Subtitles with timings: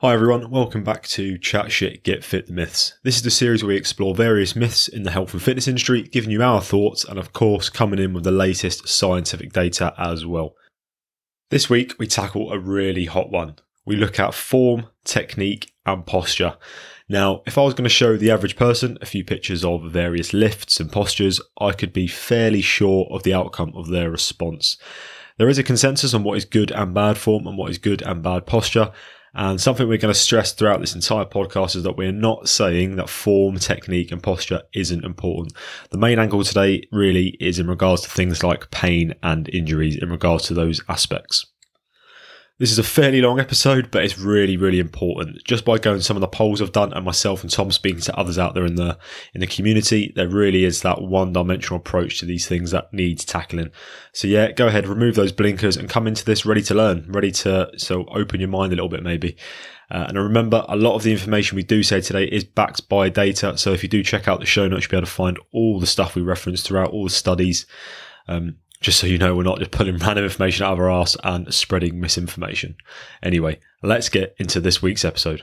[0.00, 2.96] Hi everyone, welcome back to Chat Shit Get Fit the Myths.
[3.02, 6.02] This is the series where we explore various myths in the health and fitness industry,
[6.02, 10.24] giving you our thoughts and of course coming in with the latest scientific data as
[10.24, 10.54] well.
[11.50, 13.56] This week we tackle a really hot one.
[13.84, 16.56] We look at form, technique and posture.
[17.08, 20.32] Now, if I was going to show the average person a few pictures of various
[20.32, 24.78] lifts and postures, I could be fairly sure of the outcome of their response.
[25.38, 28.00] There is a consensus on what is good and bad form and what is good
[28.02, 28.92] and bad posture,
[29.38, 32.96] and something we're going to stress throughout this entire podcast is that we're not saying
[32.96, 35.52] that form, technique, and posture isn't important.
[35.90, 40.10] The main angle today really is in regards to things like pain and injuries, in
[40.10, 41.46] regards to those aspects.
[42.58, 45.44] This is a fairly long episode, but it's really, really important.
[45.44, 48.18] Just by going some of the polls I've done and myself and Tom speaking to
[48.18, 48.98] others out there in the
[49.32, 53.70] in the community, there really is that one-dimensional approach to these things that needs tackling.
[54.12, 57.30] So yeah, go ahead, remove those blinkers and come into this ready to learn, ready
[57.30, 59.36] to so open your mind a little bit maybe.
[59.88, 63.08] Uh, and remember, a lot of the information we do say today is backed by
[63.08, 63.56] data.
[63.56, 65.78] So if you do check out the show notes, you'll be able to find all
[65.78, 67.66] the stuff we reference throughout, all the studies.
[68.26, 71.16] Um, just so you know, we're not just pulling random information out of our ass
[71.24, 72.76] and spreading misinformation.
[73.22, 75.42] Anyway, let's get into this week's episode.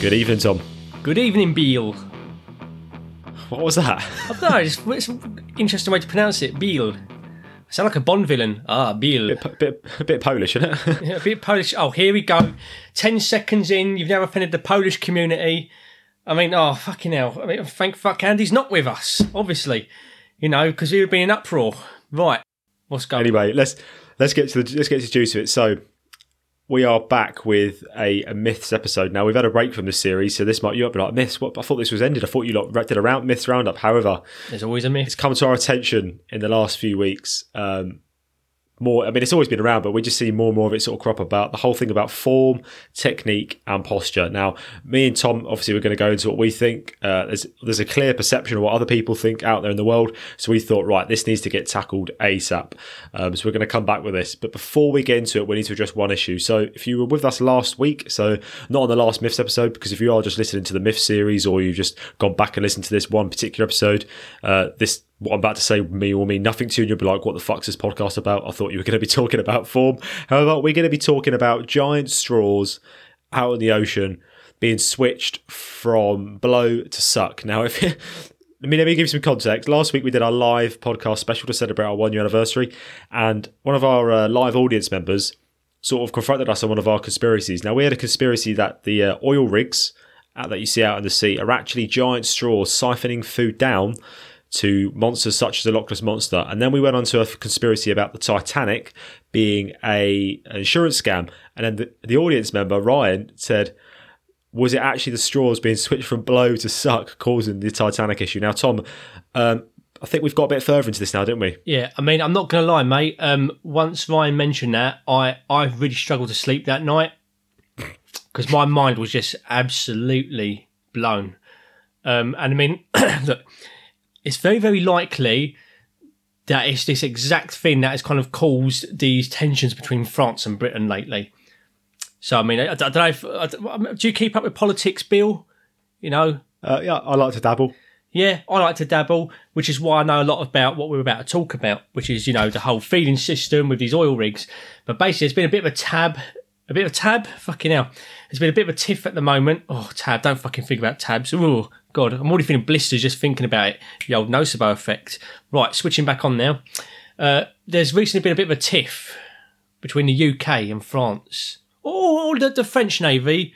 [0.00, 0.60] Good evening, Tom.
[1.04, 1.92] Good evening, Beale.
[3.50, 4.02] What was that?
[4.24, 6.96] I don't know, it's, it's an interesting way to pronounce it, Beale.
[7.72, 8.60] I sound like a Bond villain.
[8.68, 9.28] Ah, Beale.
[9.28, 11.02] Bit, bit, a bit Polish, isn't it?
[11.02, 11.72] Yeah, a bit Polish.
[11.74, 12.52] Oh, here we go.
[12.92, 15.70] Ten seconds in, you've now offended the Polish community.
[16.26, 17.40] I mean, oh, fucking hell.
[17.42, 19.88] I mean, thank fuck Andy's not with us, obviously.
[20.38, 21.72] You know, because he would be in uproar.
[22.10, 22.42] Right.
[22.88, 23.76] What's going anyway, let's
[24.18, 25.48] let's get to the let's get to the juice of it.
[25.48, 25.76] So
[26.68, 29.12] we are back with a, a myths episode.
[29.12, 31.14] Now we've had a break from this series, so this might you might be like
[31.14, 31.40] myths.
[31.40, 32.24] What I thought this was ended.
[32.24, 33.78] I thought you lot did a round myths roundup.
[33.78, 35.06] However, There's always a myth.
[35.06, 37.44] it's come to our attention in the last few weeks.
[37.54, 38.00] Um,
[38.82, 40.74] more, I mean, it's always been around, but we just see more and more of
[40.74, 42.62] it sort of crop about the whole thing about form,
[42.94, 44.28] technique, and posture.
[44.28, 46.96] Now, me and Tom, obviously, we're going to go into what we think.
[47.02, 49.84] Uh, there's there's a clear perception of what other people think out there in the
[49.84, 52.72] world, so we thought, right, this needs to get tackled ASAP.
[53.14, 55.46] Um, so we're going to come back with this, but before we get into it,
[55.46, 56.38] we need to address one issue.
[56.38, 58.38] So if you were with us last week, so
[58.68, 60.98] not on the last myths episode, because if you are just listening to the myth
[60.98, 64.04] series or you've just gone back and listened to this one particular episode,
[64.42, 66.98] uh, this what I'm about to say me or mean nothing to you, and you'll
[66.98, 68.46] be like, what the fuck's this podcast about?
[68.46, 69.98] I thought you were going to be talking about form.
[70.28, 72.80] However, we're going to be talking about giant straws
[73.32, 74.20] out in the ocean
[74.60, 77.44] being switched from blow to suck.
[77.44, 77.82] Now, if
[78.62, 79.68] I mean, let me give you some context.
[79.68, 82.72] Last week we did our live podcast special to celebrate our one year anniversary,
[83.10, 85.34] and one of our uh, live audience members
[85.80, 87.64] sort of confronted us on one of our conspiracies.
[87.64, 89.92] Now, we had a conspiracy that the uh, oil rigs
[90.36, 93.96] that you see out in the sea are actually giant straws siphoning food down
[94.52, 96.44] to monsters such as the Loch Ness Monster.
[96.48, 98.92] And then we went on to a conspiracy about the Titanic
[99.32, 101.30] being a an insurance scam.
[101.56, 103.74] And then the, the audience member, Ryan, said,
[104.52, 108.40] was it actually the straws being switched from blow to suck causing the Titanic issue?
[108.40, 108.84] Now, Tom,
[109.34, 109.64] um,
[110.02, 111.56] I think we've got a bit further into this now, didn't we?
[111.64, 113.16] Yeah, I mean, I'm not going to lie, mate.
[113.18, 117.12] Um, once Ryan mentioned that, I, I really struggled to sleep that night
[117.76, 121.36] because my mind was just absolutely blown.
[122.04, 122.84] Um, and I mean,
[123.24, 123.40] look,
[124.24, 125.56] it's very, very likely
[126.46, 130.58] that it's this exact thing that has kind of caused these tensions between France and
[130.58, 131.32] Britain lately.
[132.20, 133.24] So, I mean, I, I don't know if.
[133.24, 135.46] I, don't- you keep up with politics, Bill?
[136.00, 137.74] You know, Uh, yeah, I like to dabble.
[138.12, 141.00] yeah, I like to dabble, which is why I know a lot about what we're
[141.00, 144.16] about to talk about, which is, you know, the whole feeding system with these oil
[144.16, 144.46] rigs.
[144.84, 146.18] But basically, there's been a bit of a tab,
[146.68, 147.90] a bit of a tab, fucking hell.
[148.30, 149.64] There's been a bit of a tiff at the moment.
[149.68, 151.34] Oh, tab, don't fucking think about tabs.
[151.34, 153.80] Oh, God, I'm already feeling blisters just thinking about it.
[154.06, 155.18] The old nocebo effect.
[155.50, 156.60] Right, switching back on now.
[157.18, 159.16] Uh, there's recently been a bit of a tiff
[159.80, 161.58] between the UK and France.
[161.84, 163.54] Oh, the, the French Navy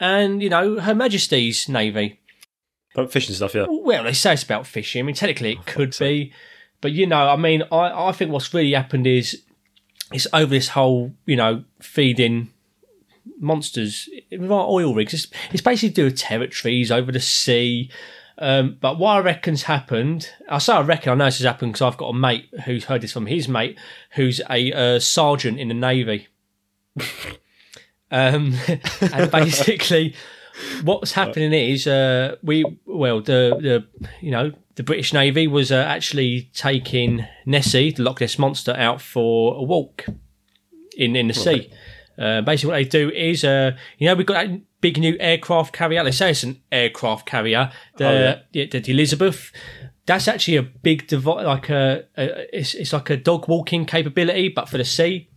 [0.00, 2.20] and, you know, Her Majesty's Navy.
[2.94, 3.66] But fishing stuff, yeah.
[3.68, 5.00] Well, they say it's about fishing.
[5.00, 6.32] I mean, technically it could be,
[6.80, 9.42] but you know, I mean, I, I think what's really happened is
[10.12, 12.50] it's over this whole, you know, feeding
[13.40, 15.14] monsters with our oil rigs.
[15.14, 17.90] It's, it's basically to do with territories over the sea.
[18.38, 21.72] Um, but what I reckon's happened, I say I reckon, I know this has happened
[21.72, 23.78] because I've got a mate who's heard this from his mate,
[24.12, 26.28] who's a uh, sergeant in the navy.
[28.10, 28.54] um,
[29.00, 30.14] and basically,
[30.84, 35.74] what's happening is uh, we well the the you know the British Navy was uh,
[35.74, 40.06] actually taking Nessie, the Loch Ness monster, out for a walk
[40.96, 41.68] in in the sea.
[42.16, 45.72] Uh, basically, what they do is, uh, you know, we've got that big new aircraft
[45.72, 46.04] carrier.
[46.04, 48.66] They say it's an aircraft carrier, the, Oh, yeah.
[48.70, 49.50] the, the Elizabeth.
[50.06, 54.48] That's actually a big device, like a, a it's, it's like a dog walking capability,
[54.48, 55.27] but for the sea.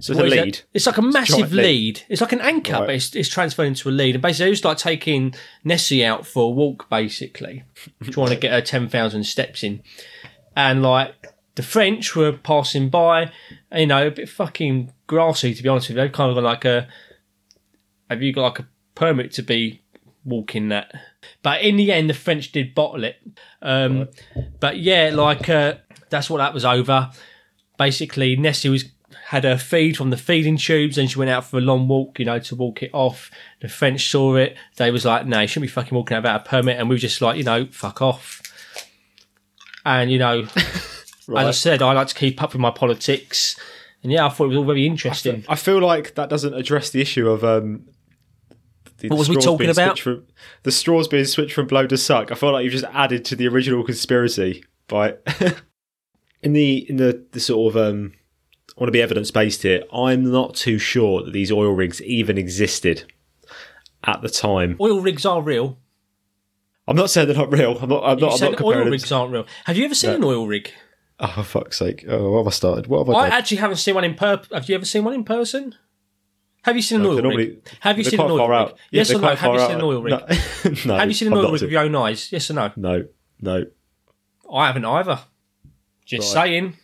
[0.00, 0.30] So it's a it?
[0.30, 0.60] lead.
[0.74, 1.64] It's like a massive giant lead.
[1.64, 2.02] lead.
[2.08, 2.86] It's like an anchor, Right.
[2.86, 4.14] but it's, it's transferred into a lead.
[4.16, 5.34] And basically, it was like taking
[5.64, 7.64] Nessie out for a walk, basically,
[8.10, 9.82] trying to get her 10,000 steps in.
[10.56, 11.14] And like
[11.56, 13.30] the French were passing by,
[13.74, 16.02] you know, a bit fucking grassy, to be honest with you.
[16.02, 16.88] They've kind of got like a,
[18.10, 19.82] have you got like a permit to be
[20.24, 20.92] walking that?
[21.42, 23.16] But in the end, the French did bottle it.
[23.62, 24.08] Um,
[24.60, 25.74] But yeah, like uh,
[26.10, 27.10] that's what that was over.
[27.78, 28.84] Basically, Nessie was
[29.28, 32.18] had her feed from the feeding tubes, and she went out for a long walk,
[32.18, 33.30] you know, to walk it off.
[33.60, 34.56] The French saw it.
[34.76, 36.94] They was like, "No, you shouldn't be fucking walking out without a permit." And we
[36.94, 38.40] were just like, you know, fuck off.
[39.84, 43.60] And you know, as I said, I like to keep up with my politics.
[44.02, 45.44] And yeah, I thought it was all very interesting.
[45.46, 47.84] I feel like that doesn't address the issue of um.
[48.96, 49.98] The What was we straws talking being about?
[49.98, 50.26] switched From,
[50.62, 52.32] the straws being switched from blow to suck.
[52.32, 55.16] I feel like you've just added to the original conspiracy by
[56.42, 58.14] in the in the the sort of um.
[58.78, 59.82] I want to be evidence based here.
[59.92, 63.12] I'm not too sure that these oil rigs even existed
[64.04, 64.76] at the time.
[64.80, 65.78] Oil rigs are real.
[66.86, 67.76] I'm not saying they're not real.
[67.76, 68.04] I'm not.
[68.04, 68.40] I'm You not.
[68.40, 69.46] I'm not oil rigs aren't real.
[69.64, 70.70] Have you ever seen an oil rig?
[71.18, 72.04] Oh, for fuck's sake!
[72.08, 72.86] Oh, what have I started?
[72.86, 73.22] What have I done?
[73.24, 73.38] I done?
[73.40, 74.40] actually haven't seen one in per.
[74.52, 75.74] Have you ever seen one in person?
[76.62, 77.68] Have you seen an No, oil they're rig?
[77.80, 78.58] Have you seen an oil rig?
[78.58, 78.78] out.
[78.92, 79.34] Yes or no?
[79.34, 80.10] Have you seen an oil rig?
[80.12, 80.18] No,
[80.86, 82.30] no, Have you seen an oil rig with your own eyes?
[82.30, 82.70] Yes or no?
[82.76, 83.06] No,
[83.40, 83.64] no.
[84.52, 85.18] I haven't either.
[86.04, 86.44] Just Right.
[86.46, 86.76] saying.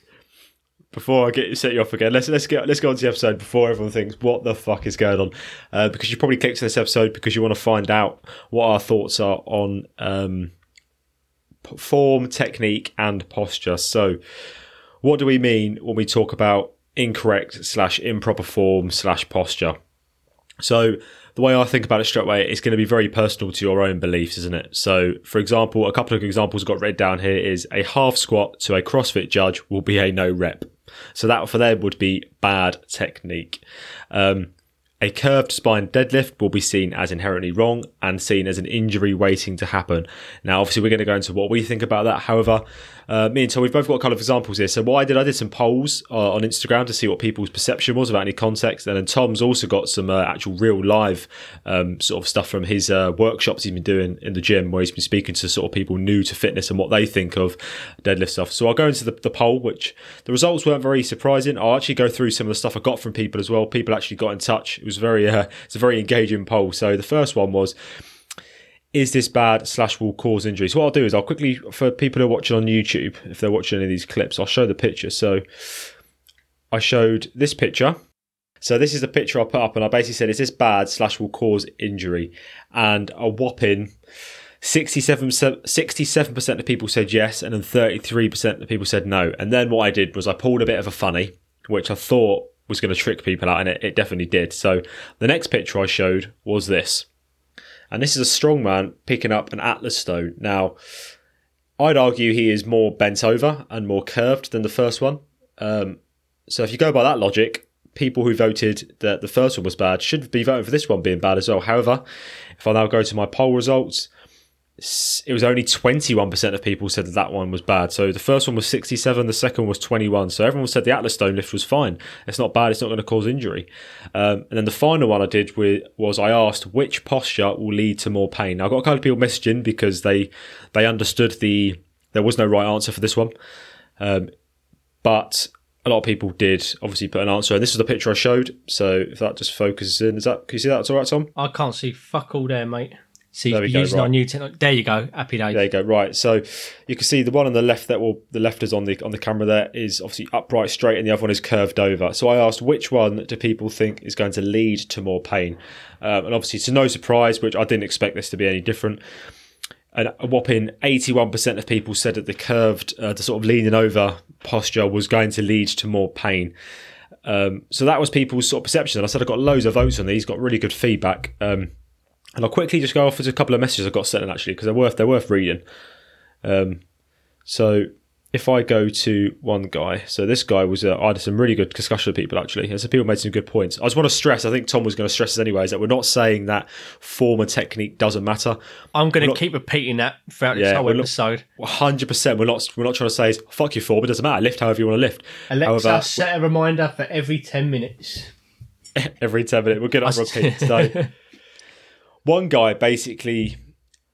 [0.94, 3.08] Before I get set you off again, let's let's get let's go on to the
[3.08, 5.30] episode before everyone thinks what the fuck is going on,
[5.72, 8.66] uh, because you probably clicked to this episode because you want to find out what
[8.66, 10.52] our thoughts are on um,
[11.76, 13.76] form, technique, and posture.
[13.76, 14.18] So,
[15.00, 19.74] what do we mean when we talk about incorrect slash improper form slash posture?
[20.60, 20.94] So
[21.34, 23.64] the way I think about it straight away, it's going to be very personal to
[23.64, 24.76] your own beliefs, isn't it?
[24.76, 28.60] So, for example, a couple of examples got read down here is a half squat
[28.60, 30.64] to a CrossFit judge will be a no rep.
[31.14, 33.64] So that for them would be bad technique.
[34.10, 34.48] Um,
[35.00, 39.12] a curved spine deadlift will be seen as inherently wrong and seen as an injury
[39.12, 40.06] waiting to happen.
[40.42, 42.20] Now, obviously, we're going to go into what we think about that.
[42.20, 42.62] However,
[43.08, 44.68] uh, me and Tom, we've both got a couple of examples here.
[44.68, 47.50] So, what I did, I did some polls uh, on Instagram to see what people's
[47.50, 48.86] perception was about any context.
[48.86, 51.28] And then Tom's also got some uh, actual real live
[51.66, 54.80] um, sort of stuff from his uh, workshops he's been doing in the gym where
[54.80, 57.56] he's been speaking to sort of people new to fitness and what they think of
[58.02, 58.50] deadlift stuff.
[58.50, 61.58] So, I'll go into the, the poll, which the results weren't very surprising.
[61.58, 63.66] I'll actually go through some of the stuff I got from people as well.
[63.66, 64.78] People actually got in touch.
[64.78, 66.72] It was very, uh, it's a very engaging poll.
[66.72, 67.74] So, the first one was,
[68.94, 70.68] is this bad slash will cause injury?
[70.68, 73.40] So what I'll do is I'll quickly for people who are watching on YouTube, if
[73.40, 75.10] they're watching any of these clips, I'll show the picture.
[75.10, 75.40] So
[76.72, 77.96] I showed this picture.
[78.60, 80.88] So this is the picture I put up, and I basically said, "Is this bad
[80.88, 82.32] slash will cause injury?"
[82.72, 83.92] And a whopping
[84.62, 85.26] 67
[86.34, 89.32] percent of people said yes, and then thirty three percent of people said no.
[89.38, 91.32] And then what I did was I pulled a bit of a funny,
[91.68, 94.52] which I thought was going to trick people out, and it, it definitely did.
[94.54, 94.80] So
[95.18, 97.06] the next picture I showed was this.
[97.94, 100.34] And this is a strongman picking up an Atlas stone.
[100.38, 100.74] Now,
[101.78, 105.20] I'd argue he is more bent over and more curved than the first one.
[105.58, 105.98] Um,
[106.48, 109.76] so if you go by that logic, people who voted that the first one was
[109.76, 111.60] bad should be voting for this one being bad as well.
[111.60, 112.02] However,
[112.58, 114.08] if I now go to my poll results,
[114.76, 117.92] it was only 21% of people said that that one was bad.
[117.92, 120.30] So the first one was 67, the second was 21.
[120.30, 121.96] So everyone said the Atlas stone lift was fine.
[122.26, 122.72] It's not bad.
[122.72, 123.68] It's not going to cause injury.
[124.14, 127.72] Um, and then the final one I did with, was I asked which posture will
[127.72, 128.56] lead to more pain.
[128.56, 130.30] Now, I got a couple of people messaging because they
[130.72, 131.80] they understood the
[132.12, 133.30] there was no right answer for this one,
[134.00, 134.30] um,
[135.04, 135.48] but
[135.86, 137.54] a lot of people did obviously put an answer.
[137.54, 138.56] And this is the picture I showed.
[138.68, 140.80] So if that just focuses in, is that can you see that?
[140.80, 141.28] It's all right, Tom.
[141.36, 142.94] I can't see fuck all there, mate.
[143.42, 144.56] There we you're go, using our new technology.
[144.60, 145.08] There you go.
[145.12, 145.54] Happy days.
[145.54, 145.80] There you go.
[145.80, 146.14] Right.
[146.14, 146.42] So
[146.86, 149.00] you can see the one on the left that will the left is on the
[149.02, 152.12] on the camera there is obviously upright straight and the other one is curved over.
[152.12, 155.58] So I asked which one do people think is going to lead to more pain?
[156.00, 159.00] Um, and obviously to no surprise, which I didn't expect this to be any different.
[159.92, 163.74] And a whopping 81% of people said that the curved, uh, the sort of leaning
[163.74, 166.52] over posture was going to lead to more pain.
[167.24, 169.00] Um, so that was people's sort of perception.
[169.00, 171.34] And I said I've got loads of votes on these, got really good feedback.
[171.40, 171.70] Um,
[172.34, 174.30] and I'll quickly just go off with a couple of messages I got sent in
[174.30, 175.62] actually because they're worth they're worth reading.
[176.42, 176.80] Um,
[177.44, 177.86] so
[178.32, 181.54] if I go to one guy, so this guy was uh, I had some really
[181.54, 183.78] good discussion with people actually, and some people made some good points.
[183.78, 185.70] I just want to stress, I think Tom was going to stress this anyway, is
[185.70, 188.56] that we're not saying that form and technique doesn't matter.
[188.92, 191.44] I'm going to keep repeating that throughout this Yeah, whole episode.
[191.62, 192.40] hundred percent.
[192.40, 194.02] We're not we're not trying to say fuck your form.
[194.02, 194.42] It doesn't matter.
[194.42, 195.22] Lift however you want to lift.
[195.50, 198.24] Alexa, However, set a reminder for every 10 minutes.
[199.20, 199.80] every 10 minutes.
[199.80, 200.58] We'll get on repeat.
[200.58, 200.88] So,
[202.24, 203.56] one guy basically,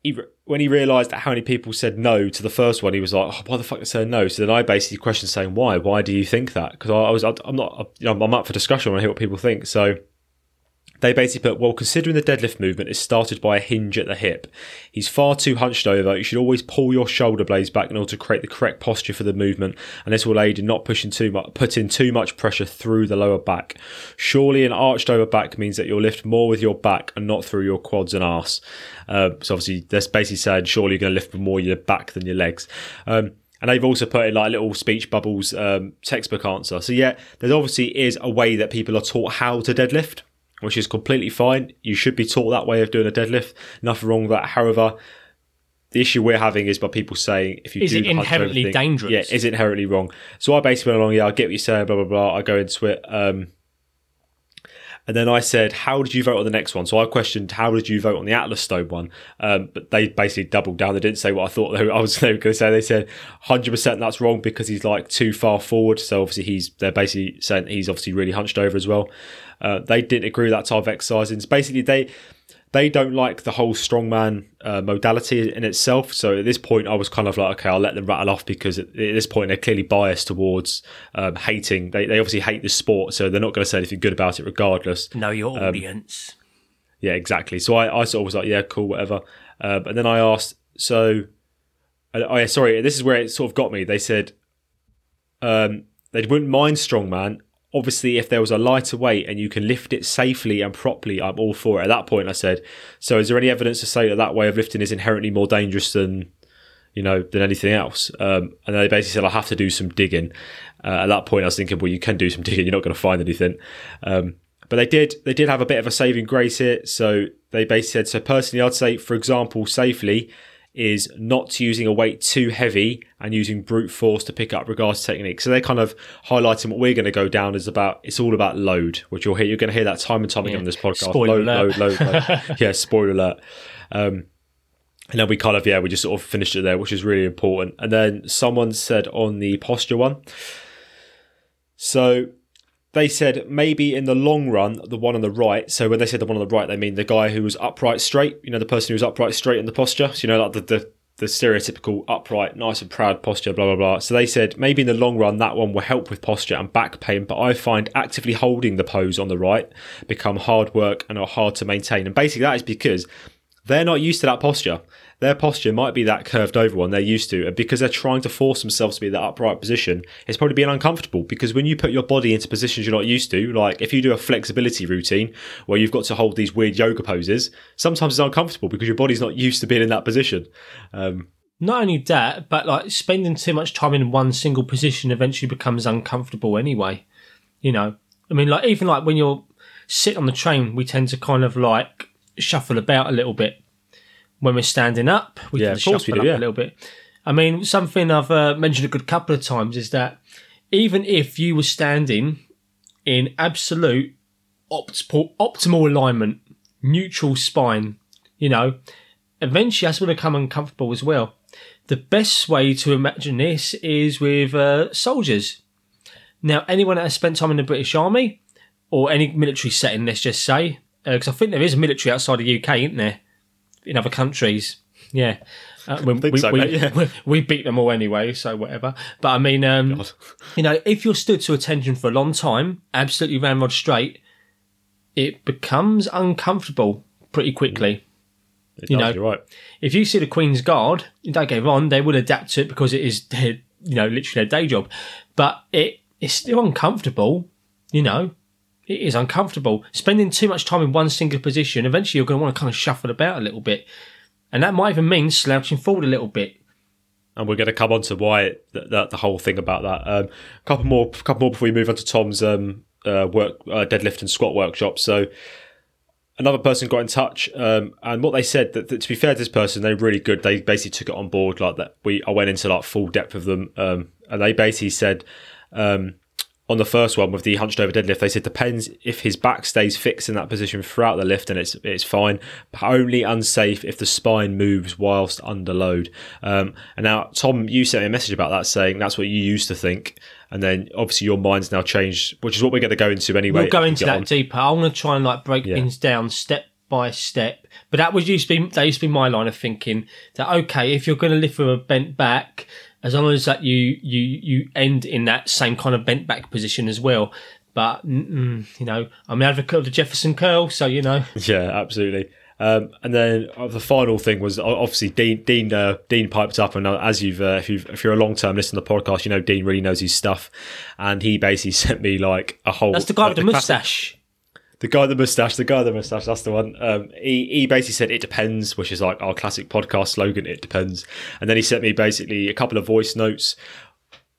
[0.02, 3.14] he, when he realised how many people said no to the first one, he was
[3.14, 5.79] like, oh, "Why the fuck they said no?" So then I basically questioned, saying, "Why?
[5.79, 8.47] Why do you think that?" Because I, I, was, I'm not, you know, I'm up
[8.47, 8.95] for discussion.
[8.95, 9.67] I hear what people think.
[9.67, 9.97] So
[11.00, 14.14] they basically put, well, considering the deadlift movement is started by a hinge at the
[14.14, 14.47] hip,
[14.90, 16.16] he's far too hunched over.
[16.16, 19.12] You should always pull your shoulder blades back in order to create the correct posture
[19.12, 22.37] for the movement, and this will aid in not pushing too much, putting too much
[22.37, 23.76] pressure through the lower back.
[24.16, 27.45] Surely, an arched over back means that you'll lift more with your back and not
[27.45, 28.61] through your quads and arse.
[29.09, 32.26] Uh, so obviously, that's basically saying surely you're going to lift more your back than
[32.26, 32.69] your legs.
[33.07, 36.80] Um, and they've also put in like little speech bubbles um, textbook answer.
[36.80, 40.23] So yeah, there obviously is a way that people are taught how to deadlift
[40.61, 41.73] which is completely fine.
[41.83, 43.55] You should be taught that way of doing a deadlift.
[43.83, 44.47] Nothing wrong with that.
[44.47, 44.97] However,
[45.90, 49.11] the issue we're having is by people saying if you is do it inherently dangerous?
[49.11, 50.11] Yeah, is it inherently wrong?
[50.38, 51.14] So I basically went along.
[51.14, 51.87] Yeah, I get what you're saying.
[51.87, 52.35] Blah blah blah.
[52.37, 53.05] I go into it.
[53.09, 53.49] Um,
[55.11, 57.50] and then I said, "How did you vote on the next one?" So I questioned,
[57.50, 60.95] "How did you vote on the Atlas Stone one?" Um, but they basically doubled down.
[60.95, 62.71] They didn't say what I thought they were, I was going to say.
[62.71, 63.09] They said,
[63.47, 67.40] "100 percent that's wrong because he's like too far forward." So obviously he's they're basically
[67.40, 69.11] saying he's obviously really hunched over as well.
[69.61, 71.33] Uh, they didn't agree with that type of exercise.
[71.33, 72.09] And basically they
[72.73, 76.12] they don't like the whole strongman uh, modality in itself.
[76.12, 78.47] So at this point, I was kind of like, okay, I'll let them rattle off
[78.47, 80.83] because at, this point they're clearly biased towards
[81.17, 81.91] um, hating.
[81.91, 84.39] They, they obviously hate the sport, so they're not going to say anything good about
[84.39, 85.12] it regardless.
[85.15, 86.37] Know your Um, audience.
[87.00, 87.59] Yeah, exactly.
[87.59, 89.21] So I, I sort of was like, yeah, cool, whatever.
[89.61, 91.25] Um, and then I asked, so,
[92.15, 93.83] uh, oh yeah, sorry, this is where it sort of got me.
[93.85, 94.33] They said
[95.43, 97.39] um, they wouldn't mind strongman.
[97.73, 101.23] Obviously, if there was a lighter weight and you can lift it safely and properly,
[101.23, 101.85] I'm all for it.
[101.85, 102.62] At that point, I said,
[102.99, 105.47] so is there any evidence to say that that way of lifting is inherently more
[105.47, 106.33] dangerous than,
[106.95, 108.11] you know, than anything else?
[108.19, 110.33] Um, and they basically said, I have to do some digging.
[110.83, 112.67] Uh, at that point, I was thinking, well, you can do some digging.
[112.67, 113.57] You're not going to find anything.
[114.03, 114.35] Um,
[114.69, 116.85] but they did they did have a bit of a saving grace here.
[116.87, 120.31] So they basically said, so personally, I'd say, for example, safely
[120.73, 125.00] is not using a weight too heavy and using brute force to pick up regards
[125.00, 125.41] to technique.
[125.41, 125.95] So they're kind of
[126.27, 128.00] highlighting what we're going to go down is about.
[128.05, 129.47] It's all about load, which you'll hear.
[129.47, 130.59] You're going to hear that time and time again Yeah.
[130.61, 131.11] on this podcast.
[131.11, 131.79] Spoiler load, alert.
[131.79, 132.43] load, load, load.
[132.61, 133.41] yeah, spoiler alert.
[133.91, 134.27] Um,
[135.11, 137.05] and then we kind of yeah we just sort of finished it there, which is
[137.05, 137.75] really important.
[137.81, 140.19] And then someone said on the posture one.
[141.77, 142.27] So
[142.92, 145.70] they said maybe in the long run, the one on the right.
[145.70, 147.56] So when they said the one on the right, they mean the guy who was
[147.61, 148.38] upright straight.
[148.42, 150.11] You know, the person who was upright straight in the posture.
[150.12, 153.52] So you know, like the the, the stereotypical upright, nice and proud posture.
[153.52, 153.99] Blah blah blah.
[154.00, 156.73] So they said maybe in the long run that one will help with posture and
[156.73, 157.25] back pain.
[157.26, 159.70] But I find actively holding the pose on the right
[160.09, 162.06] become hard work and are hard to maintain.
[162.06, 163.06] And basically that is because
[163.67, 164.81] they're not used to that posture.
[165.21, 168.23] Their posture might be that curved over one they're used to, and because they're trying
[168.23, 171.25] to force themselves to be that upright position, it's probably being uncomfortable.
[171.25, 174.00] Because when you put your body into positions you're not used to, like if you
[174.00, 175.35] do a flexibility routine
[175.67, 179.21] where you've got to hold these weird yoga poses, sometimes it's uncomfortable because your body's
[179.21, 180.47] not used to being in that position.
[180.95, 181.29] Um,
[181.61, 185.85] Not only that, but like spending too much time in one single position eventually becomes
[185.85, 187.07] uncomfortable anyway.
[187.61, 187.97] You know,
[188.31, 189.45] I mean, like even like when you're
[189.87, 193.62] sit on the train, we tend to kind of like shuffle about a little bit.
[194.38, 196.37] When we're standing up, we Yeah, can of course shuffle we do, up yeah.
[196.37, 196.76] a little bit.
[197.26, 200.18] I mean, something I've uh, mentioned a good couple of times is that
[200.72, 202.38] even if you were standing
[203.04, 204.14] in absolute
[204.70, 206.40] optimal, optimal alignment,
[206.82, 207.96] neutral spine,
[208.38, 208.78] you know,
[209.42, 211.34] eventually that's going to become uncomfortable as well.
[211.88, 215.62] The best way to imagine this is with uh, soldiers.
[216.42, 218.40] Now, anyone that has spent time in the British Army
[218.90, 222.38] or any military setting, let's just say, because I think there is a military outside
[222.40, 223.21] the UK, isn't there?
[223.85, 224.76] In other countries,
[225.12, 225.38] yeah.
[225.88, 226.92] Uh, we, we, so, we, yeah.
[226.95, 228.95] we, we beat them all anyway, so whatever.
[229.21, 230.02] But I mean, um,
[230.57, 234.21] you know, if you're stood to attention for a long time, absolutely ramrod straight,
[235.16, 238.04] it becomes uncomfortable pretty quickly.
[238.76, 239.40] it You does, know, you're right.
[239.80, 242.69] If you see the Queen's Guard, don't get me wrong, they will adapt to it
[242.69, 244.88] because it is their, you know, literally their day job.
[245.37, 247.49] But it it's still uncomfortable,
[247.92, 248.33] you know.
[248.90, 249.85] It is uncomfortable.
[249.92, 252.68] Spending too much time in one single position, eventually you're going to want to kind
[252.68, 253.87] of shuffle about a little bit.
[254.50, 256.56] And that might even mean slouching forward a little bit.
[257.37, 260.11] and we're going to come on to why it, the, the, whole thing about that.
[260.11, 263.59] Um, a couple more, couple more before we move on to Tom's um, uh, work,
[263.68, 264.99] uh, deadlift and squat workshop.
[264.99, 265.26] So
[266.40, 269.35] another person got in touch, um, and what they said that, that to be fair
[269.35, 270.42] to this person, they're really good.
[270.42, 271.94] They basically took it on board like that.
[272.02, 275.25] We I went into like full depth of them, um, and they basically said.
[275.73, 276.16] Um,
[276.71, 279.67] on the first one with the hunched over deadlift, they said depends if his back
[279.67, 282.39] stays fixed in that position throughout the lift, and it's it's fine.
[282.73, 286.11] But only unsafe if the spine moves whilst under load.
[286.43, 289.43] Um, and now, Tom, you sent me a message about that saying that's what you
[289.43, 290.19] used to think.
[290.53, 293.37] and then obviously your mind's now changed, which is what we're going to go into
[293.37, 293.62] anyway.
[293.62, 294.23] We'll go into that on.
[294.25, 294.59] deeper.
[294.59, 295.75] I'm going to try and like break Yeah.
[295.75, 297.67] things down step by step.
[297.91, 300.49] But that was used to be that used to be my line of thinking that
[300.49, 302.67] okay, if you're going to lift with a bent back,
[303.02, 306.50] as long as that you you you end in that same kind of bent back
[306.50, 307.33] position as well.
[307.73, 312.30] But you know, I'm an advocate of the Jefferson curl, so you know, Yeah, absolutely.
[312.59, 315.42] Um, and then uh, the final thing was obviously Dean.
[315.45, 318.16] Dean, uh, Dean piped up, and uh, as you've, uh, if, you've, if you're a
[318.16, 320.50] long term listener to the podcast, you know Dean really knows his stuff.
[320.99, 322.92] And he basically sent me like a whole.
[322.92, 324.20] that's the guy with the classic- mustache.
[324.80, 326.75] The guy with the mustache, the guy with the mustache, that's the one.
[326.80, 330.62] Um, he, he basically said it depends, which is like our classic podcast slogan, it
[330.62, 331.06] depends.
[331.40, 333.56] And then he sent me basically a couple of voice notes,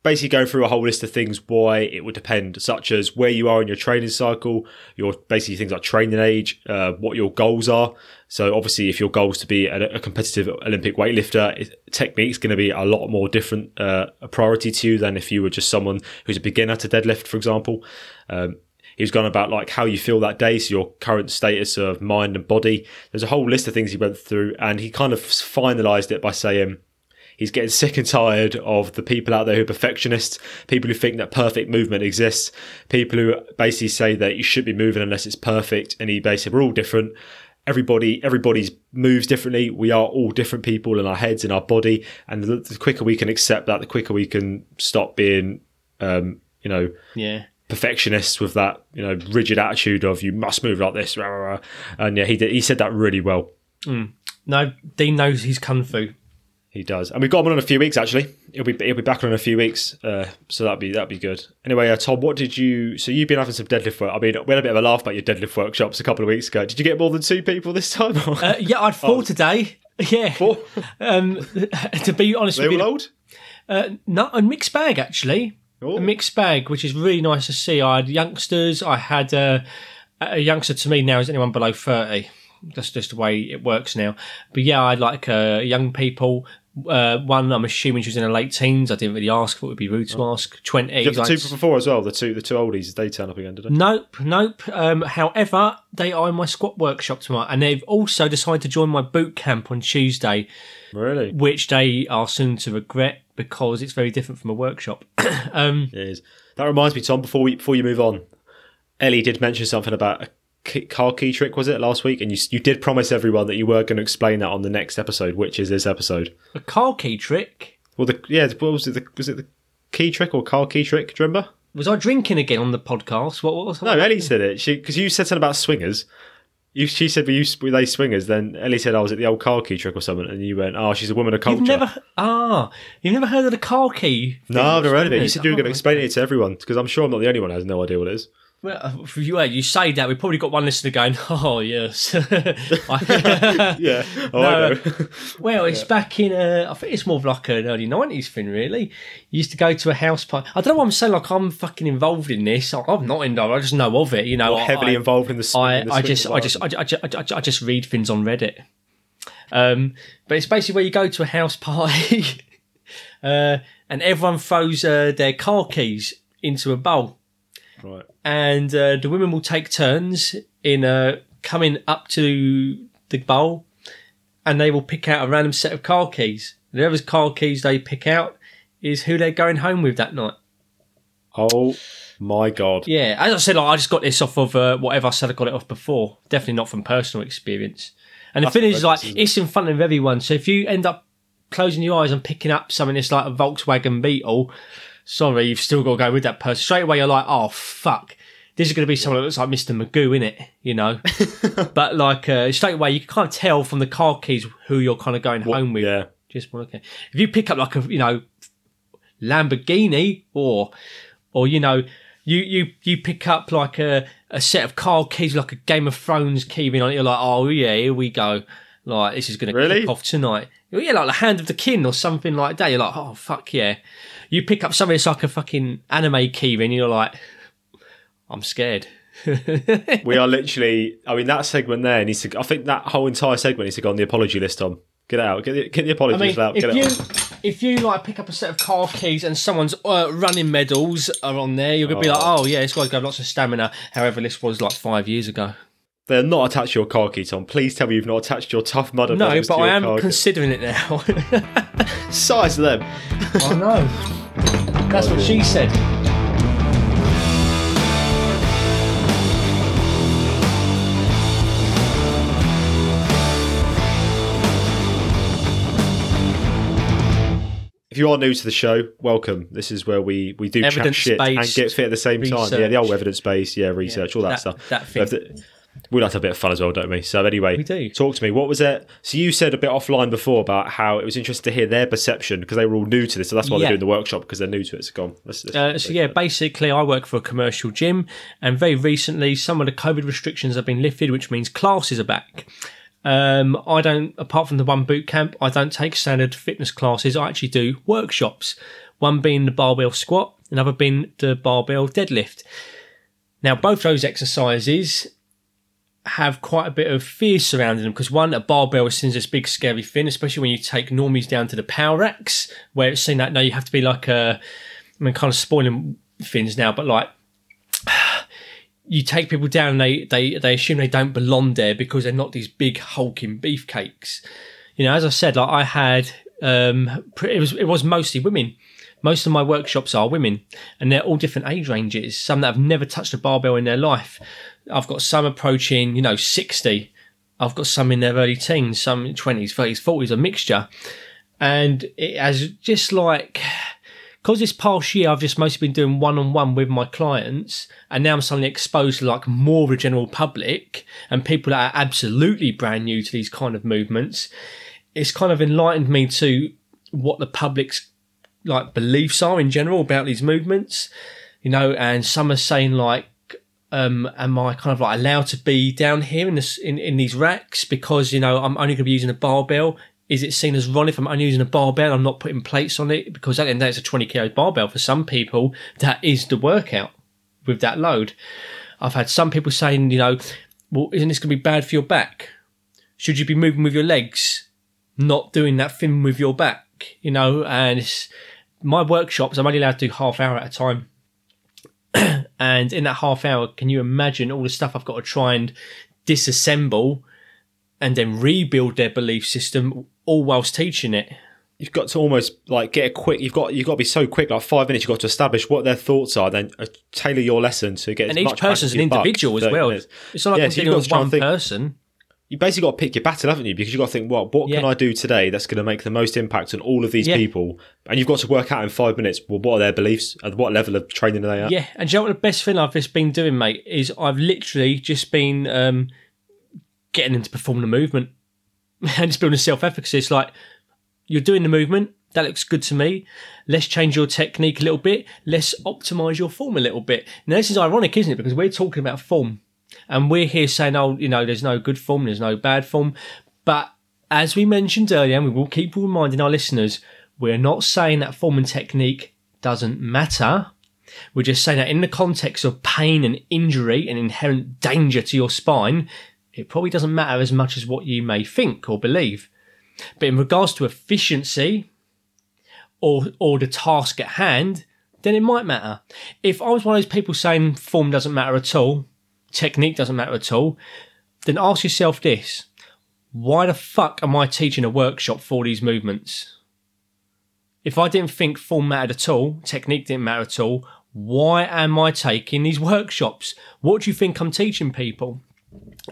[0.04, 3.30] basically going through a whole list of things why it would depend, such as where
[3.30, 7.32] you are in your training cycle, your basically things like training age, uh, what your
[7.32, 7.94] goals are.
[8.28, 12.40] So obviously, if your goal is to be a, a competitive Olympic weightlifter, it, technique's
[12.40, 15.44] going to be a lot more different uh, a priority to you than if you
[15.44, 17.86] were just someone who's a beginner to deadlift, for example.
[18.28, 18.56] Um,
[18.98, 22.36] He's gone about like how you feel that day, so your current status of mind
[22.36, 22.86] and body.
[23.12, 26.22] There's a whole list of things he went through, and he kind of finalised it
[26.22, 26.78] by saying
[27.42, 30.94] he's getting sick and tired of the people out there who are perfectionists, people who
[30.94, 32.52] think that perfect movement exists,
[32.90, 35.96] people who basically say that you should be moving unless it's perfect.
[36.00, 37.14] And he basically we're all different.
[37.68, 39.70] Everybody, everybody's moves differently.
[39.70, 43.04] We are all different people in our heads, in our body, and the, the quicker
[43.04, 45.62] we can accept that, the quicker we can stop being,
[46.00, 47.44] um, you know, Yeah.
[47.72, 51.50] Perfectionist with that you know rigid attitude of you must move like this rah, rah,
[51.54, 51.60] rah.
[51.98, 53.50] and yeah he did he said that really well
[54.46, 56.10] No, Dean knows his kung fu.
[56.70, 58.96] he does and we've got him on in a few weeks actually he'll be he'll
[58.96, 61.90] be back on in a few weeks uh, so that'd be that'd be good anyway
[61.90, 64.54] uh, Tom what did you so you've been having some deadlift work I mean we
[64.54, 66.66] had a bit of a laugh about your deadlift workshops a couple of weeks ago
[66.66, 69.78] did you get more than two people this time Uh, yeah, I'd four today.
[70.10, 70.34] Yeah.
[70.34, 70.58] Four?
[71.00, 71.36] Um,
[72.06, 73.10] to be honest they with you, old
[73.70, 75.60] uh, no, a mixed bag actually.
[75.82, 75.98] Oh.
[75.98, 77.82] A mixed bag, which is really nice to see.
[77.82, 78.84] I had youngsters.
[78.84, 79.60] I had uh,
[80.20, 80.74] a youngster.
[80.74, 82.30] To me now is anyone below thirty.
[82.76, 84.16] That's just the way it works now.
[84.54, 86.46] But yeah, I had like uh, young people.
[86.88, 88.92] Uh, one, I'm assuming she was in her late teens.
[88.92, 89.58] I didn't really ask.
[89.58, 90.62] Thought it would be rude to ask.
[90.64, 91.00] Twenty.
[91.00, 93.10] you have the like- two before as well the two the two oldies did they
[93.10, 94.62] turn up again did they Nope, nope.
[94.70, 98.90] Um, however, they are in my squat workshop tomorrow, and they've also decided to join
[98.90, 100.48] my boot camp on Tuesday,
[100.94, 105.06] really which they are soon to regret because it's very different from a workshop.
[105.54, 106.22] um, It is.
[106.56, 107.22] That reminds me, Tom.
[107.22, 108.22] Before we before you move on,
[109.00, 110.30] Ellie did mention something about a
[110.64, 111.58] key, car key trick.
[111.58, 112.22] Was it last week?
[112.22, 114.70] And you you did promise everyone that you were going to explain that on the
[114.70, 116.36] next episode, which is this episode.
[116.54, 117.80] a car key trick.
[117.98, 118.94] Well, the yeah, what was it?
[118.94, 119.48] The, was it the
[119.92, 121.16] key trick or car key trick?
[121.16, 121.50] Do you remember?
[121.74, 123.44] Was I drinking again on the podcast?
[123.44, 124.60] What, what was No, Ellie said it.
[124.60, 126.06] She because you said something about swingers.
[126.74, 129.26] You, she said, "Were you were they swingers?" Then Ellie said, "I was at the
[129.26, 131.60] old car key trick or something," and you went, "Oh, she's a woman of culture."
[131.60, 134.40] You've never ah, you've never heard of the car key?
[134.48, 135.22] no, I've never heard of it.
[135.22, 137.20] You said you were going to explain it to everyone because I'm sure I'm not
[137.20, 138.30] the only one who has no idea what it is.
[138.64, 140.08] Well, uh, you, you say that.
[140.08, 142.14] We've probably got one listener going, oh, yes.
[143.80, 145.08] Yeah, oh, No, know.
[145.40, 146.32] Well, it's back in.
[146.32, 148.92] Uh, I think it's more of like an early nineties thing, really.
[149.32, 150.48] You used to go to a house party.
[150.54, 152.72] I don't know why I'm saying like I'm fucking involved in this.
[152.74, 153.54] I'm not involved.
[153.54, 154.28] I just know of it.
[154.28, 155.52] You know, heavily I, involved in the.
[155.58, 158.12] I, in the I just, I just, I, I, just- I, I just read things
[158.12, 158.64] on Reddit.
[159.52, 159.96] Um,
[160.28, 162.26] but it's basically where you go to a house party,
[163.24, 163.58] uh,
[163.90, 167.18] and everyone throws uh, their car keys into a bowl
[167.84, 168.06] right.
[168.24, 173.66] and uh, the women will take turns in uh, coming up to the bowl,
[174.46, 176.56] and they will pick out a random set of car keys.
[176.72, 178.38] Whoever's car keys they pick out
[178.82, 180.34] is who they're going home with that night.
[181.38, 181.76] Oh
[182.20, 182.88] my god!
[182.88, 185.30] Yeah, as I said, like, I just got this off of uh, whatever I said.
[185.30, 186.18] I got it off before.
[186.30, 187.92] Definitely not from personal experience.
[188.34, 190.22] And the That's thing is, like, it's in front of everyone.
[190.22, 191.06] So if you end up
[191.50, 194.52] closing your eyes and picking up something that's like a Volkswagen Beetle,
[195.06, 196.62] sorry, you've still got to go with that person.
[196.62, 198.16] Straight away, you're like, oh fuck,
[198.56, 199.76] this is going to be someone that looks like Mr.
[199.76, 201.00] Magoo in it, you know.
[201.74, 205.16] but like uh, straight away, you can't tell from the car keys who you're kind
[205.16, 205.84] of going home with.
[205.84, 206.82] Yeah, Just one okay.
[207.14, 208.22] If you pick up like a you know
[209.22, 210.72] Lamborghini or
[211.34, 211.84] or you know
[212.24, 215.88] you you you pick up like a a set of car keys like a Game
[215.88, 218.44] of Thrones key ring on it, you're like, oh yeah, here we go.
[218.86, 219.82] Like this is going to Really?
[219.82, 220.48] kick off tonight.
[220.72, 222.70] Yeah, like the Hand of the King or something like that.
[222.70, 223.78] You're like, oh fuck yeah.
[224.32, 227.14] You pick up something that's like a fucking anime keyring, and you're like,
[228.30, 228.88] I'm scared.
[230.06, 230.98] we are literally.
[231.06, 232.40] I mean, that segment there needs to.
[232.40, 234.60] I think that whole entire segment needs to go on the apology list.
[234.60, 235.44] Tom, get out.
[235.44, 236.56] Get the, get the I mean, out.
[236.56, 239.76] Get if you if you like pick up a set of car keys and someone's
[239.84, 243.04] uh, running medals are on there, you're gonna be like, oh yeah, this guy's got
[243.04, 243.72] lots of stamina.
[243.92, 245.54] However, this was like five years ago.
[246.08, 247.46] They're not attached to your car key, Tom.
[247.46, 249.16] Please tell me you've not attached your tough mudder.
[249.16, 251.04] No, but I am considering it now.
[252.12, 252.82] Size them.
[252.82, 253.88] I know.
[254.90, 255.70] That's what she said.
[267.92, 269.50] if you are new to the show, welcome.
[269.52, 272.22] This is where we we do evidence chat shit and get fit at the same
[272.22, 272.52] research.
[272.52, 272.62] time.
[272.62, 274.70] Yeah, the old evidence base, yeah, research, yeah, all that, that, stuff.
[274.70, 275.44] That thing
[275.90, 277.02] we like to have a bit of fun as well, don't we?
[277.02, 277.90] So anyway, We do.
[277.90, 278.32] Talk to me.
[278.32, 278.88] What was it?
[279.02, 281.86] So you said a bit offline before about how it was interesting to hear their
[281.88, 283.30] perception because they were all new to this.
[283.30, 283.62] So that's why Yeah.
[283.64, 284.86] they're doing the workshop because they're new to it.
[284.86, 285.16] So go on.
[285.26, 288.06] Let's, let's- Uh, so yeah, basically, I work for a commercial gym,
[288.42, 292.06] and very recently, some of the COVID restrictions have been lifted, which means classes are
[292.06, 292.48] back.
[293.04, 297.16] Um, I don't, apart from the one boot camp, I don't take standard fitness classes.
[297.18, 298.56] I actually do workshops.
[299.00, 302.44] One being the barbell squat, another being the barbell deadlift.
[303.42, 305.08] Now, both those exercises
[306.06, 309.14] have quite a bit of fear surrounding them because one, a barbell is seen as
[309.14, 312.90] this big scary thing, especially when you take normies down to the power racks, where
[312.90, 314.40] it's seen that now you have to be like a,
[315.00, 317.10] I mean, kind of spoiling things now, but like
[318.88, 322.14] you take people down and they, they, they assume they don't belong there because they're
[322.14, 324.26] not these big hulking beefcakes.
[324.76, 326.10] You know, as I said, like I had,
[326.42, 328.56] um, it was, it was mostly women.
[329.04, 330.42] Most of my workshops are women
[330.80, 332.18] and they're all different age ranges.
[332.18, 334.20] Some that have never touched a barbell in their life.
[334.70, 336.92] I've got some approaching, you know, 60.
[337.40, 340.68] I've got some in their early teens, some in 20s, 30s, 40s, a mixture.
[341.40, 343.42] And it has just like,
[344.22, 347.68] because this past year I've just mostly been doing one on one with my clients,
[347.90, 351.74] and now I'm suddenly exposed to like more of the general public and people that
[351.74, 354.30] are absolutely brand new to these kind of movements.
[354.94, 356.54] It's kind of enlightened me to
[356.92, 357.88] what the public's
[358.46, 360.90] like beliefs are in general about these movements,
[361.42, 363.06] you know, and some are saying like,
[363.72, 366.98] um, am I kind of like allowed to be down here in this in, in
[366.98, 369.78] these racks because you know I'm only going to be using a barbell?
[370.10, 371.94] Is it seen as wrong if I'm only using a barbell?
[371.94, 373.84] I'm not putting plates on it because at the end of the day, it's a
[373.84, 374.68] 20 kilo barbell.
[374.68, 376.92] For some people, that is the workout
[377.46, 378.14] with that load.
[378.82, 380.18] I've had some people saying, you know,
[380.70, 382.30] well, isn't this going to be bad for your back?
[382.98, 384.50] Should you be moving with your legs,
[384.98, 386.98] not doing that thing with your back?
[387.02, 387.90] You know, and
[388.62, 390.90] my workshops, I'm only allowed to do half hour at a time.
[392.40, 395.34] and in that half hour, can you imagine all the stuff I've got to try
[395.36, 395.54] and
[396.06, 397.02] disassemble
[397.80, 401.12] and then rebuild their belief system all whilst teaching it?
[401.62, 403.22] you've got to almost like get a quick.
[403.22, 404.84] You've got you've got to be so quick, like five minutes.
[404.84, 408.10] You've got to establish what their thoughts are, then uh, tailor your lesson to get.
[408.10, 409.68] And each person's an bang for your buck, individual as well.
[409.70, 409.88] minutes.
[410.12, 411.76] It's not like Yeah, I'm so you've dealing got with to try and one person.
[412.32, 413.54] You basically got to pick your battle, haven't you?
[413.54, 415.84] Because you've got to think, what what can I do today that's going to make
[415.84, 417.18] the most impact on all of these Yeah.
[417.18, 417.60] people?
[417.88, 419.20] And you've got to work out in five minutes.
[419.28, 420.16] Well, what are their beliefs?
[420.24, 421.52] At what level of training are they at?
[421.52, 424.18] Yeah, and you know what the best thing I've just been doing, mate, is I've
[424.18, 425.90] literally just been um,
[426.94, 428.12] getting them to perform the movement
[428.98, 429.98] and just building self efficacy.
[429.98, 430.30] It's like
[431.08, 431.92] you're doing the movement.
[432.14, 433.06] That looks good to me.
[433.46, 435.06] Let's change your technique a little bit.
[435.26, 437.08] Let's optimize your form a little bit.
[437.28, 438.16] Now, this is ironic, isn't it?
[438.16, 439.42] Because we're talking about form
[439.88, 442.94] and we're here saying, oh, you know, there's no good form, there's no bad form.
[443.46, 443.74] But
[444.10, 446.82] as we mentioned earlier, and we will keep reminding our listeners,
[447.20, 450.48] we're not saying that form and technique doesn't matter.
[451.14, 455.18] We're just saying that in the context of pain and injury and inherent danger to
[455.18, 455.90] your spine,
[456.34, 459.30] it probably doesn't matter as much as what you may think or believe.
[460.00, 461.70] But in regards to efficiency
[462.82, 464.66] or or the task at hand,
[465.02, 465.82] then it might matter.
[466.24, 468.88] If I was one of those people saying form doesn't matter at all,
[469.32, 470.58] technique doesn't matter at all,
[471.26, 472.46] then ask yourself this.
[473.12, 476.38] Why the fuck am I teaching a workshop for these movements?
[477.64, 481.78] If I didn't think form mattered at all, technique didn't matter at all, why am
[481.80, 483.36] I taking these workshops?
[483.62, 485.22] What do you think I'm teaching people?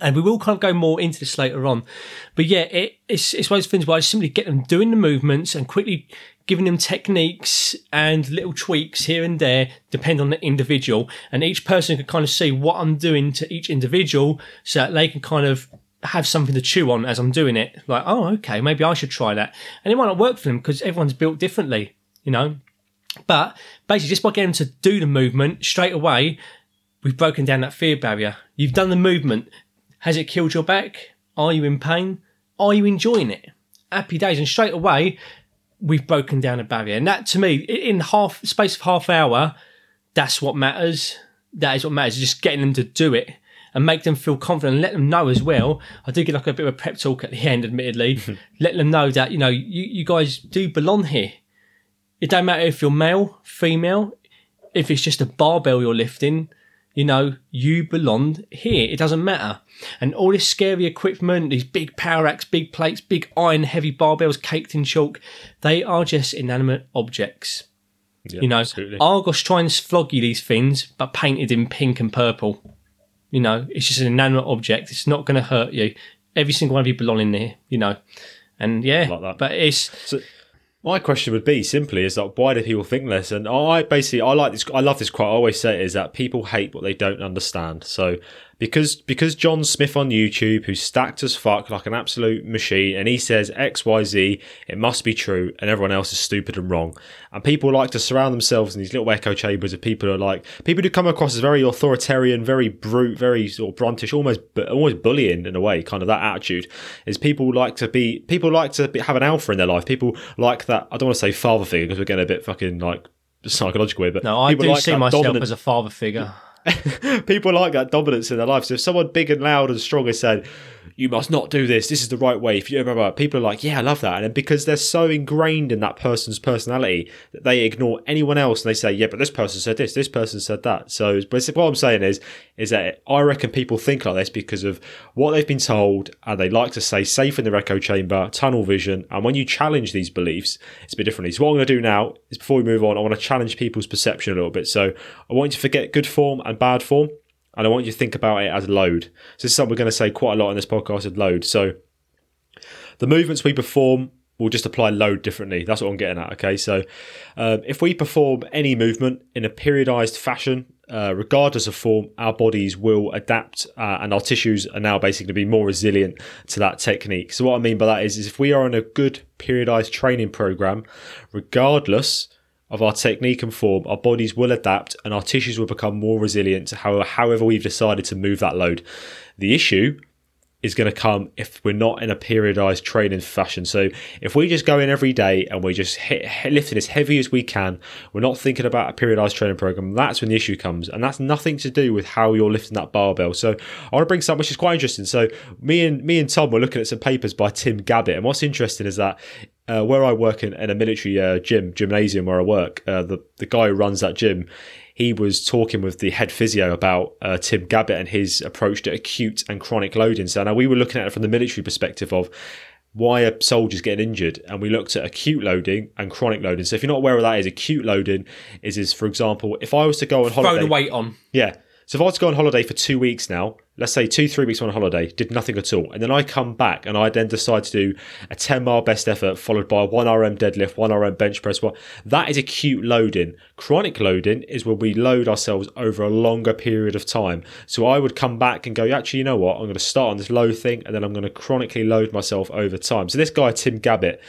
[0.02, 1.84] And we will kind of go more into this later on.
[2.36, 4.89] But yeah, it, it's, it's one of those things where I simply get them doing
[4.89, 6.08] the movements and quickly
[6.49, 11.07] giving them techniques and little tweaks here and there, depend on the individual.
[11.31, 14.93] And each person can kind of see what I'm doing to each individual so that
[14.95, 15.67] they can kind of
[16.01, 17.83] have something to chew on as I'm doing it.
[17.85, 19.53] Like, oh, okay, maybe I should try that.
[19.85, 22.55] And it might not work for them because everyone's built differently, you know?
[23.27, 23.55] But
[23.88, 26.39] basically, just by getting them to do the movement straight away,
[27.03, 28.38] we've broken down that fear barrier.
[28.55, 29.49] You've done the movement.
[29.99, 31.12] Has it killed your back?
[31.38, 32.23] Are you in pain?
[32.57, 33.49] Are you enjoying it?
[33.91, 34.39] Happy days.
[34.39, 35.19] And straight away,
[35.79, 36.95] we've broken down a barrier.
[36.95, 39.55] And that to me, in half space of half hour,
[40.13, 41.17] that's what matters.
[41.53, 42.17] That is what matters.
[42.17, 43.31] Just getting them to do it
[43.73, 45.81] and make them feel confident and let them know as well.
[46.05, 48.19] I do get like a bit of a prep talk at the end, admittedly,
[48.59, 51.33] let them know that, you know, you, you guys do belong here.
[52.19, 54.13] It don't matter if you're male, female,
[54.73, 56.49] if it's just a barbell you're lifting,
[56.93, 58.89] you know, you belong here.
[58.89, 59.62] It doesn't matter.
[60.02, 64.41] And all this scary equipment, these big power racks, big plates, big iron heavy barbells
[64.41, 65.21] caked in chalk,
[65.62, 67.63] they are just inanimate objects.
[68.30, 68.97] Yeah, You know, absolutely.
[68.99, 72.62] Argos try to flog you these things, but painted in pink and purple.
[73.32, 74.91] You know, it's just an inanimate object.
[74.91, 75.95] It's not going to hurt you.
[76.36, 77.95] Every single one of you belong in there, you know.
[78.60, 80.19] And yeah, Like but it's So-
[80.81, 83.31] My question would be simply is like why do people think this?
[83.31, 85.27] And I basically I like this I love this quote.
[85.27, 87.83] I always say it is that people hate what they don't understand.
[87.83, 88.15] So
[88.60, 93.08] because because John Smith on YouTube, who's stacked as fuck like an absolute machine, and
[93.08, 96.69] he says X Y Z, it must be true, and everyone else is stupid and
[96.69, 96.95] wrong.
[97.32, 100.17] And people like to surround themselves in these little echo chambers of people who are
[100.17, 104.41] like people who come across as very authoritarian, very brute, very sort of bruntish, almost
[104.69, 105.82] almost bullying in a way.
[105.82, 106.67] Kind of that attitude
[107.06, 109.86] is people like to be people like to be, have an alpha in their life.
[109.86, 110.88] People like that.
[110.91, 113.08] I don't want to say father figure because we're getting a bit fucking like
[113.45, 116.34] psychological here, but No, I do like see myself dominant- as a father figure.
[117.25, 118.65] people like that dominance in their life.
[118.65, 120.47] So if someone big and loud and strong has said,
[120.99, 121.88] "You must not do this.
[121.88, 124.23] This is the right way," if you remember, people are like, "Yeah, I love that,"
[124.23, 128.69] and because they're so ingrained in that person's personality that they ignore anyone else and
[128.69, 129.93] they say, "Yeah, but this person said this.
[129.93, 132.19] This person said that." So, but what I'm saying is,
[132.57, 134.81] is that I reckon people think like this because of
[135.13, 138.63] what they've been told, and they like to say safe in their echo chamber, tunnel
[138.63, 139.05] vision.
[139.09, 141.31] And when you challenge these beliefs, it's a bit differently.
[141.31, 143.19] So what I'm going to do now is before we move on, I want to
[143.19, 144.67] challenge people's perception a little bit.
[144.67, 144.93] So
[145.29, 147.09] I want you to forget good form and bad form
[147.60, 149.04] and I want you to think about it as load.
[149.04, 151.17] So this is something we're going to say quite a lot in this podcast of
[151.17, 151.43] load.
[151.43, 151.74] So
[153.00, 155.65] the movements we perform will just apply load differently.
[155.65, 156.32] That's what I'm getting at.
[156.32, 156.84] Okay, so
[157.36, 162.32] um, if we perform any movement in a periodized fashion, uh, regardless of form, our
[162.32, 166.17] bodies will adapt, uh, and our tissues are now basically to be more resilient
[166.48, 167.34] to that technique.
[167.34, 169.91] So what I mean by that is, is if we are in a good periodized
[169.91, 170.86] training program,
[171.34, 172.30] regardless
[172.69, 176.19] of our technique and form, our bodies will adapt and our tissues will become more
[176.19, 178.84] resilient to how, however we've decided to move that load.
[179.38, 179.99] The issue
[180.62, 183.63] is going to come if we're not in a periodized training fashion.
[183.63, 183.89] So
[184.22, 187.17] if we just go in every day and we're just hit, hit lifting as heavy
[187.17, 187.80] as we can,
[188.12, 189.93] we're not thinking about a periodized training program.
[189.93, 192.91] That's when the issue comes, and that's nothing to do with how you're lifting that
[192.91, 193.34] barbell.
[193.34, 195.06] So I want to bring something which is quite interesting.
[195.06, 195.28] So
[195.62, 198.43] me and me and Tom were looking at some papers by Tim Gabbett, and what's
[198.43, 199.19] interesting is that.
[199.67, 203.04] Uh, where I work in, in a military uh, gym, gymnasium where I work, uh,
[203.04, 204.48] the, the guy who runs that gym,
[204.99, 208.91] he was talking with the head physio about uh, Tim Gabbett and his approach to
[208.91, 210.27] acute and chronic loading.
[210.27, 212.29] So now we were looking at it from the military perspective of
[212.91, 214.41] why are soldiers getting injured?
[214.45, 216.65] And we looked at acute loading and chronic loading.
[216.65, 218.25] So if you're not aware of that, is acute loading
[218.62, 221.15] is is for example, if I was to go on Throw the weight on.
[221.31, 221.55] yeah.
[221.89, 224.28] So if I was to go on holiday for two weeks now, let's say two,
[224.28, 227.10] three weeks on holiday, did nothing at all, and then I come back and I
[227.10, 227.99] then decide to do
[228.30, 231.75] a 10 mile best effort followed by 1 RM deadlift, 1 RM bench press, what
[232.06, 233.34] that is acute loading.
[233.56, 237.41] Chronic loading is when we load ourselves over a longer period of time.
[237.65, 239.56] So I would come back and go, actually, you know what?
[239.56, 242.13] I'm going to start on this low thing and then I'm going to chronically load
[242.13, 243.10] myself over time.
[243.10, 244.19] So this guy, Tim Gabbett,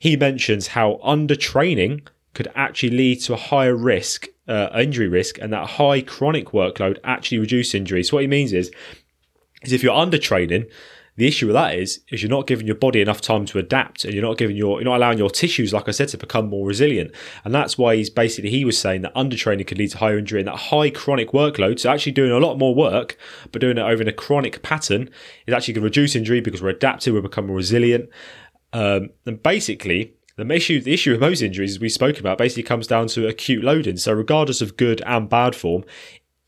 [0.00, 5.38] he mentions how under training could actually lead to a higher risk, uh, injury risk,
[5.38, 8.10] and that high chronic workload actually reduce injuries.
[8.10, 8.70] So what he means is,
[9.62, 10.66] is if you're under training,
[11.16, 14.04] the issue with that is, is you're not giving your body enough time to adapt,
[14.04, 16.48] and you're not giving your, you're not allowing your tissues, like I said, to become
[16.48, 17.12] more resilient.
[17.44, 20.18] And that's why he's basically he was saying that under training could lead to higher
[20.18, 23.16] injury, and that high chronic workload, so actually doing a lot more work,
[23.52, 25.08] but doing it over in a chronic pattern,
[25.46, 28.10] is actually going to reduce injury because we're adaptive, we're becoming resilient.
[28.72, 32.62] Um, and basically, the issue, the issue of most injuries, as we spoke about, basically
[32.64, 33.96] comes down to acute loading.
[33.96, 35.84] So, regardless of good and bad form,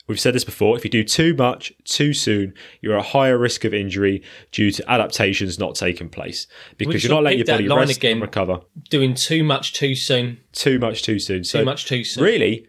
[0.08, 3.38] we've said this before: if you do too much too soon, you're at a higher
[3.38, 4.22] risk of injury
[4.52, 6.46] due to adaptations not taking place
[6.78, 8.12] because you're not letting your body rest again.
[8.12, 10.38] and recover Doing too much too soon.
[10.52, 11.44] too much too soon.
[11.44, 12.24] So, Too much too soon.
[12.24, 12.66] really,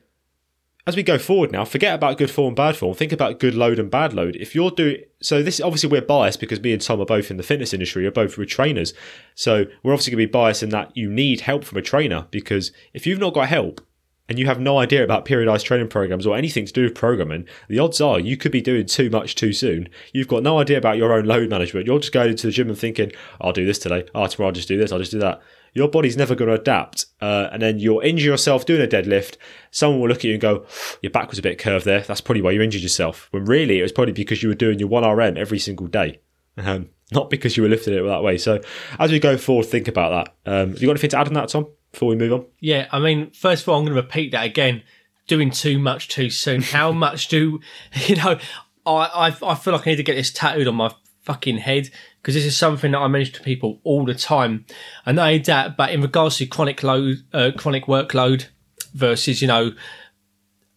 [0.87, 2.95] as we go forward now, forget about good form, bad form.
[2.95, 4.37] Think about good load and bad load.
[4.37, 7.35] If you're doing so, this obviously we're biased because me and Tom are both in
[7.35, 8.03] the fitness industry.
[8.03, 8.93] We're both we're trainers,
[9.35, 12.27] so we're obviously going to be biased in that you need help from a trainer
[12.31, 13.81] because if you've not got help
[14.29, 17.45] and you have no idea about periodized training programs or anything to do with programming,
[17.67, 19.89] the odds are you could be doing too much too soon.
[20.13, 21.85] You've got no idea about your own load management.
[21.85, 24.05] You're just going into the gym and thinking, "I'll do this today.
[24.15, 24.93] Oh, tomorrow I'll just do this.
[24.93, 25.41] I'll just do that."
[25.77, 29.37] Your body's never going to adapt, uh, and then you'll injure yourself doing a deadlift.
[29.69, 30.65] Someone will look at you and go,
[31.03, 32.01] "Your back was a bit curved there.
[32.01, 34.79] That's probably why you injured yourself." When really it was probably because you were doing
[34.79, 36.19] your one RM every single day,
[36.57, 38.39] um, not because you were lifting it that way.
[38.39, 38.59] So
[38.97, 40.51] as we go forward, think about that.
[40.51, 41.67] Um, have you got anything to add on that, Tom?
[41.91, 44.45] Before we move on, Yeah, I mean, first of all, I'm going to repeat that
[44.45, 44.83] again.
[45.27, 46.61] Doing too much too soon.
[46.61, 47.59] How much do
[48.07, 48.39] you know?
[48.85, 51.89] I I, I feel like I need to get this tattooed on my fucking head
[52.27, 54.65] because this is something that I mention to people all the time.
[55.05, 58.47] And not only that, but in regards to chronic load, uh, chronic workload
[58.93, 59.71] versus you know,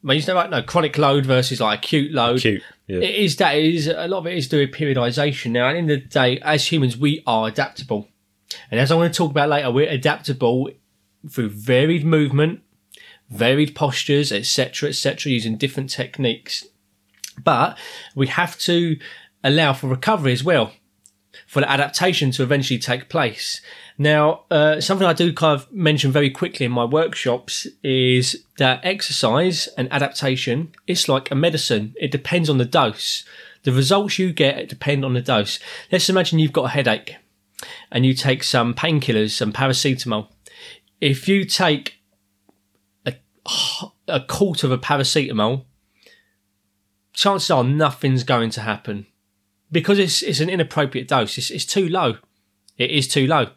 [0.09, 2.43] I you know, like no chronic load versus like acute load.
[2.43, 2.63] cute.
[2.87, 2.99] Yeah.
[2.99, 5.51] It is that it is a lot of it is to do with periodization.
[5.51, 8.07] Now, at the end of the day, as humans, we are adaptable,
[8.71, 10.71] and as I'm going to talk about later, we're adaptable
[11.29, 12.61] through varied movement,
[13.29, 16.65] varied postures, etc., etc., using different techniques.
[17.43, 17.77] But
[18.15, 19.01] we have to
[19.43, 20.75] allow for recovery as well,
[21.51, 23.61] for the adaptation to eventually take place.
[23.99, 28.79] Now, uh, something I do kind of mention very quickly in my workshops is that
[28.85, 31.97] exercise and adaptation is like a medicine.
[31.99, 33.25] It depends on the dose.
[33.65, 35.59] The results you get depend on the dose.
[35.91, 37.17] Let's imagine you've got a headache
[37.91, 40.29] and you take some painkillers, some paracetamol.
[41.01, 41.97] If you take
[43.05, 43.15] a,
[44.07, 45.65] a quarter of a paracetamol,
[47.13, 49.09] chances are nothing's going to happen
[49.73, 51.39] because it's, it's an inappropriate dose.
[51.39, 52.17] It's, it's too low.
[52.77, 53.49] It is too low.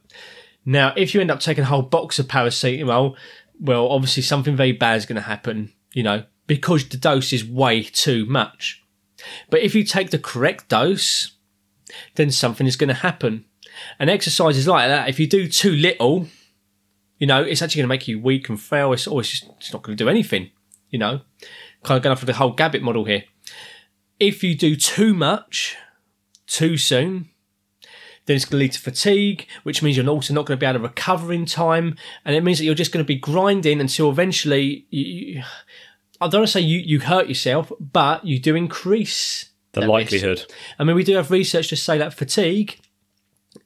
[0.66, 3.16] Now, if you end up taking a whole box of paracetamol,
[3.60, 7.46] well, obviously something very bad is going to happen, you know, because the dose is
[7.46, 8.84] way too much.
[9.50, 11.34] But if you take the correct dose,
[12.16, 13.46] then something is going to happen.
[14.00, 15.10] And exercise is like that.
[15.10, 16.28] If you do too little,
[17.18, 18.94] you know, it's actually going to make you weak and frail.
[18.94, 20.52] It's, always just it's not going to do anything,
[20.90, 21.22] you know.
[21.84, 23.24] Kind of going off of the whole Gabbett model here.
[24.20, 25.76] If you do too much,
[26.48, 27.30] too soon,
[28.26, 30.66] then it's going to lead to fatigue, which means you're also not going to be
[30.66, 31.96] able to recover in time.
[32.24, 35.44] And it means that you're just going to be grinding until eventually you,
[36.22, 40.40] I don't want to say you, you hurt yourself, but you do increase The likelihood.
[40.40, 40.52] risk.
[40.80, 42.80] I mean, we do have research to say that fatigue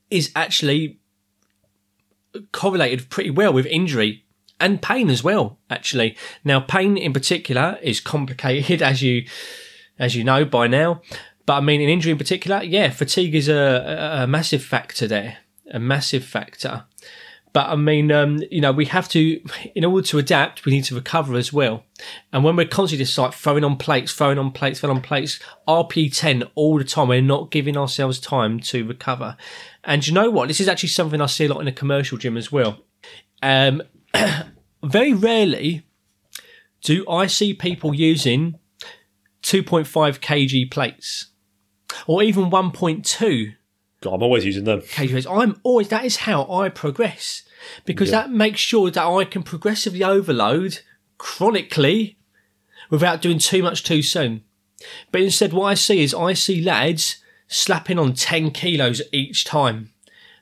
[0.10, 1.00] is actually
[2.52, 4.24] correlated pretty well with injury
[4.60, 6.18] and pain as well, actually.
[6.44, 9.26] Now, pain in particular is complicated, as you
[10.00, 11.02] as you know by now.
[11.48, 15.08] But I mean, in injury in particular, yeah, fatigue is a, a, a massive factor
[15.08, 15.38] there,
[15.72, 16.84] a massive factor.
[17.54, 19.42] But I mean, um, you know, we have to,
[19.74, 21.86] in order to adapt, we need to recover as well.
[22.34, 25.40] And when we're constantly just like throwing on plates, throwing on plates, throwing on plates,
[25.68, 29.38] RP10 all the time, we're not giving ourselves time to recover.
[29.86, 30.50] And you know what?
[30.50, 32.78] This is actually something I see a lot in a commercial gym as well.
[33.42, 33.82] Um,
[34.84, 35.84] very rarely
[36.82, 38.60] do I see people using
[39.44, 41.28] 2.5 kg plates
[42.06, 43.54] or even 1.2
[44.02, 44.84] God, I'm always using them.
[45.28, 47.41] I'm always, that is how I progress
[47.84, 48.21] because Yeah.
[48.21, 50.80] that makes sure that I can progressively overload
[51.17, 52.17] chronically
[52.91, 54.43] without doing too much too soon.
[55.12, 59.91] But instead, what I see is I see lads slapping on 10 kilos each time.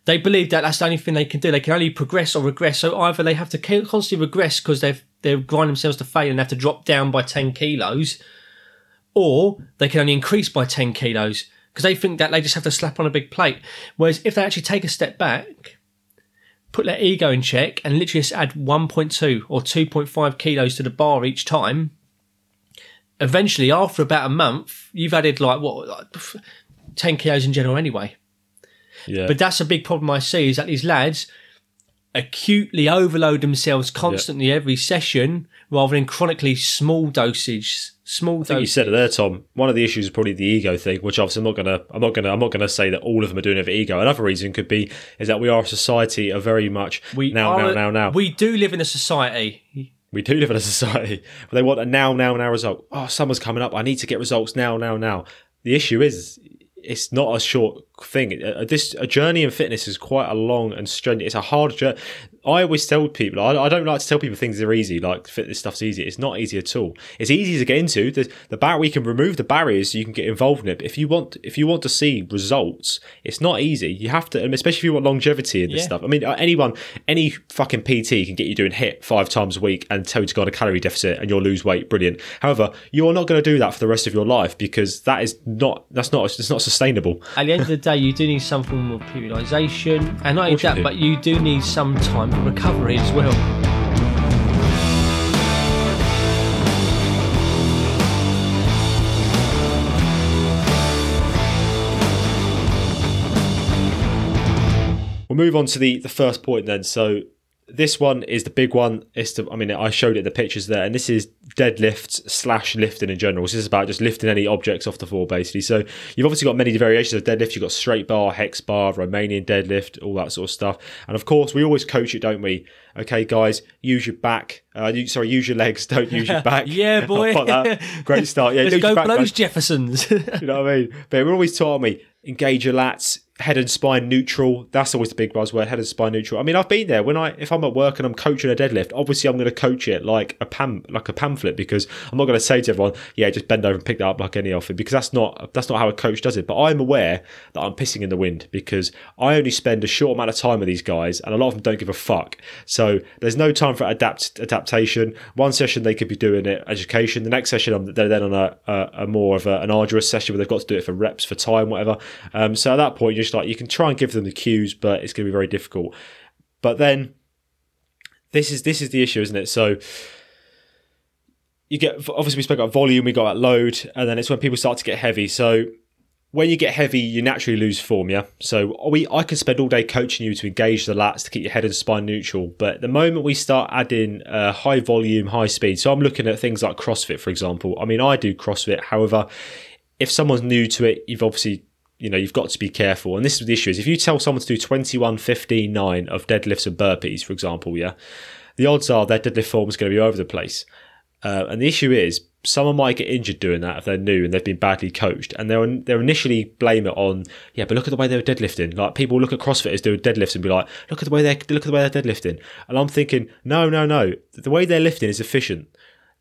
[0.04, 1.50] They believe that that's the only thing they can do.
[1.52, 2.80] They can only progress or regress.
[2.80, 6.38] So either they have to constantly regress because they've they've grind themselves to fail and
[6.38, 8.22] have to drop down by 10 kilos,
[9.16, 12.64] or they can only increase by 10 kilos because they think that they just have
[12.64, 13.58] to slap on a big plate.
[13.98, 15.78] Whereas if they actually take a step back,
[16.72, 20.90] put their ego in check, and literally just add 1.2 or 2.5 kilos to the
[20.90, 21.92] bar each time,
[23.20, 26.08] eventually, after about a month, you've added like what, like
[26.96, 28.16] 10 kilos in general anyway.
[29.08, 29.28] Yeah.
[29.28, 31.28] But that's a big problem I see is that these lads
[32.14, 37.92] acutely overload themselves constantly every session rather than chronically small dosage.
[38.08, 39.46] Small I think you said it there, Tom.
[39.56, 42.02] One of the issues is probably the ego thing, which obviously I'm not gonna, I'm
[42.02, 44.00] not gonna, I'm not gonna say that all of them are doing it for ego.
[44.00, 47.54] Another reason could be is that we are a society of very much We now,
[47.54, 48.10] are now, now, now.
[48.12, 49.64] We do live in a society.
[50.12, 52.86] We do live in a society they want a now, now, now result.
[52.92, 53.74] Oh, summer's coming up.
[53.74, 55.26] I need to get results now, now, now.
[55.64, 56.40] The issue is,
[56.76, 58.42] it's not a short thing.
[58.44, 61.28] Uh, This a journey in fitness is quite a long and strenuous.
[61.28, 61.98] It's a hard journey.
[62.46, 65.28] I always tell people, I, I don't like to tell people things are easy, like
[65.28, 66.04] fitness stuff's easy.
[66.04, 66.96] It's not easy at all.
[67.18, 68.12] It's easy to get into.
[68.12, 70.78] The, the bar we can remove the barriers so you can get involved in it.
[70.78, 73.92] But if you want, if you want to see results, it's not easy.
[73.92, 75.86] You have to, especially if you want longevity in this Yeah.
[75.86, 76.04] stuff.
[76.04, 76.74] I mean, uh, anyone,
[77.08, 80.28] any fucking PT can get you doing HIIT five times a week and tell you
[80.28, 81.90] to go on a calorie deficit and you'll lose weight.
[81.90, 82.22] Brilliant.
[82.42, 85.24] However, you're not going to do that for the rest of your life because that
[85.24, 87.24] is not, that's not, it's not sustainable.
[87.38, 90.50] At the end of the day, you do need some form of periodisation, and not
[90.50, 90.84] only that, do.
[90.84, 93.32] but you do need some time for recovery as well.
[105.30, 106.84] We'll move on to the, the first point then.
[106.84, 107.22] So
[107.68, 109.04] this one is the big one.
[109.16, 112.76] It's the, I mean, I showed it the pictures there, and this is deadlifts slash
[112.76, 113.48] lifting in general.
[113.48, 115.62] So this is about just lifting any objects off the floor, basically.
[115.62, 115.84] So
[116.16, 117.56] you've obviously got many variations of deadlift.
[117.56, 120.78] You've got straight bar, hex bar, Romanian deadlift, all that sort of stuff.
[121.08, 122.68] And of course, we always coach it, don't we?
[122.98, 124.64] Okay, guys, use your back.
[124.76, 125.86] Uh, sorry, use your legs.
[125.88, 126.66] Don't use your back.
[126.76, 127.34] Yeah, boy.
[128.04, 128.56] Great start.
[128.56, 129.32] Yeah, Let's go back, those guys.
[129.32, 130.10] Jeffersons.
[130.12, 130.96] You know what I mean?
[131.10, 134.68] But we're always taught me engage your lats, head and spine neutral.
[134.72, 136.40] That's always the big buzzword, head and spine neutral.
[136.40, 138.56] I mean, I've been there when I if I'm at work and I'm coaching a
[138.56, 138.92] deadlift.
[138.96, 142.26] Obviously, I'm going to coach it like a pam like a pamphlet because I'm not
[142.26, 144.54] going to say to everyone, yeah, just bend over and pick that up like any
[144.54, 146.48] of it because that's not that's not how a coach does it.
[146.48, 147.24] But I'm aware
[147.54, 150.60] that I'm pissing in the wind because I only spend a short amount of time
[150.60, 152.38] with these guys, and a lot of them don't give a fuck.
[152.66, 155.14] So there's no time for adapt adaptation.
[155.36, 157.24] One session they could be doing it education.
[157.24, 160.10] The next session um, they're then on a, a, a more of a, an arduous
[160.10, 161.98] session where they've got to do it for reps, for time, whatever.
[162.34, 164.74] Um, so at that point, you're like you can try and give them the cues,
[164.74, 165.94] but it's going to be very difficult.
[166.62, 167.14] But then
[168.32, 169.48] this is this is the issue, isn't it?
[169.48, 169.78] So
[171.70, 174.40] you get obviously we spoke about volume, we got about load, and then it's when
[174.40, 175.28] people start to get heavy.
[175.28, 175.66] So
[176.32, 178.26] when you get heavy, you naturally lose form, yeah.
[178.42, 181.44] So we, I can spend all day coaching you to engage the lats to keep
[181.44, 182.48] your head and spine neutral.
[182.48, 186.38] But the moment we start adding uh, high volume, high speed, so I'm looking at
[186.38, 187.78] things like CrossFit, for example.
[187.80, 188.84] I mean, I do CrossFit.
[188.84, 189.28] However,
[189.98, 191.64] if someone's new to it, you've obviously
[191.98, 193.16] you know you've got to be careful.
[193.16, 196.10] And this is the issue: is if you tell someone to do 21, 15, 9
[196.10, 197.94] of deadlifts and burpees, for example, yeah,
[198.58, 200.66] the odds are their deadlift form is going to be over the place.
[201.24, 204.34] Uh, and the issue is, someone might get injured doing that if they're new and
[204.34, 207.24] they've been badly coached, and they'll they'll initially blame it on,
[207.54, 208.78] yeah, but look at the way they were deadlifting.
[208.78, 211.34] Like people look at CrossFitters doing deadlifts and be like, look at the way they
[211.50, 214.80] look at the way they're deadlifting, and I'm thinking, no, no, no, the way they're
[214.80, 215.68] lifting is efficient.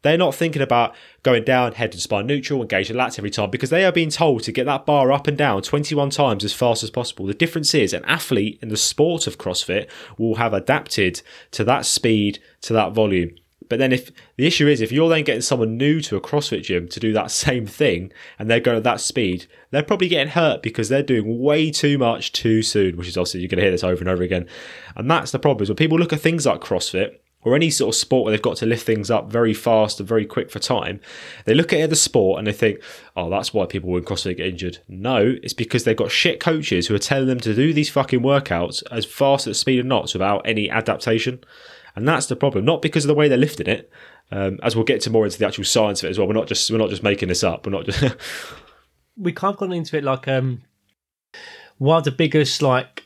[0.05, 3.49] They're not thinking about going down, head and spine neutral, engage the lats every time
[3.49, 6.53] because they are being told to get that bar up and down 21 times as
[6.53, 7.25] fast as possible.
[7.25, 9.89] The difference is an athlete in the sport of CrossFit
[10.19, 13.35] will have adapted to that speed, to that volume.
[13.71, 16.65] But then if the issue is if you're then getting someone new to a CrossFit
[16.65, 20.33] gym to do that same thing and they're going at that speed, they're probably getting
[20.33, 23.63] hurt because they're doing way too much too soon, which is obviously you're going to
[23.63, 24.47] hear this over and over again.
[24.97, 27.95] And that's the problem is when people look at things like CrossFit or any sort
[27.95, 30.59] of sport where they've got to lift things up very fast and very quick for
[30.59, 31.01] time,
[31.45, 32.83] they look at the sport and they think,
[33.17, 34.79] oh, that's why people in CrossFit get injured.
[34.89, 38.21] No, it's because they've got shit coaches who are telling them to do these fucking
[38.21, 41.45] workouts as fast the speed of knots without any adaptation.
[41.95, 43.91] And that's the problem, not because of the way they're lifting it.
[44.31, 46.27] Um, as we'll get to more into the actual science of it as well.
[46.27, 47.67] We're not just we're not just making this up.
[47.67, 48.17] We're not just.
[49.17, 50.63] we kind of gone into it like um,
[51.79, 53.05] one of the biggest like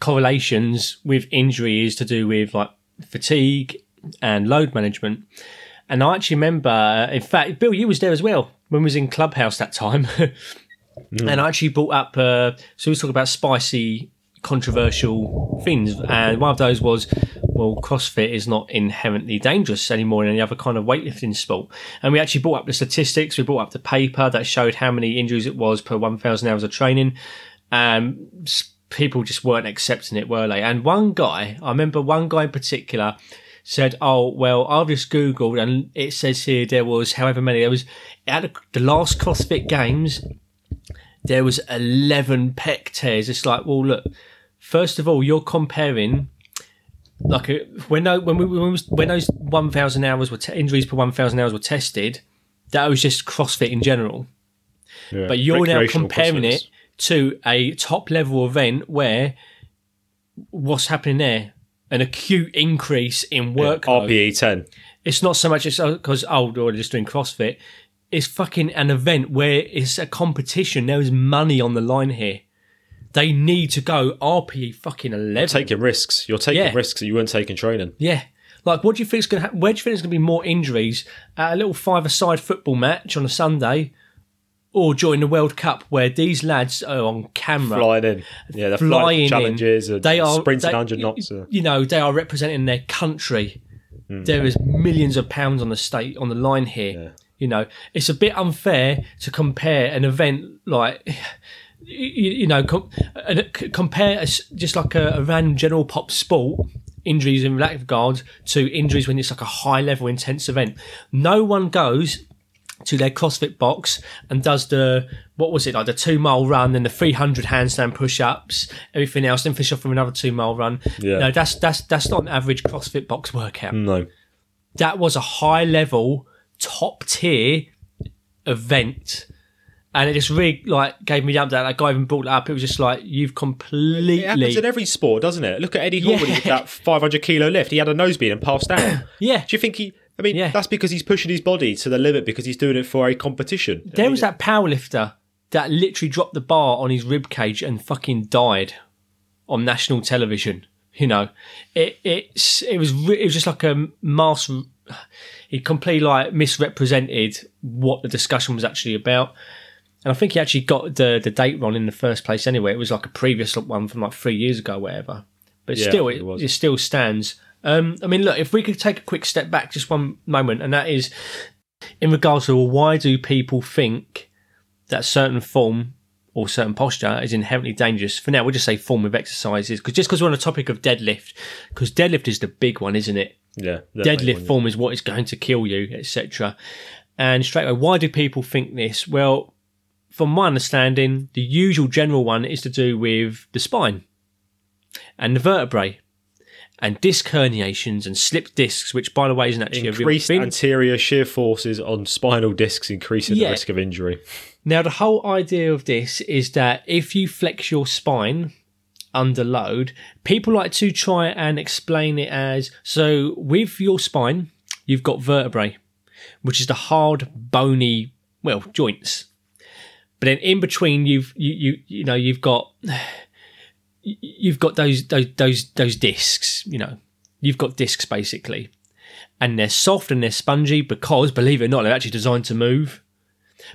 [0.00, 2.70] correlations with injury is to do with like
[3.06, 3.82] fatigue
[4.22, 5.24] and load management.
[5.88, 8.96] And I actually remember, in fact, Bill, you was there as well when we was
[8.96, 10.04] in Clubhouse that time.
[10.04, 10.34] mm.
[11.28, 14.10] And I actually brought up, uh, so we was talking about spicy,
[14.42, 15.98] controversial things.
[16.08, 17.06] And one of those was,
[17.42, 21.68] well, CrossFit is not inherently dangerous anymore in any other kind of weightlifting sport.
[22.02, 23.38] And we actually brought up the statistics.
[23.38, 26.62] We brought up the paper that showed how many injuries it was per 1,000 hours
[26.62, 27.16] of training.
[27.72, 28.28] Um,
[28.90, 30.62] people just weren't accepting it, were they?
[30.62, 33.16] And one guy, I remember one guy in particular
[33.62, 37.70] said, "Oh well, I've just googled and it says here there was however many there
[37.70, 37.84] was
[38.26, 40.24] at the last CrossFit Games,
[41.24, 43.28] there was eleven pec tears.
[43.28, 44.04] It's like, well, look,
[44.58, 46.28] first of all, you're comparing."
[47.20, 50.96] Like a, when when we when, when those one thousand hours were te- injuries per
[50.96, 52.20] one thousand hours were tested,
[52.70, 54.28] that was just CrossFit in general.
[55.10, 56.68] Yeah, but you're now comparing it
[56.98, 59.34] to a top level event where
[60.50, 61.52] what's happening there?
[61.90, 63.86] An acute increase in work.
[63.86, 64.66] Yeah, RPE 10.
[65.04, 67.56] It's not so much because, oh, they're just doing CrossFit.
[68.10, 70.86] It's fucking an event where it's a competition.
[70.86, 72.40] There is money on the line here.
[73.12, 75.36] They need to go RPE fucking 11.
[75.36, 76.28] You're taking risks.
[76.28, 76.72] You're taking yeah.
[76.74, 77.94] risks that you weren't taking training.
[77.98, 78.24] Yeah.
[78.64, 79.48] Like, what do you think is going to?
[79.48, 82.40] Ha- where do you think there's going to be more injuries at a little five-a-side
[82.40, 83.94] football match on a Sunday,
[84.78, 88.78] or during the World Cup where these lads are on camera flying in, yeah, they're
[88.78, 90.00] flying, challenges, in.
[90.02, 91.30] they are sprinting hundred knots.
[91.48, 93.60] You know, they are representing their country.
[94.08, 94.24] Mm.
[94.24, 97.02] There is millions of pounds on the state on the line here.
[97.02, 97.08] Yeah.
[97.38, 101.08] You know, it's a bit unfair to compare an event like.
[101.80, 102.90] You, you know, com-
[103.72, 106.68] compare a, just like a, a random general pop sport
[107.04, 110.76] injuries in that regard to injuries when it's like a high level intense event.
[111.12, 112.24] No one goes
[112.88, 116.74] to their CrossFit box and does the what was it like the two mile run
[116.74, 120.32] and the three hundred handstand push ups, everything else, then finish off with another two
[120.32, 120.80] mile run.
[120.98, 121.18] Yeah.
[121.18, 123.74] No, that's that's that's not an average CrossFit box workout.
[123.74, 124.06] No,
[124.76, 126.26] that was a high level,
[126.58, 127.64] top tier
[128.46, 129.26] event.
[129.94, 132.48] And it just really like gave me up that that guy even brought it up.
[132.48, 134.20] It was just like you've completely.
[134.20, 135.60] It happens in every sport, doesn't it?
[135.60, 136.20] Look at Eddie Hall yeah.
[136.20, 137.70] with that 500 kilo lift.
[137.70, 139.02] He had a nosebleed and passed out.
[139.20, 139.44] yeah.
[139.46, 139.92] Do you think he?
[140.18, 140.50] I mean, yeah.
[140.50, 143.14] that's because he's pushing his body to the limit because he's doing it for a
[143.14, 143.82] competition.
[143.84, 145.14] There I mean, was that powerlifter
[145.50, 148.74] that literally dropped the bar on his rib cage and fucking died
[149.48, 150.66] on national television.
[150.94, 151.28] You know,
[151.74, 154.50] it it's it was it was just like a mass.
[155.48, 159.34] He completely like misrepresented what the discussion was actually about.
[160.04, 162.72] And I think he actually got the the date wrong in the first place anyway.
[162.72, 165.24] It was like a previous one from like three years ago, whatever.
[165.66, 168.78] But yeah, still, it, it, it still stands um, I mean, look, if we could
[168.78, 171.12] take a quick step back just one moment, and that is
[172.00, 174.30] in regards to well, why do people think
[174.88, 175.94] that certain form
[176.34, 178.18] or certain posture is inherently dangerous?
[178.18, 180.68] For now, we'll just say form of exercises, because just because we're on the topic
[180.68, 181.34] of deadlift,
[181.70, 183.36] because deadlift is the big one, isn't it?
[183.56, 183.80] Yeah.
[183.96, 186.56] Deadlift one, form is what is going to kill you, etc.
[187.16, 189.08] And straight away, why do people think this?
[189.08, 189.54] Well,
[190.10, 194.04] from my understanding, the usual general one is to do with the spine
[195.18, 196.00] and the vertebrae
[196.80, 200.40] and disc herniations and slipped discs, which, by the way, isn't actually Increased a real
[200.40, 200.42] thing.
[200.46, 203.48] anterior shear forces on spinal discs, increasing Yeah.
[203.48, 204.20] the risk of injury.
[204.64, 208.52] Now, the whole idea of this is that if you flex your spine
[209.14, 209.92] under load,
[210.24, 214.50] people like to try and explain it as so with your spine,
[214.86, 215.76] you've got vertebrae,
[216.42, 218.12] which is the hard, bony,
[218.42, 219.24] well, joints.
[220.20, 222.72] But then in between, you've you you you know you've got
[224.20, 226.66] you've got those those those those discs.
[226.66, 226.98] You know,
[227.40, 228.70] you've got discs basically,
[229.40, 232.54] and they're soft and they're spongy because, believe it or not, they're actually designed to
[232.54, 233.02] move.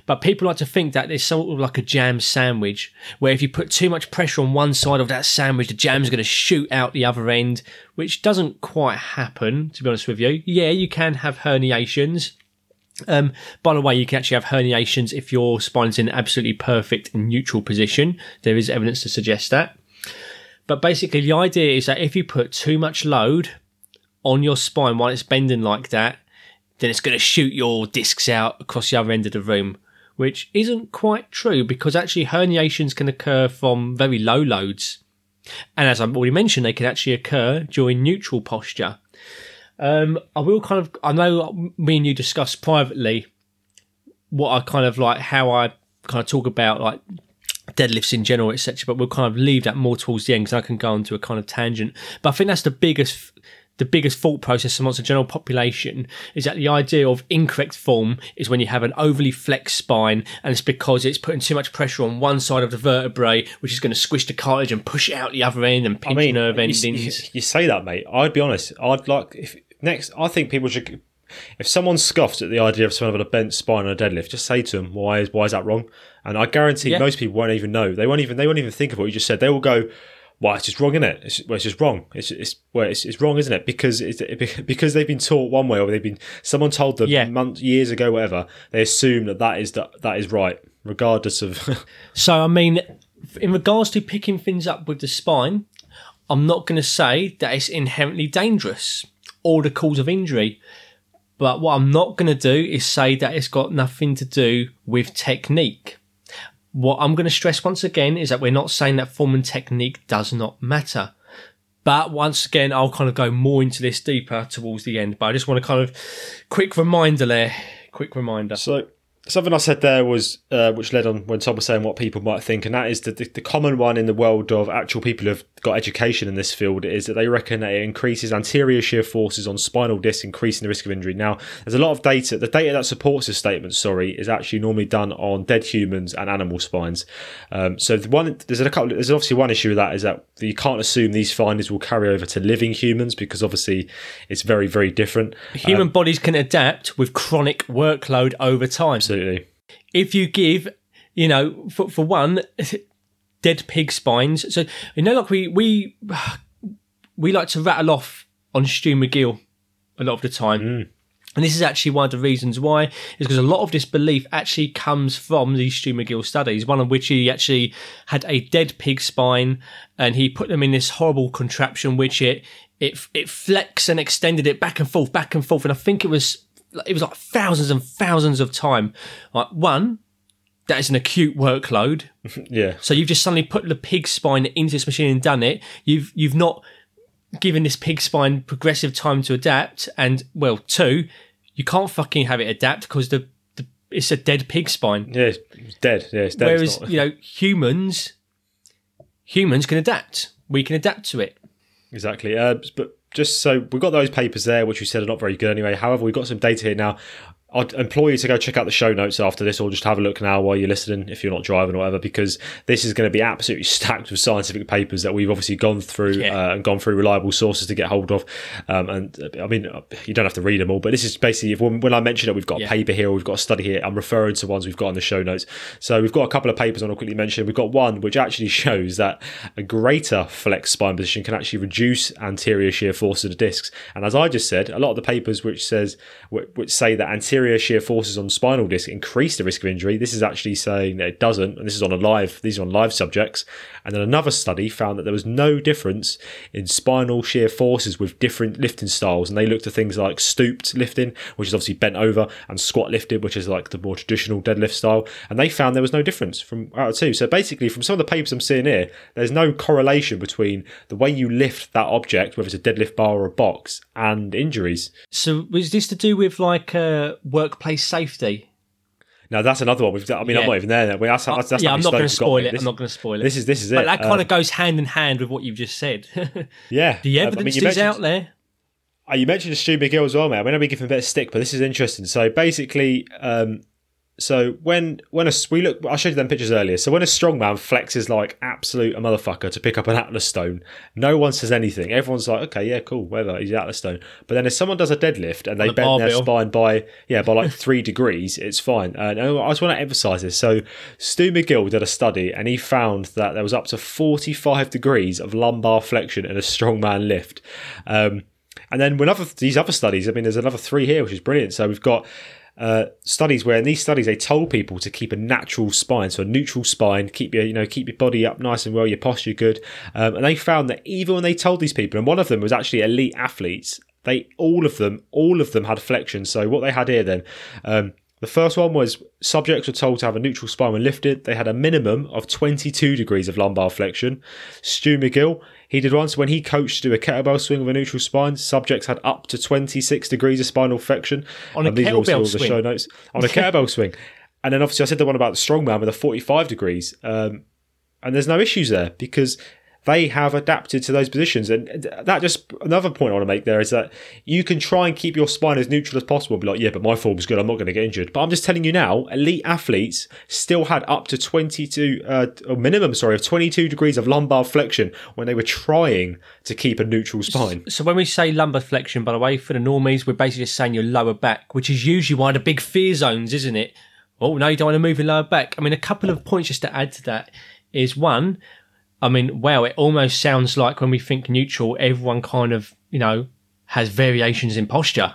[0.06, 3.42] But people like to think that it's sort of like a jam sandwich, where if
[3.42, 6.24] you put too much pressure on one side of that sandwich, the jam's going to
[6.24, 7.62] shoot out the other end,
[7.94, 10.42] which doesn't quite happen, to be honest with you.
[10.46, 12.32] Yeah, you can have herniations.
[13.08, 13.32] Um,
[13.62, 17.62] by the way, you can actually have herniations if your spine's in absolutely perfect neutral
[17.62, 18.18] position.
[18.42, 19.78] There is evidence to suggest that.
[20.66, 23.50] But basically, the idea is that if you put too much load
[24.22, 26.18] on your spine while it's bending like that,
[26.78, 29.76] then it's going to shoot your discs out across the other end of the room,
[30.16, 34.98] which isn't quite true because actually herniations can occur from very low loads.
[35.76, 38.98] And as I've already mentioned, they can actually occur during neutral posture.
[39.78, 43.26] Um, I will kind of, I know me and you discussed privately
[44.30, 45.74] what I kind of like, how I
[46.06, 47.00] kind of talk about like
[47.72, 48.84] deadlifts in general, etc.
[48.86, 51.14] But we'll kind of leave that more towards the end because I can go into
[51.14, 51.94] a kind of tangent.
[52.22, 53.32] But I think that's the biggest
[53.78, 58.18] the biggest thought process amongst the general population is that the idea of incorrect form
[58.36, 61.72] is when you have an overly flexed spine and it's because it's putting too much
[61.72, 64.86] pressure on one side of the vertebrae which is going to squish the cartilage and
[64.86, 66.84] push it out the other end and pinch nerve you, endings
[67.24, 68.04] you, you say that, mate.
[68.12, 68.72] I'd be honest.
[68.80, 70.12] I'd like if next.
[70.16, 71.00] I think people should.
[71.58, 74.30] If someone scoffs at the idea of someone having a bent spine on a deadlift,
[74.30, 75.84] just say to them, "Why is why is that wrong?"
[76.24, 76.98] And I guarantee Yeah.
[76.98, 77.94] most people won't even know.
[77.94, 79.40] They won't even they won't even think of what you just said.
[79.40, 79.88] They will go,
[80.40, 81.20] "Well, it's just wrong, isn't it?
[81.24, 82.06] It's, well, it's just wrong.
[82.14, 83.66] It's it's well, it's, it's wrong, isn't it?
[83.66, 87.08] Because it's it, because they've been taught one way, or they've been someone told them
[87.08, 87.24] Yeah.
[87.26, 88.46] months, years ago, whatever.
[88.70, 91.84] They assume that that is that that is right, regardless of.
[92.14, 92.80] So, I mean,
[93.40, 95.64] in regards to picking things up with the spine,
[96.30, 99.04] I'm not going to say that it's inherently dangerous
[99.42, 100.60] or the cause of injury.
[101.38, 104.68] But what I'm not going to do is say that it's got nothing to do
[104.86, 105.98] with technique.
[106.72, 109.44] What I'm going to stress once again is that we're not saying that form and
[109.44, 111.12] technique does not matter.
[111.84, 115.18] But once again, I'll kind of go more into this deeper towards the end.
[115.18, 115.94] But I just want to kind of
[116.48, 117.54] quick reminder there.
[117.92, 118.56] Quick reminder.
[118.56, 118.88] So
[119.28, 122.22] something I said there was, uh, which led on when Tom was saying what people
[122.22, 125.00] might think, and that is that the, the common one in the world of actual
[125.00, 128.80] people who've got education in this field is that they reckon that it increases anterior
[128.80, 131.14] shear forces on spinal discs, increasing the risk of injury.
[131.14, 132.38] Now, there's a lot of data.
[132.38, 136.30] The data that supports this statement, sorry, is actually normally done on dead humans and
[136.30, 137.06] animal spines.
[137.50, 138.90] Um, so the one, there's a couple.
[138.90, 142.08] There's obviously one issue with that is that you can't assume these findings will carry
[142.08, 143.88] over to living humans because obviously
[144.28, 145.34] it's very, very different.
[145.54, 148.96] Human bodies can adapt with chronic workload over time.
[148.96, 149.46] Absolutely.
[149.92, 150.68] if you give,
[151.14, 152.40] you know, for, for one,
[153.44, 154.52] dead pig spines.
[154.54, 154.64] So
[154.94, 155.96] you know, like we we
[157.16, 159.38] we like to rattle off on Stu McGill
[159.98, 160.60] a lot of the time.
[160.60, 160.88] Mm.
[161.36, 162.84] And this is actually one of the reasons why,
[163.18, 166.80] is because a lot of this belief actually comes from these Stu McGill studies, one
[166.80, 167.74] of which he actually
[168.06, 169.60] had a dead pig spine
[169.98, 172.44] and he put them in this horrible contraption which it
[172.80, 175.64] it it flexed and extended it back and forth, back and forth.
[175.64, 176.46] And I think it was
[176.86, 178.94] it was like thousands and thousands of time.
[179.34, 179.98] Like one,
[180.68, 182.04] that is an acute workload.
[182.48, 182.76] Yeah.
[182.80, 185.62] So you've just suddenly put the pig spine into this machine and done it.
[185.84, 186.62] You've you've not
[187.40, 189.88] given this pig spine progressive time to adapt.
[189.98, 191.08] And well, two,
[191.54, 195.12] you can't fucking have it adapt because the, the it's a dead pig spine.
[195.12, 195.38] Yeah, it's
[195.80, 196.08] dead.
[196.12, 196.48] Yeah, it's dead.
[196.48, 198.14] It's Whereas not- you know humans,
[199.24, 200.30] humans can adapt.
[200.48, 201.36] We can adapt to it.
[201.92, 202.36] Exactly.
[202.36, 205.36] Uh, but just so we've got those papers there, which we said are not very
[205.36, 205.74] good anyway.
[205.74, 206.96] However, we've got some data here now.
[207.54, 209.98] I'd implore you to go check out the show notes after this, or just have
[209.98, 212.92] a look now while you're listening if you're not driving or whatever, because this is
[212.92, 216.50] going to be absolutely stacked with scientific papers that we've obviously gone through Yeah.
[216.50, 218.24] uh, and gone through reliable sources to get hold of.
[218.68, 219.68] Um, and I mean,
[220.06, 222.00] you don't have to read them all, but this is basically if, when, when I
[222.00, 224.46] mention that we've got a paper here, we've got a study here, I'm referring to
[224.46, 225.46] ones we've got in the show notes.
[225.78, 227.46] So we've got a couple of papers I want to quickly mention.
[227.46, 229.22] We've got one which actually shows that
[229.56, 233.70] a greater flex spine position can actually reduce anterior shear force of the discs.
[233.94, 235.96] And as I just said, a lot of the papers which says
[236.30, 239.98] which say that anterior superior shear forces on spinal disc increase the risk of injury.
[239.98, 242.40] This is actually saying that it doesn't, and this is on a live.
[242.40, 243.44] These are on live subjects.
[243.84, 246.16] And then another study found that there was no difference
[246.54, 250.74] in spinal shear forces with different lifting styles, and they looked at things like stooped
[250.74, 254.40] lifting, which is obviously bent over, and squat lifting, which is like the more traditional
[254.40, 257.12] deadlift style, and they found there was no difference from out of two.
[257.12, 260.96] So basically, from some of the papers I'm seeing here, there's no correlation between the
[260.96, 264.90] way you lift that object, whether it's a deadlift bar or a box, and injuries.
[265.10, 268.50] So was this to do with like uh, workplace safety?
[269.30, 269.92] Now that's another one.
[269.92, 270.86] We've, I mean, I'm not even there.
[270.86, 272.52] That's, that's, that's, that's yeah, I'm not going to studies we've got, spoil it.
[272.52, 273.24] This, I'm not going to spoil it.
[273.24, 273.76] this is this is it.
[273.76, 276.06] but that kind Uh, of goes hand in hand with what you've just said.
[276.70, 277.00] yeah.
[277.02, 278.28] the Uh, I mean, evidence is out there.
[279.08, 280.38] Oh, you mentioned Stu McGill as well, man.
[280.38, 282.06] I mean, I'll be giving a bit of stick, but this is interesting.
[282.06, 283.60] So basically, um,
[284.18, 286.76] so when when a we look, I showed you them pictures earlier.
[286.76, 290.24] So when a strong strongman flexes like absolute a motherfucker to pick up an Atlas
[290.24, 290.62] stone,
[290.94, 291.90] no one says anything.
[291.92, 293.98] Everyone's like, okay, yeah, cool, whatever, he's Atlas stone.
[294.26, 296.22] But then if someone does a deadlift and they a bend their barbell.
[296.22, 298.94] spine by yeah by like three degrees, it's fine.
[298.94, 300.36] And I just want to emphasize this.
[300.36, 300.60] So
[300.98, 304.70] Stu McGill did a study and he found that there was up to forty five
[304.70, 307.42] degrees of lumbar flexion in a strongman lift.
[307.86, 308.22] Um,
[308.70, 311.20] and then when other these other studies, I mean, there's another three here, which is
[311.20, 311.52] brilliant.
[311.52, 312.06] So we've got
[312.56, 316.22] uh, studies where in these studies they told people to keep a natural spine, so
[316.22, 318.98] a neutral spine, keep your you know keep your body up nice and well, your
[318.98, 319.60] posture good,
[319.94, 322.40] um, and they found that even when they told these people, and one of them
[322.40, 326.24] was actually elite athletes, they all of them all of them had flexion.
[326.24, 327.22] So what they had here then.
[327.64, 331.24] Um, the first one was subjects were told to have a neutral spine when lifted.
[331.24, 334.22] They had a minimum of 22 degrees of lumbar flexion.
[334.62, 335.42] Stu McGill,
[335.74, 338.36] he did once when he coached to do a kettlebell swing with a neutral spine.
[338.36, 341.26] Subjects had up to 26 degrees of spinal flexion.
[341.56, 342.48] On a And these are also kettlebell the swing?
[342.48, 343.92] show notes on a kettlebell swing.
[344.44, 346.94] And then obviously I said the one about the strongman with a 45 degrees.
[347.02, 347.42] Um,
[348.04, 349.36] and there's no issues there because
[349.84, 351.50] they have adapted to those positions.
[351.50, 353.92] And that just another point I want to make there is that
[354.24, 356.38] you can try and keep your spine as neutral as possible.
[356.38, 357.38] Be like, yeah, but my form's good.
[357.38, 358.12] I'm not going to get injured.
[358.12, 362.56] But I'm just telling you now, elite athletes still had up to 22, uh, a
[362.56, 366.84] minimum, sorry, of 22 degrees of lumbar flexion when they were trying to keep a
[366.84, 367.64] neutral spine.
[367.68, 370.56] So when we say lumbar flexion, by the way, for the normies, we're basically just
[370.56, 373.74] saying your lower back, which is usually one of the big fear zones, isn't it?
[374.20, 375.54] Oh, no, you don't want to move your lower back.
[375.58, 377.30] I mean, a couple of points just to add to that
[377.72, 378.38] is one,
[379.04, 382.98] I mean, wow, it almost sounds like when we think neutral, everyone kind of, you
[382.98, 383.26] know,
[383.66, 385.14] has variations in posture.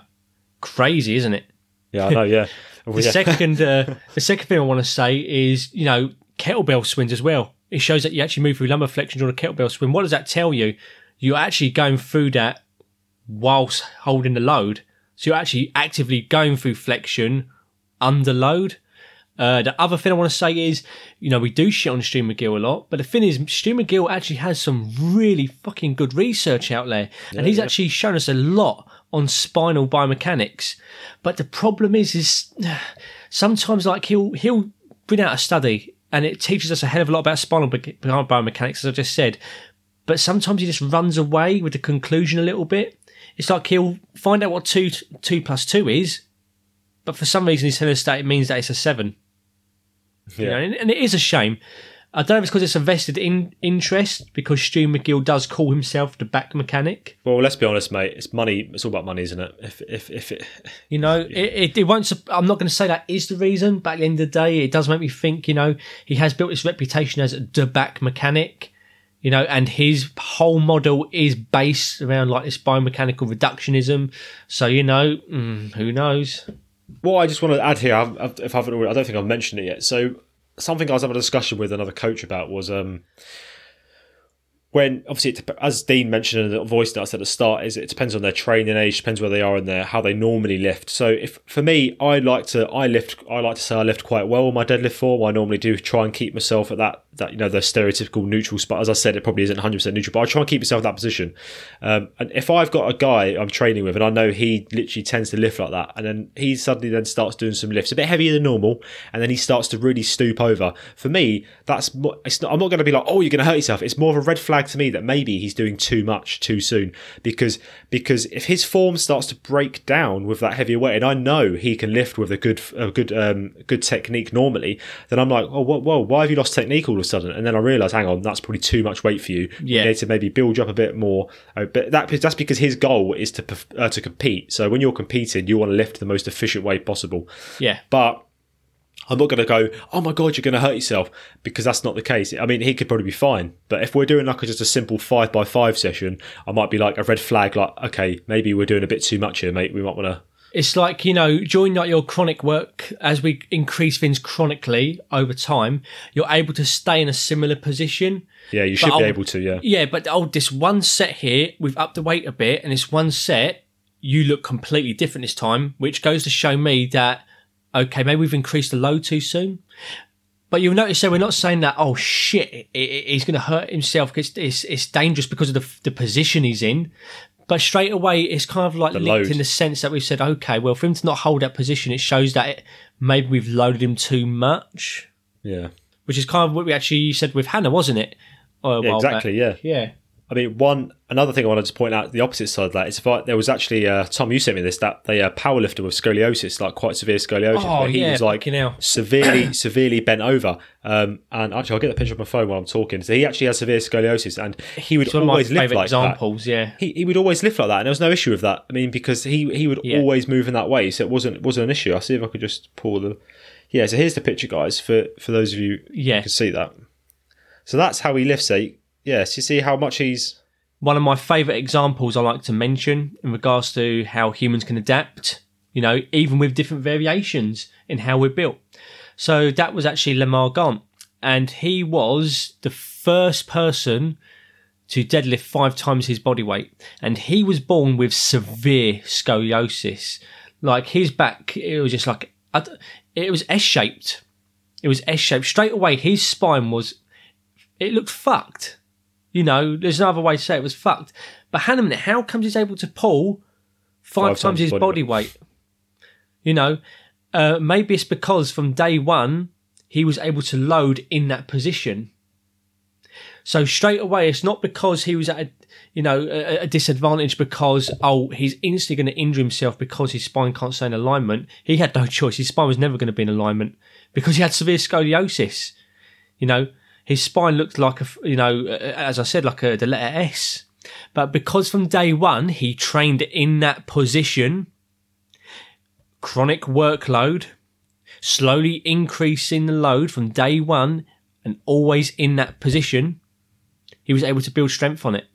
[0.62, 1.46] Crazy, isn't it?
[1.92, 2.46] Yeah, I know, yeah.
[2.86, 3.12] The yeah.
[3.12, 7.22] second, uh, the second thing I want to say is, you know, kettlebell swings as
[7.22, 7.56] well.
[7.72, 9.92] It shows that you actually move through lumbar flexion on a kettlebell swing.
[9.92, 10.76] What does that tell you?
[11.18, 12.62] You're actually going through that
[13.28, 14.82] whilst holding the load.
[15.16, 17.50] So you're actually actively going through flexion
[18.00, 18.78] under load.
[19.40, 20.84] Uh, the other thing I want to say is,
[21.20, 23.74] you know, we do shit on Stu McGill a lot, but the thing is, Stu
[23.74, 28.28] McGill actually has some really fucking good research out there, and he's actually shown us
[28.28, 30.76] a lot on spinal biomechanics.
[31.24, 32.54] But the problem is, is
[33.30, 34.70] sometimes like he'll he'll
[35.08, 37.68] bring out a study and it teaches us a hell of a lot about spinal
[37.68, 39.38] bi- biomechanics, as I just said.
[40.06, 43.00] But sometimes he just runs away with the conclusion a little bit.
[43.38, 44.90] It's like he'll find out what two
[45.22, 46.22] two plus two is,
[47.06, 49.16] but for some reason he's telling us that it means that it's a seven.
[50.38, 50.52] You Yeah.
[50.52, 51.58] know, and, and it is a shame.
[52.12, 55.46] I don't know if it's because it's a vested in, interest because Stu McGill does
[55.46, 57.20] call himself the back mechanic.
[57.24, 58.14] Well, let's be honest, mate.
[58.16, 58.68] It's money.
[58.74, 59.54] It's all about money, isn't it?
[59.62, 60.44] If if if it,
[60.90, 62.12] You know, it, it, it won't.
[62.30, 64.26] I'm not going to say that is the reason, but at the end of the
[64.40, 65.48] day, it does make me think.
[65.48, 68.72] You know, he has built his reputation as the back mechanic.
[69.22, 74.12] You know, and his whole model is based around like this biomechanical reductionism.
[74.48, 76.50] So you know, mm, who knows?
[77.02, 79.18] What I just want to add here, I've, if I haven't already, I don't think
[79.18, 79.84] I've mentioned it yet.
[79.84, 80.16] So
[80.58, 83.04] something I was having a discussion with another coach about was um,
[84.72, 87.90] when obviously, it, as Dean mentioned in the voice notes at the start, is it
[87.90, 90.90] depends on their training age, depends where they are in their how they normally lift.
[90.90, 94.04] So if for me, I like to I lift I like to say I lift
[94.04, 95.24] quite well on my deadlift form.
[95.24, 98.58] I normally do try and keep myself at that that you know the stereotypical neutral
[98.58, 98.82] spot.
[98.82, 100.80] As I said, it probably isn't 100 percent neutral, but I try and keep myself
[100.80, 101.34] in that position.
[101.82, 105.04] Um, and if I've got a guy I'm training with, and I know he literally
[105.04, 107.96] tends to lift like that, and then he suddenly then starts doing some lifts a
[107.96, 108.82] bit heavier than normal,
[109.14, 110.74] and then he starts to really stoop over.
[110.96, 113.56] For me, that's not, I'm not going to be like, oh, you're going to hurt
[113.56, 113.84] yourself.
[113.84, 116.60] It's more of a red flag to me that maybe he's doing too much too
[116.60, 116.94] soon
[117.24, 117.60] because
[117.90, 121.54] because if his form starts to break down with that heavier weight, and I know
[121.54, 125.46] he can lift with a good a good um, good technique normally, then I'm like,
[125.50, 127.32] oh, whoa, why have you lost technique all of a sudden?
[127.32, 129.50] And then I realise, hang on, that's probably too much weight for you.
[129.62, 129.82] Yeah.
[129.82, 131.30] You need to maybe build you up a bit more.
[131.56, 133.46] Uh, but that that's because his goal is to
[133.78, 134.54] uh, to compete.
[134.54, 137.28] So when you're competing, you want to lift the most efficient way possible.
[137.60, 138.26] Yeah, But
[139.10, 141.10] I'm not going to go, oh my God, you're going to hurt yourself
[141.42, 142.34] because that's not the case.
[142.34, 143.54] I mean, he could probably be fine.
[143.68, 146.70] But if we're doing like a, just a simple five by five session, I might
[146.70, 149.52] be like a red flag, like, okay, maybe we're doing a bit too much here,
[149.52, 149.74] mate.
[149.74, 150.22] We might want to
[150.54, 155.34] It's like you know, during like your chronic work, as we increase things chronically over
[155.34, 155.84] time,
[156.14, 158.24] you're able to stay in a similar position.
[158.52, 159.40] Yeah, you should But be I'll- able to.
[159.40, 162.72] Yeah, Yeah, but oh, this one set here, we've upped the weight a bit, and
[162.72, 163.64] this one set,
[164.02, 167.22] you look completely different this time, which goes to show me that
[167.76, 169.60] okay, maybe we've increased the load too soon.
[170.50, 171.76] But you'll notice that we're not saying that.
[171.78, 174.18] Oh shit, he- he- he's going to hurt himself.
[174.18, 176.92] It's, it's it's dangerous because of the the position he's in.
[177.50, 179.32] But straight away, it's kind of like linked load.
[179.32, 181.92] in the sense that we've said, okay, well, for him to not hold that position,
[181.92, 182.64] it shows that it,
[183.00, 185.10] maybe we've loaded him too much,
[185.44, 185.70] yeah,
[186.06, 188.16] which is kind of what we actually said with Hannah, wasn't it?
[188.64, 189.26] Oh, yeah while back.
[189.26, 189.38] exactly.
[189.38, 189.56] Yeah.
[189.64, 189.92] Yeah.
[190.32, 192.88] I mean, one another thing I wanted to point out the opposite side of that
[192.88, 195.32] is if I, there was actually uh, Tom, you sent me this that they uh,
[195.32, 198.44] powerlifter with scoliosis, like quite severe scoliosis, Oh, he yeah, was like
[198.80, 200.58] severely, severely bent over.
[200.84, 203.02] Um, and actually, I'll get the picture of my phone while I'm talking.
[203.02, 205.74] So he actually has severe scoliosis, and he would It's one of my always lift
[205.74, 205.96] like that.
[205.96, 206.72] examples, yeah.
[206.80, 208.66] He, he would always lift like that, and there was no issue with that.
[208.70, 209.98] I mean, because he he would Yeah.
[210.00, 211.92] always move in that way, so it wasn't wasn't an issue.
[211.94, 213.18] I'll see if I could just pull the.
[213.72, 216.18] Yeah, so here's the picture, guys, for for those of you Yeah.
[216.18, 216.74] who can see that.
[217.66, 218.79] So that's how he lifts it.
[219.04, 220.40] Yes, you see how much he's
[220.80, 224.78] One of my favourite examples I like to mention in regards to how humans can
[224.78, 225.42] adapt,
[225.74, 228.58] you know, even with different variations in how we're built.
[229.18, 230.82] So that was actually Lamar Gant,
[231.22, 234.18] and he was the first person
[234.88, 236.72] to deadlift five times his body weight.
[237.02, 240.20] And he was born with severe scoliosis.
[240.62, 242.34] Like his back, it was just like,
[243.16, 244.24] it was S shaped.
[244.82, 245.46] It was S shaped.
[245.46, 247.02] Straight away, his spine was,
[247.80, 248.79] it looked fucked.
[249.32, 251.14] You know, there's no other way to say it, was fucked.
[251.52, 253.42] But hang on a minute, how comes he's able to pull
[254.02, 255.38] five, times, his body, weight?
[256.44, 256.80] You know,
[257.34, 259.50] uh, maybe it's because from day one
[259.88, 262.12] he was able to load in that position.
[263.44, 265.52] So straight away, it's not because he was at a,
[265.94, 270.24] you know a, a disadvantage because oh he's instantly going to injure himself because his
[270.24, 271.48] spine can't stay in alignment.
[271.64, 272.38] He had no choice.
[272.38, 273.76] His spine was never going to be in alignment
[274.14, 275.72] because he had severe scoliosis.
[276.38, 276.68] You know,
[277.10, 280.66] his spine looked like a, you know as I said like a, the letter S.
[281.16, 284.68] But because from day one he trained in that position,
[286.22, 287.48] chronic workload,
[288.22, 291.04] slowly increasing the load from day one
[291.44, 293.20] and always in that position,
[294.04, 295.26] he was able to build strength on it.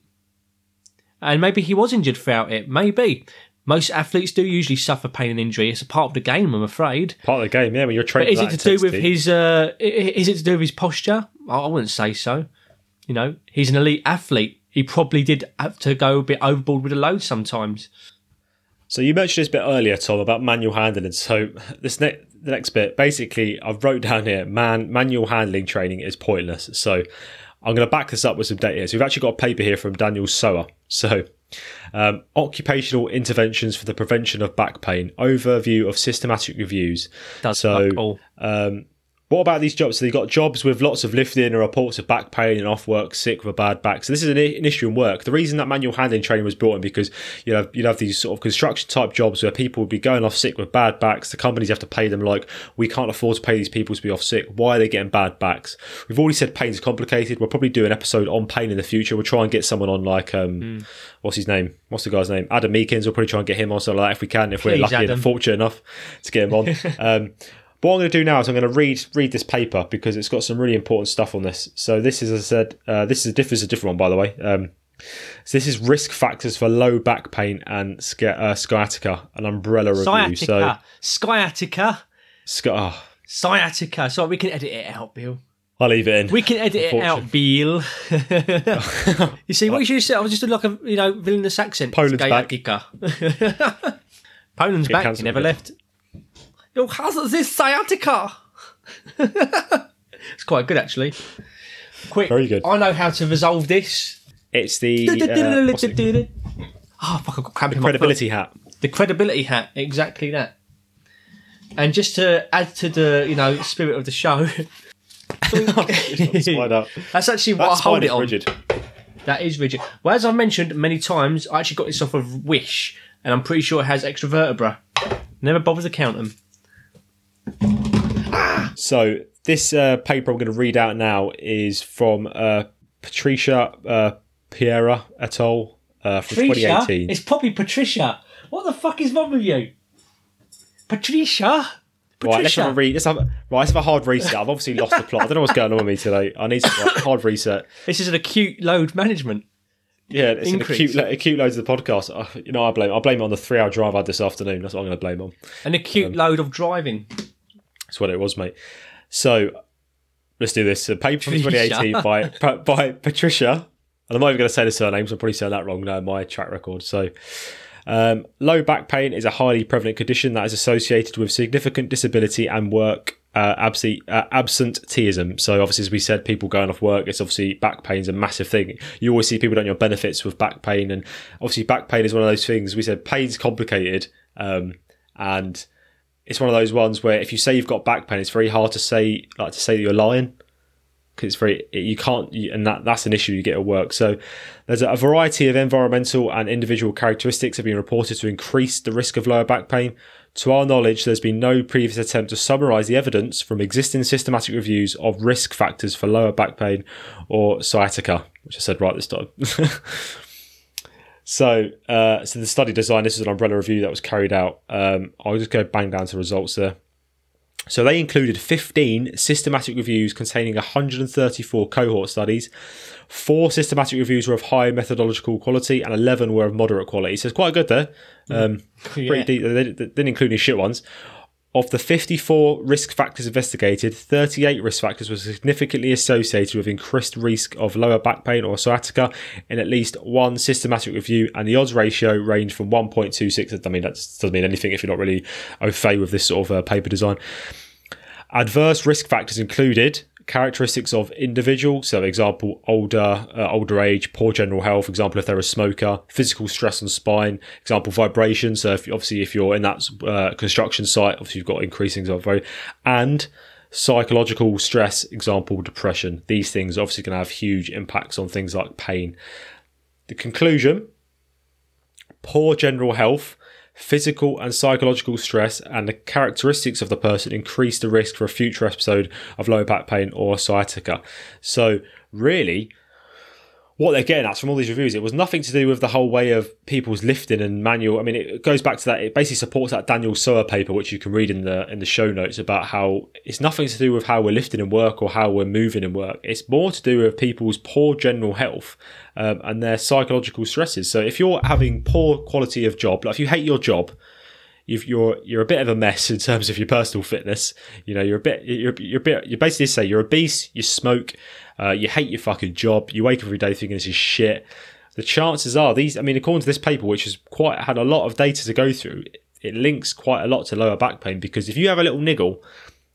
[1.20, 2.68] And maybe he was injured throughout it.
[2.68, 3.26] Maybe.
[3.66, 5.70] Most athletes do usually suffer pain and injury.
[5.70, 7.16] It's a part of the game, I'm afraid.
[7.24, 7.74] part of the game.
[7.74, 8.34] Yeah, when you're But training.
[8.34, 9.26] is it to do with his?
[9.26, 11.26] Uh, is it to do with his posture?
[11.48, 12.46] I wouldn't say so.
[13.06, 14.60] You know, he's an elite athlete.
[14.70, 17.88] He probably did have to go a bit overboard with the load sometimes.
[18.88, 21.12] So you mentioned this bit earlier, Tom, about manual handling.
[21.12, 21.48] So
[21.80, 26.16] this ne- the next bit, basically, I've wrote down here, man, manual handling training is
[26.16, 26.70] pointless.
[26.72, 27.02] So
[27.62, 28.86] I'm going to back this up with some data here.
[28.86, 30.68] So we've actually got a paper here from Daniel Sowah.
[30.88, 31.24] So
[31.92, 37.08] um, occupational interventions for the prevention of back pain, overview of systematic reviews.
[37.42, 38.18] Does So.
[38.38, 38.86] Um,
[39.34, 39.98] what about these jobs?
[39.98, 42.86] So they've got jobs with lots of lifting and reports of back pain and off
[42.86, 44.04] work, sick with a bad back.
[44.04, 45.24] So this is an, an issue in work.
[45.24, 47.10] The reason that manual handling training was brought in because
[47.44, 50.24] you know you'd have these sort of construction type jobs where people would be going
[50.24, 51.32] off sick with bad backs.
[51.32, 54.02] The companies have to pay them like we can't afford to pay these people to
[54.02, 54.46] be off sick.
[54.54, 55.76] Why are they getting bad backs?
[56.08, 57.40] We've already said pain is complicated.
[57.40, 59.16] We'll probably do an episode on pain in the future.
[59.16, 60.86] We'll try and get someone on like um
[61.22, 61.74] what's his name?
[61.88, 62.46] What's the guy's name?
[62.52, 63.04] Adam Meakins.
[63.04, 64.76] We'll probably try and get him on something like that if we can, if we're
[64.76, 65.10] lucky Adam.
[65.10, 65.82] and fortunate enough
[66.22, 66.68] to get him on.
[67.00, 67.32] um,
[67.84, 69.86] but what I'm going to do now is I'm going to read read this paper
[69.90, 71.68] because it's got some really important stuff on this.
[71.74, 73.90] So this is, as I said, uh, this is a diff- this is a different
[73.90, 74.34] one by the way.
[74.40, 74.70] Um,
[75.44, 79.90] so this is risk factors for low back pain and sci- uh, sciatica, an umbrella
[79.90, 80.34] review.
[80.34, 80.80] So Sciatica.
[81.02, 82.02] Sciatica.
[82.46, 84.08] sci- oh, Sciatica.
[84.08, 85.40] So we can edit it out, Bill.
[85.78, 86.32] I'll leave it in.
[86.32, 87.82] We can edit it out, Bill.
[89.46, 90.16] you see what you should said?
[90.16, 91.92] I was just doing like a you know villainous accent.
[91.92, 92.50] Poland's back.
[92.50, 92.86] Sciatica.
[94.56, 95.16] Poland's Get back.
[95.18, 95.72] He never left.
[96.74, 98.32] Yo, how's this sciatica?
[99.18, 101.14] it's quite good actually.
[102.10, 102.62] Quick, Very good.
[102.64, 104.20] I know how to resolve this.
[104.52, 106.30] It's the uh, what's it?
[107.02, 107.38] Oh fuck!
[107.38, 107.90] I've got cramp in my foot.
[107.92, 108.52] credibility hat.
[108.80, 110.58] The credibility hat, exactly that.
[111.76, 114.46] And just to add to the you know spirit of the show,
[115.44, 116.88] Slide up.
[117.12, 118.20] that's actually what I hold it on.
[118.20, 118.52] rigid.
[119.26, 119.80] That is rigid.
[120.02, 123.42] Well, as I've mentioned many times, I actually got this off of Wish, and I'm
[123.44, 124.80] pretty sure it has extra vertebra.
[125.40, 126.34] Never bothered to count them.
[128.76, 132.64] So this uh, paper I'm going to read out now is from uh,
[133.02, 134.12] Patricia uh,
[134.50, 135.78] Piera et al.
[136.02, 136.68] Uh, from Patricia?
[136.68, 137.10] 2018.
[137.10, 138.20] It's probably Patricia.
[138.50, 139.72] What the fuck is wrong with you?
[140.88, 141.66] Patricia?
[142.22, 142.94] Right, let's have a read.
[142.94, 144.34] Let's have, right, let's have a hard reset.
[144.34, 145.22] I've obviously lost the plot.
[145.22, 146.32] I don't know what's going on with me today.
[146.38, 147.66] I need some like, hard reset.
[147.86, 149.44] this is an acute load management.
[150.08, 152.10] Yeah, it's an acute, acute loads of the podcast.
[152.14, 154.06] Uh, you know, I blame I blame it on the three hour drive I had
[154.06, 154.62] this afternoon.
[154.62, 155.32] That's what I'm going to blame on.
[155.64, 157.06] An acute load of driving.
[157.94, 158.56] That's what it was, mate.
[159.08, 159.50] So
[160.40, 160.88] let's do this.
[160.88, 163.68] A paper from 2018 by by Patricia.
[164.08, 165.82] And I'm not even going to say the surname, so I'm probably saying that wrong
[165.82, 166.82] now my track record.
[166.82, 167.10] So,
[167.86, 172.48] um, low back pain is a highly prevalent condition that is associated with significant disability
[172.48, 175.38] and work uh, abse- uh, absenteeism.
[175.38, 178.12] So, obviously, as we said, people going off work, it's obviously back pain is a
[178.12, 178.76] massive thing.
[178.98, 181.06] You always see people on your benefits with back pain, and
[181.40, 182.74] obviously, back pain is one of those things.
[182.74, 184.74] We said pain's complicated, um,
[185.16, 185.64] and
[186.26, 188.48] it's one of those ones where if you say you've got back pain, it's very
[188.48, 190.34] hard to say like to say that you're lying
[191.14, 193.92] because it's very you can't and that that's an issue you get at work.
[193.92, 194.16] So
[194.66, 199.16] there's a variety of environmental and individual characteristics have been reported to increase the risk
[199.16, 199.94] of lower back pain.
[200.38, 204.52] To our knowledge, there's been no previous attempt to summarise the evidence from existing systematic
[204.52, 206.84] reviews of risk factors for lower back pain
[207.28, 209.28] or sciatica, which I said right this time.
[211.24, 213.04] So, uh, so the study design.
[213.04, 214.60] This is an umbrella review that was carried out.
[214.68, 216.76] Um, I'll just go bang down to results there.
[217.66, 222.50] So they included 15 systematic reviews containing 134 cohort studies.
[223.08, 227.16] Four systematic reviews were of high methodological quality, and 11 were of moderate quality.
[227.16, 227.88] So it's quite good there.
[228.30, 228.60] Um,
[228.96, 229.08] Yeah.
[229.08, 229.42] Pretty deep.
[229.42, 230.82] They they didn't include any shit ones.
[231.56, 237.54] Of the 54 risk factors investigated, 38 risk factors were significantly associated with increased risk
[237.60, 239.12] of lower back pain or sciatica
[239.48, 243.64] in at least one systematic review, and the odds ratio ranged from 1.26.
[243.64, 245.24] I mean, that doesn't mean anything if you're not really
[245.60, 247.18] au fait with this sort of uh, paper design.
[248.32, 254.62] Adverse risk factors included characteristics of individual, so example older, uh, older age, poor general
[254.62, 258.56] health, example if they're a smoker, physical stress on spine, example vibration.
[258.56, 262.42] So if obviously if you're in that uh, construction site, obviously you've got increasing very
[262.84, 263.26] and
[263.70, 266.22] psychological stress, example depression.
[266.26, 269.16] These things obviously can have huge impacts on things like pain.
[270.06, 270.88] The conclusion:
[272.22, 273.36] poor general health
[273.74, 278.28] physical and psychological stress and the characteristics of the person increase the risk for a
[278.28, 281.02] future episode of lower back pain or sciatica.
[281.40, 281.80] So,
[282.12, 282.70] really,
[283.76, 285.88] what they're getting at from all these reviews, it was nothing to do with the
[285.88, 287.98] whole way of people's lifting and manual.
[287.98, 289.02] I mean, it goes back to that.
[289.02, 291.86] It basically supports that Daniel Sowah paper, which you can read in the in the
[291.86, 295.10] show notes about how it's nothing to do with how we're lifting and work or
[295.10, 296.20] how we're moving and work.
[296.22, 298.76] It's more to do with people's poor general health
[299.16, 300.88] um, and their psychological stresses.
[300.88, 303.90] So if you're having poor quality of job, like if you hate your job,
[304.66, 307.54] you've, you're you're a bit of a mess in terms of your personal fitness.
[307.86, 310.62] You know, you're a bit you're you're a bit you basically say you're obese, you
[310.62, 311.14] smoke,
[311.58, 314.46] uh, you hate your fucking job, you wake up every day thinking this is shit.
[314.96, 315.96] The chances are these.
[315.96, 318.54] I mean, according to this paper, which has quite had a lot of data to
[318.54, 319.04] go through,
[319.42, 321.98] it links quite a lot to lower back pain because if you have a little
[322.00, 322.42] niggle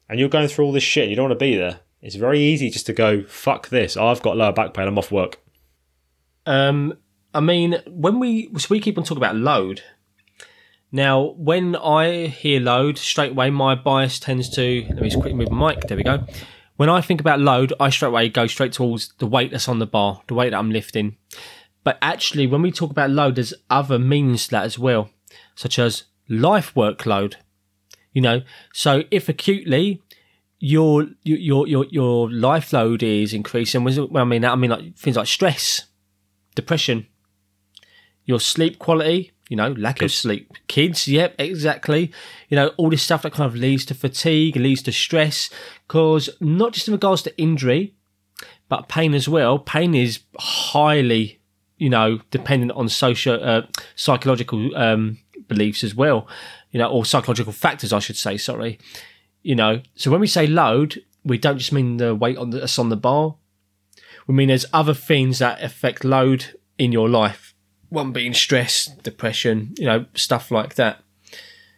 [0.10, 1.82] and you're going through all this shit, and you don't want to be there.
[2.02, 3.96] It's very easy just to go fuck this.
[3.96, 4.88] I've got lower back pain.
[4.88, 5.40] I'm off work.
[6.46, 6.98] Um,
[7.34, 9.84] I mean, when we so we keep on talking about load.
[10.92, 14.86] Now, when I hear load, straight away my bias tends to.
[14.88, 15.82] Let me just quickly move my mic.
[15.82, 16.26] There we go.
[16.80, 19.80] When I think about load, I straight away go straight towards the weight that's on
[19.80, 21.18] the bar, the weight that I'm lifting.
[21.84, 25.10] But actually, when we talk about load, there's other means to that as well,
[25.56, 27.36] such as life workload.
[28.14, 30.02] You know, so if acutely
[30.58, 35.18] your your your your life load is increasing, I mean that, I mean like things
[35.18, 35.84] like stress,
[36.56, 37.08] depression,
[38.24, 40.54] your sleep quality, you know, lack of sleep.
[40.68, 42.12] Kids, yep, exactly.
[42.48, 45.50] You know, all this stuff that kind of leads to fatigue, leads to stress,
[45.88, 47.96] because not just in regards to injury,
[48.70, 49.58] but pain as well.
[49.58, 51.42] Pain is highly,
[51.78, 53.64] you know, dependent on social, uh,
[53.96, 56.28] psychological um, beliefs as well,
[56.72, 58.38] you know, or psychological factors, I should say.
[58.38, 58.78] Sorry,
[59.42, 59.82] you know.
[59.96, 62.90] So when we say load, we don't just mean the weight on the, that's on
[62.90, 63.36] the bar.
[64.28, 67.49] We mean there's other things that affect load in your life.
[67.90, 71.02] One being stress, depression, you know, stuff like that.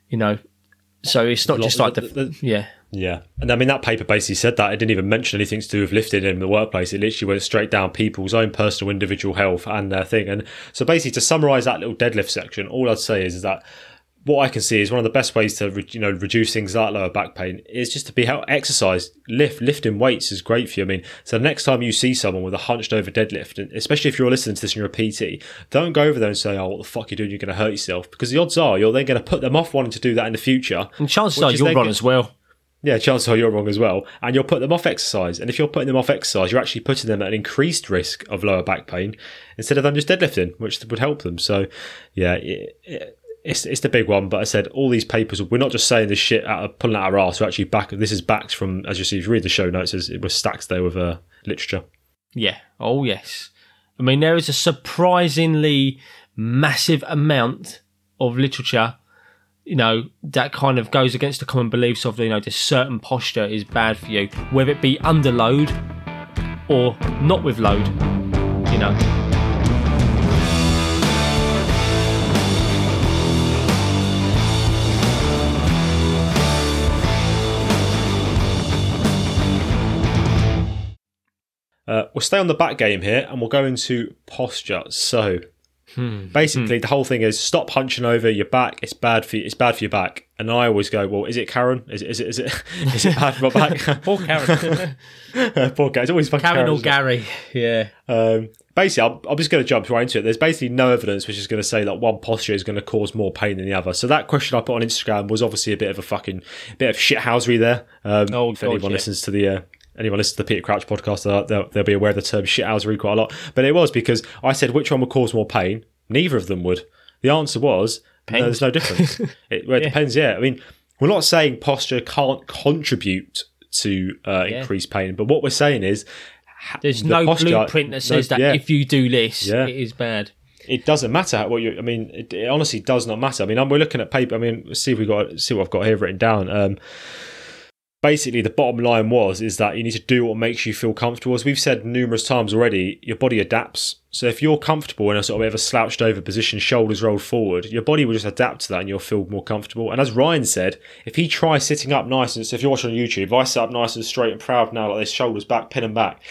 [0.10, 0.40] You know,
[1.04, 2.68] so it's not lot- just like the, the- the- yeah.
[2.94, 5.68] Yeah, and I mean that paper basically said that it didn't even mention anything to
[5.70, 6.92] do with lifting in the workplace.
[6.92, 10.28] It literally went straight down people's own personal, individual health and their thing.
[10.28, 10.44] And
[10.74, 13.64] so basically, to summarise that little deadlift section, all I'd say is, that
[14.24, 16.54] what I can see is one of the best ways to re- you know reduce
[16.54, 19.12] things like lower back pain is just to be help exercise.
[19.28, 20.86] Lift lifting weights is great for you.
[20.86, 23.72] I mean, so the next time you see someone with a hunched over deadlift, and
[23.72, 24.90] especially if you're listening to this and you're a
[25.40, 27.32] PT, don't go over there and say, "Oh, what the fuck are you doing?
[27.32, 29.56] You're going to hurt yourself," because the odds are you're then going to put them
[29.56, 30.90] off wanting to do that in the future.
[30.98, 32.36] And chances are then run good- as well.
[32.84, 34.08] Yeah, chances are you're wrong as well.
[34.24, 35.40] And you'll put them off exercise.
[35.40, 38.28] And if you're putting them off exercise, you're actually putting them at an increased risk
[38.28, 39.16] of lower back pain
[39.56, 41.38] instead of them just deadlifting, which would help them.
[41.38, 41.68] So,
[42.16, 44.30] yeah, it, it, it's, it's the big one.
[44.30, 46.96] But I said, all these papers, we're not just saying this shit out of pulling
[46.96, 47.42] out our ass.
[47.42, 47.90] We're actually back.
[47.90, 50.34] This is backed from, as you see, if you read the show notes, it was
[50.34, 51.84] stacked there with uh, literature.
[52.34, 52.58] Yeah.
[52.80, 53.50] Oh yes.
[54.00, 56.00] I mean, there is a surprisingly
[56.36, 57.82] massive amount
[58.20, 58.96] of literature,
[59.64, 63.00] you know, that kind of goes against the common beliefs of, you know, this certain
[63.00, 65.72] posture is bad for you, whether it be under load
[66.68, 67.86] or not with load,
[68.72, 69.21] you know.
[81.92, 84.84] Uh, we'll stay on the back game here and we'll go into posture.
[84.90, 85.40] So
[85.96, 86.28] Hmm.
[86.28, 88.80] basically, the whole thing is stop hunching over your back.
[88.82, 89.44] It's bad for you.
[89.44, 90.26] It's bad for your back.
[90.40, 91.84] And I always go, well, is it Karen?
[91.90, 92.54] Is it is it is it,
[92.96, 94.02] is it bad for my back?
[94.04, 94.96] Poor Karen.
[95.76, 96.02] Poor guy.
[96.04, 96.70] It's always fucking Karen Karen.
[96.70, 96.82] or?
[96.82, 97.26] Gary.
[97.54, 97.90] Yeah.
[98.08, 100.22] Um, basically, I'm, I'm just going to jump right into it.
[100.22, 102.82] There's basically no evidence which is going to say that one posture is going to
[102.82, 103.94] cause more pain than the other.
[103.94, 106.42] So that question I put on Instagram was obviously a bit of a fucking
[106.78, 107.86] bit of shithousery there.
[108.06, 108.96] Um, Oh, if God, anyone yeah.
[108.96, 109.62] listens to the uh,
[109.98, 112.46] anyone listens to the Peter Crouch podcast, uh, they'll, they'll be aware of the term
[112.46, 113.34] shithousery quite a lot.
[113.56, 115.86] But it was because I said which one would cause more pain.
[116.10, 116.86] Neither of them would.
[117.22, 119.20] The answer was no, there's no difference.
[119.50, 119.90] it, well, it Yeah.
[119.90, 120.16] depends.
[120.16, 120.62] Yeah, I mean,
[121.00, 124.60] we're not saying posture can't contribute to uh, Yeah.
[124.62, 126.06] increased pain, but what we're saying is
[126.82, 128.54] There's the no posture- blueprint that says no- that yeah.
[128.54, 130.32] if you do this, it is bad.
[130.68, 131.76] it doesn't matter what you.
[131.78, 133.44] I mean, it, it honestly does not matter.
[133.44, 134.36] I mean, I'm, we're looking at paper.
[134.36, 136.50] I mean, see if we got see what I've got here written down.
[136.50, 136.78] Um,
[138.02, 140.94] basically, the bottom line was is that you need to do what makes you feel
[140.94, 141.36] comfortable.
[141.36, 143.98] As we've said numerous times already, your body adapts.
[144.10, 147.66] So if you're comfortable in a sort of a slouched over position, shoulders rolled forward,
[147.66, 149.92] your body will just adapt to that, and you'll feel more comfortable.
[149.92, 152.92] And as Ryan said, if he tries sitting up nice and so if you're watching
[152.92, 155.46] on YouTube, if I sit up nice and straight and proud now, like this, shoulders
[155.46, 156.22] back, pin and back.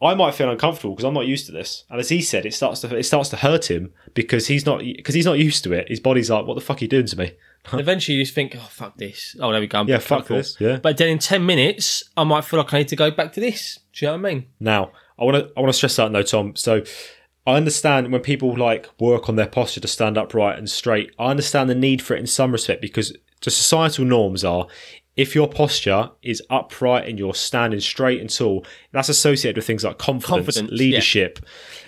[0.00, 1.84] I might feel uncomfortable because I'm not used to this.
[1.90, 4.78] And as he said, it starts to it starts to hurt him because he's not
[4.78, 5.88] because he's not used to it.
[5.88, 7.32] His body's like, "What the fuck are you doing to me?"
[7.72, 9.36] And eventually you just think, oh, fuck this.
[9.40, 9.80] Oh, there we go.
[9.80, 10.38] I'm Yeah, fuck comfortable.
[10.38, 10.56] this.
[10.60, 10.76] Yeah.
[10.78, 13.40] But then in 10 minutes, I might feel like I need to go back to
[13.40, 13.78] this.
[13.92, 14.46] Do you know what I mean?
[14.60, 16.54] Now, I want to I want to stress that though, Tom.
[16.56, 16.82] So
[17.46, 21.10] I understand when people like work on their posture to stand upright and straight.
[21.18, 24.66] I understand the need for it in some respect because the societal norms are
[25.16, 29.82] if your posture is upright and you're standing straight and tall, that's associated with things
[29.82, 31.40] like confidence, Confidence, leadership.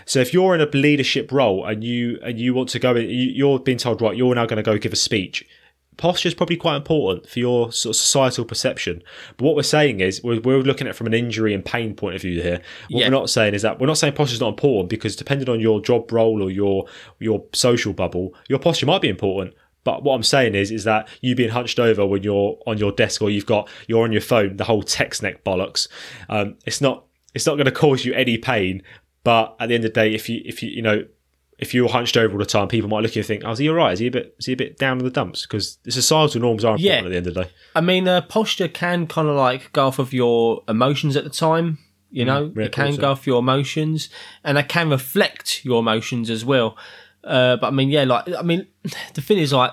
[0.04, 3.08] So if you're in a leadership role and you and you want to go in,
[3.08, 5.44] you- you're being told right, you're now going to go give a speech.
[6.01, 9.03] Posture is probably quite important for your sort of societal perception.
[9.36, 11.94] But what we're saying is we're, we're looking at it from an injury and pain
[11.94, 12.62] point of view here.
[12.88, 13.07] What Yeah.
[13.07, 15.61] we're not saying is that we're not saying posture is not important because depending on
[15.61, 16.86] your job role or your
[17.18, 19.53] your social bubble, your posture might be important.
[19.84, 22.92] But what I'm saying is, is that you being hunched over when you're on your
[22.92, 25.86] desk or you've got you're on your phone, the whole text neck bollocks.
[26.28, 28.82] Um, it's not it's not going to cause you any pain.
[29.22, 31.05] But at the end of the day, if you if you you know
[31.61, 33.50] if you're hunched over all the time, people might look at you and think, "Oh,
[33.52, 33.92] is he all right?
[33.92, 36.40] Is he a bit is he a bit down in the dumps?" Because the societal
[36.40, 36.98] norms are important Yeah.
[37.06, 37.50] at the end of the day.
[37.76, 41.30] I mean, uh, posture can kind of like go off of your emotions at the
[41.30, 41.78] time.
[42.12, 44.08] You know, yeah, it can go off your emotions,
[44.42, 46.76] and it can reflect your emotions as well.
[47.22, 48.66] Uh, but I mean, yeah, like I mean,
[49.14, 49.70] the thing is, like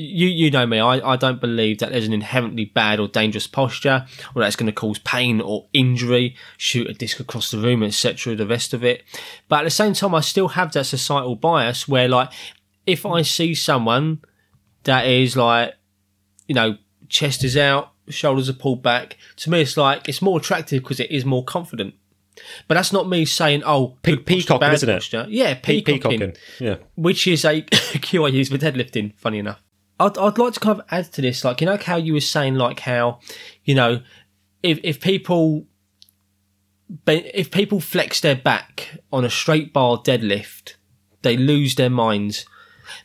[0.00, 3.46] you you know me, I, I don't believe that there's an inherently bad or dangerous
[3.46, 7.82] posture, or that's going to cause pain or injury, shoot a disc across the room,
[7.82, 8.34] etc.
[8.34, 9.02] The rest of it,
[9.48, 12.30] but at the same time, I still have that societal bias where, like,
[12.86, 14.20] if I see someone
[14.84, 15.74] that is like
[16.50, 16.76] you know,
[17.08, 19.16] chest is out, shoulders are pulled back.
[19.36, 21.94] To me, it's like it's more attractive because it is more confident.
[22.66, 24.92] But that's not me saying, oh, Pe- posture, peacocking, isn't it?
[24.94, 25.26] posture.
[25.28, 26.76] Yeah, Pe- peacocking, peacocking, yeah.
[26.96, 27.60] which is a
[28.02, 29.16] cue I use for deadlifting.
[29.16, 29.62] Funny enough,
[30.00, 32.20] I'd, I'd like to kind of add to this, like you know how you were
[32.20, 33.20] saying, like how
[33.64, 34.00] you know,
[34.62, 35.66] if if people
[37.06, 40.74] if people flex their back on a straight bar deadlift,
[41.22, 42.46] they lose their minds.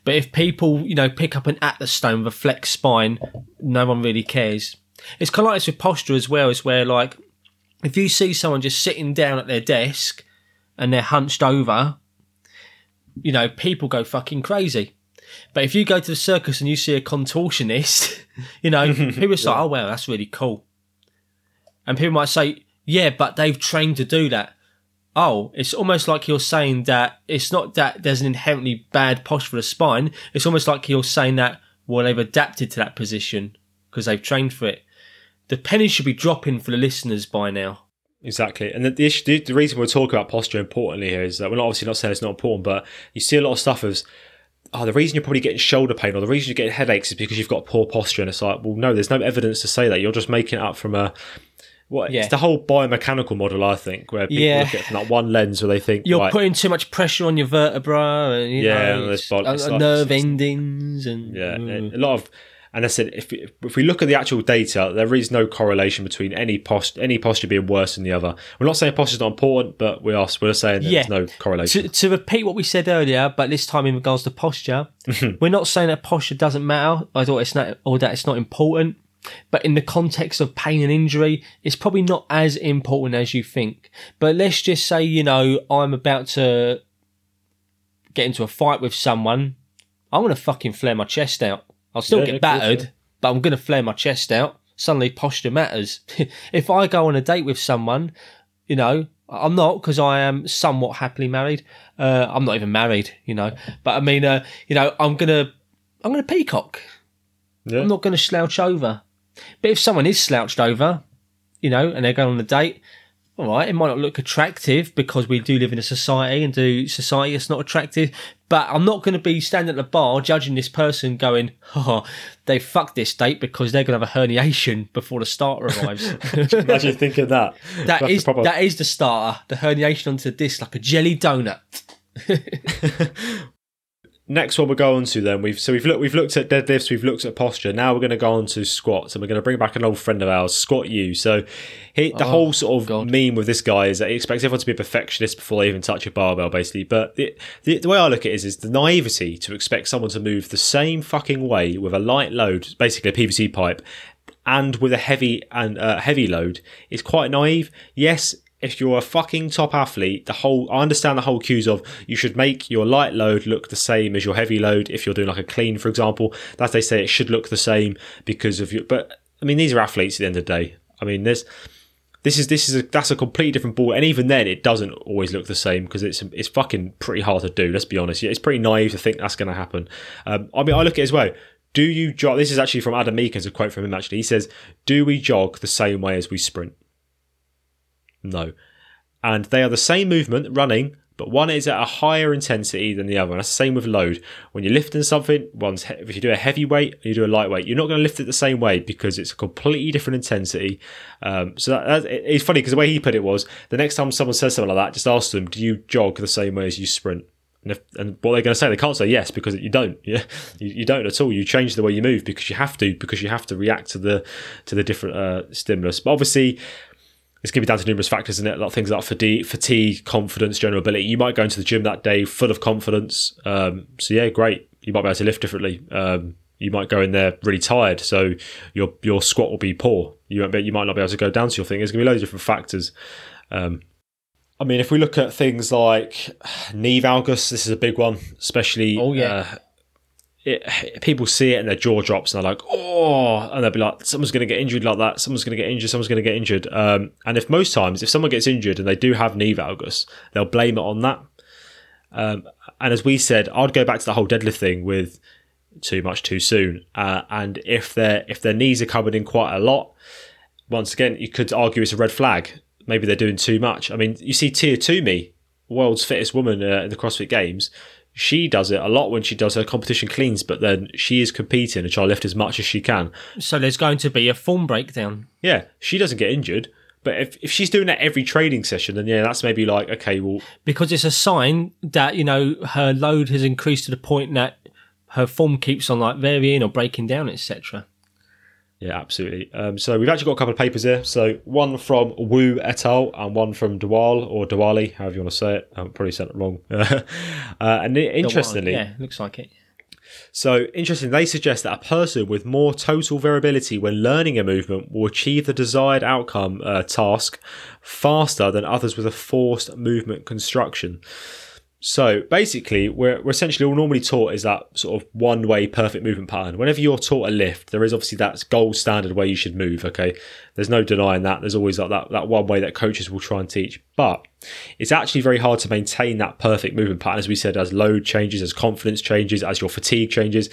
[0.04, 3.20] But if people, you know, pick up an Atlas stone with a flex spine,
[3.60, 4.78] no one really cares.
[5.20, 7.18] It's kind of like this with posture as well, is where like
[7.84, 10.24] if you see someone just sitting down at their desk
[10.78, 11.98] and they're hunched over,
[13.22, 14.96] you know, people go fucking crazy.
[15.54, 18.24] But if you go to the circus and you see a contortionist,
[18.62, 20.66] you know, people are like, oh, wow, that's really cool.
[21.88, 24.54] And people might say, yeah, but they've trained to do that.
[25.16, 29.52] Oh, it's almost like you're saying that it's not that there's an inherently bad posture
[29.52, 30.12] for the spine.
[30.34, 33.56] It's almost like you're saying that, well, they've adapted to that position
[33.90, 34.84] because they've trained for it.
[35.48, 37.84] The penny should be dropping for the listeners by now.
[38.22, 41.38] Exactly, and the, the issue, the, the reason we're talking about posture importantly here is
[41.38, 43.60] that we're not obviously not saying it's not important, but you see a lot of
[43.60, 44.04] stuff as,
[44.80, 47.18] oh, the reason you're probably getting shoulder pain or the reason you're getting headaches is
[47.18, 49.88] because you've got poor posture, and it's like, well, no, there's no evidence to say
[49.90, 50.00] that.
[50.02, 51.14] You're just making it up from a,
[51.88, 52.12] what?
[52.12, 52.22] Yeah.
[52.22, 54.60] It's the whole biomechanical model, I think, where people Yeah.
[54.60, 56.90] look at it from that one lens where they think, You're right, putting too much
[56.92, 60.12] pressure on your vertebrae and you Yeah, know, and it's- there's bod- uh, like- nerve
[60.12, 61.94] endings and Yeah, Mm.
[61.94, 62.30] a lot of,
[62.76, 66.04] And I said, if, if we look at the actual data, there is no correlation
[66.04, 68.36] between any post any posture being worse than the other.
[68.60, 71.04] We're not saying posture's not important, but we are we're saying Yeah.
[71.04, 71.84] there's no correlation.
[71.84, 74.90] To, to repeat what we said earlier, but this time in regards to posture,
[75.40, 77.08] we're not saying that posture doesn't matter.
[77.16, 78.98] I thought it's not, or that it's not important.
[79.52, 83.42] But in the context of pain and injury, it's probably not as important as you
[83.44, 83.90] think.
[84.20, 86.82] But let's just say, you know, I'm about to
[88.14, 89.56] get into a fight with someone.
[90.12, 91.66] I'm going to fucking flare my chest out.
[91.96, 92.90] I'll still Yeah, get course, battered, yeah.
[93.22, 94.60] but I'm going to flare my chest out.
[94.76, 96.02] Suddenly, posture matters.
[96.54, 98.12] if I go on a date with someone,
[98.68, 101.64] you know, I'm not because I am somewhat happily married.
[101.98, 103.56] Uh, I'm not even married, you know.
[103.84, 105.52] But I mean, uh, you know, I'm gonna,
[106.04, 106.82] I'm gonna peacock.
[107.66, 107.80] Yeah.
[107.80, 109.02] I'm not gonna slouch over.
[109.62, 111.04] But if someone is slouched over,
[111.62, 112.82] you know, and they're going on a date,
[113.38, 116.54] all right, it might not look attractive because we do live in a society and
[116.54, 118.12] do society that's not attractive.
[118.48, 122.06] But I'm not going to be standing at the bar judging this person going, oh,
[122.46, 126.14] they fucked this date because they're going to have a herniation before the starter arrives.
[126.54, 127.56] Imagine thinking that.
[127.78, 129.42] That That's the is proper- that is the starter.
[129.50, 131.60] The herniation onto the disc like a jelly donut.
[134.28, 136.90] Next one we'll go on to then we've so we've looked we've looked at deadlifts
[136.90, 139.38] we've looked at posture now we're going to go on to squats and we're going
[139.38, 141.46] to bring back an old friend of ours squat you so
[141.94, 143.12] he, the whole sort of God.
[143.12, 145.70] meme with this guy is that he expects everyone to be a perfectionist before they
[145.70, 148.46] even touch a barbell basically but the, the, the way I look at it is
[148.46, 152.32] is the naivety to expect someone to move the same fucking way with a light
[152.32, 153.84] load basically a PVC pipe
[154.46, 157.72] and with a heavy and uh, heavy load is quite naive.
[157.96, 161.82] Yes, if you're a fucking top athlete, the whole I understand the whole cues of
[162.08, 164.90] you should make your light load look the same as your heavy load.
[164.90, 167.58] If you're doing like a clean, for example, that they say it should look the
[167.58, 168.84] same because of your.
[168.84, 170.76] But I mean, these are athletes at the end of the day.
[171.02, 171.46] I mean, there's
[172.24, 174.92] this is this is a that's a completely different ball, and even then, it doesn't
[174.92, 177.72] always look the same because it's it's fucking pretty hard to do.
[177.72, 179.88] Let's be honest, it's pretty naive to think that's going to happen.
[180.26, 181.30] Um, I mean, I look at it as well.
[181.74, 182.38] Do you jog?
[182.38, 183.94] This is actually from Adam Meakins, a quote from him.
[183.94, 184.50] Actually, he says,
[184.88, 186.74] "Do we jog the same way as we sprint?"
[188.30, 188.54] No,
[189.24, 193.08] and they are the same movement running, but one is at a higher intensity than
[193.08, 193.32] the other.
[193.32, 194.22] And that's the same with load.
[194.52, 197.28] When you're lifting something, one's he- if you do a heavy weight you do a
[197.28, 200.16] lightweight, you're not going to lift it the same way because it's a completely different
[200.16, 200.80] intensity.
[201.22, 203.96] Um, so that, that, it's funny because the way he put it was the next
[203.96, 206.68] time someone says something like that, just ask them, "Do you jog the same way
[206.68, 207.24] as you sprint?"
[207.64, 209.98] And, if, and what they're going to say, they can't say yes because you don't.
[210.04, 210.24] Yeah,
[210.60, 211.34] you, you don't at all.
[211.34, 213.90] You change the way you move because you have to because you have to react
[213.92, 214.24] to the
[214.66, 216.00] to the different uh, stimulus.
[216.00, 216.60] But obviously,
[217.46, 218.56] it's going to be down to numerous factors in it.
[218.56, 221.04] A lot of things like fatigue, fatigue, confidence, general ability.
[221.04, 223.38] You might go into the gym that day full of confidence.
[223.46, 224.68] Um, so yeah, great.
[224.82, 225.84] You might be able to lift differently.
[225.92, 228.34] Um, you might go in there really tired, so
[228.74, 230.16] your your squat will be poor.
[230.28, 231.82] You won't be, you might not be able to go down to your thing.
[231.82, 232.92] There's going to be loads of different factors.
[233.52, 233.82] Um,
[234.60, 236.32] I mean, if we look at things like
[236.74, 238.98] knee valgus, this is a big one, especially.
[238.98, 239.34] Oh, yeah.
[239.34, 239.56] uh,
[240.46, 243.80] it, people see it and their jaw drops and they're like, oh, and they'll be
[243.80, 245.20] like, someone's going to get injured like that.
[245.20, 245.90] Someone's going to get injured.
[245.90, 246.68] Someone's going to get injured.
[246.72, 250.06] Um, and if most times, if someone gets injured and they do have knee valgus,
[250.32, 251.20] they'll blame it on that.
[252.12, 252.48] Um,
[252.80, 255.20] and as we said, I'd go back to the whole deadlift thing with
[255.82, 256.86] too much too soon.
[256.94, 259.94] Uh, and if their if their knees are covered in quite a lot,
[260.70, 262.62] once again, you could argue it's a red flag.
[262.86, 263.90] Maybe they're doing too much.
[263.90, 265.34] I mean, you see Tia Toomey,
[265.68, 267.72] world's fittest woman uh, in the CrossFit Games.
[268.18, 271.34] She does it a lot when she does her competition cleans, but then she is
[271.34, 273.12] competing and trying to lift as much as she can.
[273.40, 275.28] So there's going to be a form breakdown.
[275.42, 276.70] Yeah, she doesn't get injured.
[277.04, 280.22] But if, if she's doing that every training session, then yeah, that's maybe like, okay,
[280.22, 284.34] well, because it's a sign that you know her load has increased to the point
[284.34, 284.58] that
[285.10, 287.86] her form keeps on like varying or breaking down, etc.
[288.80, 289.52] Yeah, absolutely.
[289.54, 291.04] Um, so we've actually got a couple of papers here.
[291.04, 293.12] So one from Wu et al.
[293.14, 295.72] and one from Dewal or Diwali, however you want to say it.
[295.76, 296.60] I'm probably said it wrong.
[296.72, 297.02] uh,
[297.60, 299.50] and interestingly, yeah, looks like it.
[300.34, 304.92] so interesting, they suggest that a person with more total variability when learning a movement
[304.92, 307.40] will achieve the desired outcome uh, task
[307.82, 311.00] faster than others with a forced movement construction.
[311.88, 316.04] So basically, we're, we're essentially all normally taught is that sort of one way perfect
[316.04, 316.58] movement pattern.
[316.58, 319.86] Whenever you're taught a lift, there is obviously that gold standard way you should move.
[319.86, 320.18] Okay,
[320.56, 321.42] there's no denying that.
[321.42, 324.28] There's always like that that one way that coaches will try and teach, but
[324.80, 328.04] it's actually very hard to maintain that perfect movement pattern, as we said, as load
[328.04, 330.50] changes, as confidence changes, as your fatigue changes.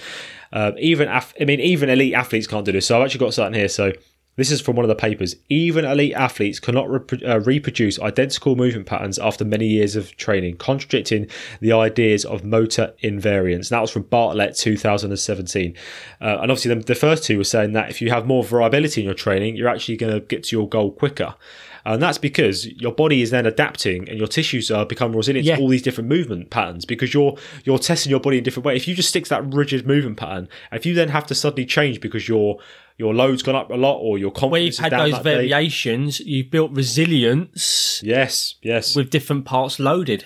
[0.51, 2.85] Um, even af- I mean, even elite athletes can't do this.
[2.85, 3.69] So I've actually got something here.
[3.69, 3.93] So
[4.35, 5.35] This is from one of the papers.
[5.49, 10.57] Even elite athletes cannot repro- uh, reproduce identical movement patterns after many years of training,
[10.57, 11.27] contradicting
[11.61, 13.69] the ideas of motor invariance.
[13.69, 15.75] That was from Bartlett 2017.
[16.19, 19.01] Uh, and obviously, the, the first two were saying that if you have more variability
[19.01, 21.35] in your training, you're actually going to get to your goal quicker.
[21.85, 25.57] And that's because your body is then adapting and your tissues are becoming resilient Yeah.
[25.57, 27.35] to all these different movement patterns because you're
[27.65, 28.81] you're testing your body in different ways.
[28.81, 31.65] If you just stick to that rigid movement pattern, if you then have to suddenly
[31.65, 32.57] change because your
[32.97, 35.35] your load's gone up a lot or your Where confidence you've had those that day-
[35.35, 40.25] variations, you've built resilience Yes, yes, with different parts loaded.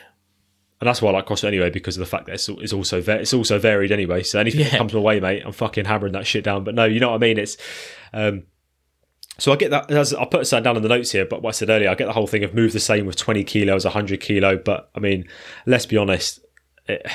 [0.81, 3.01] and that's why I like CrossFit anyway because of the fact that it's, it's also
[3.01, 4.23] it's also varied anyway.
[4.23, 6.63] So anything that comes my way, mate, I'm fucking hammering that shit down.
[6.63, 7.37] But no, you know what I mean.
[7.39, 7.57] It's
[8.13, 8.43] um,
[9.39, 9.89] so I get that.
[9.91, 11.95] As I put something down in the notes here, but what I said earlier, I
[11.95, 14.57] get the whole thing of move the same with 20 kilos, 100 kilo.
[14.57, 15.27] But I mean,
[15.65, 16.39] let's be honest.
[16.87, 17.05] It,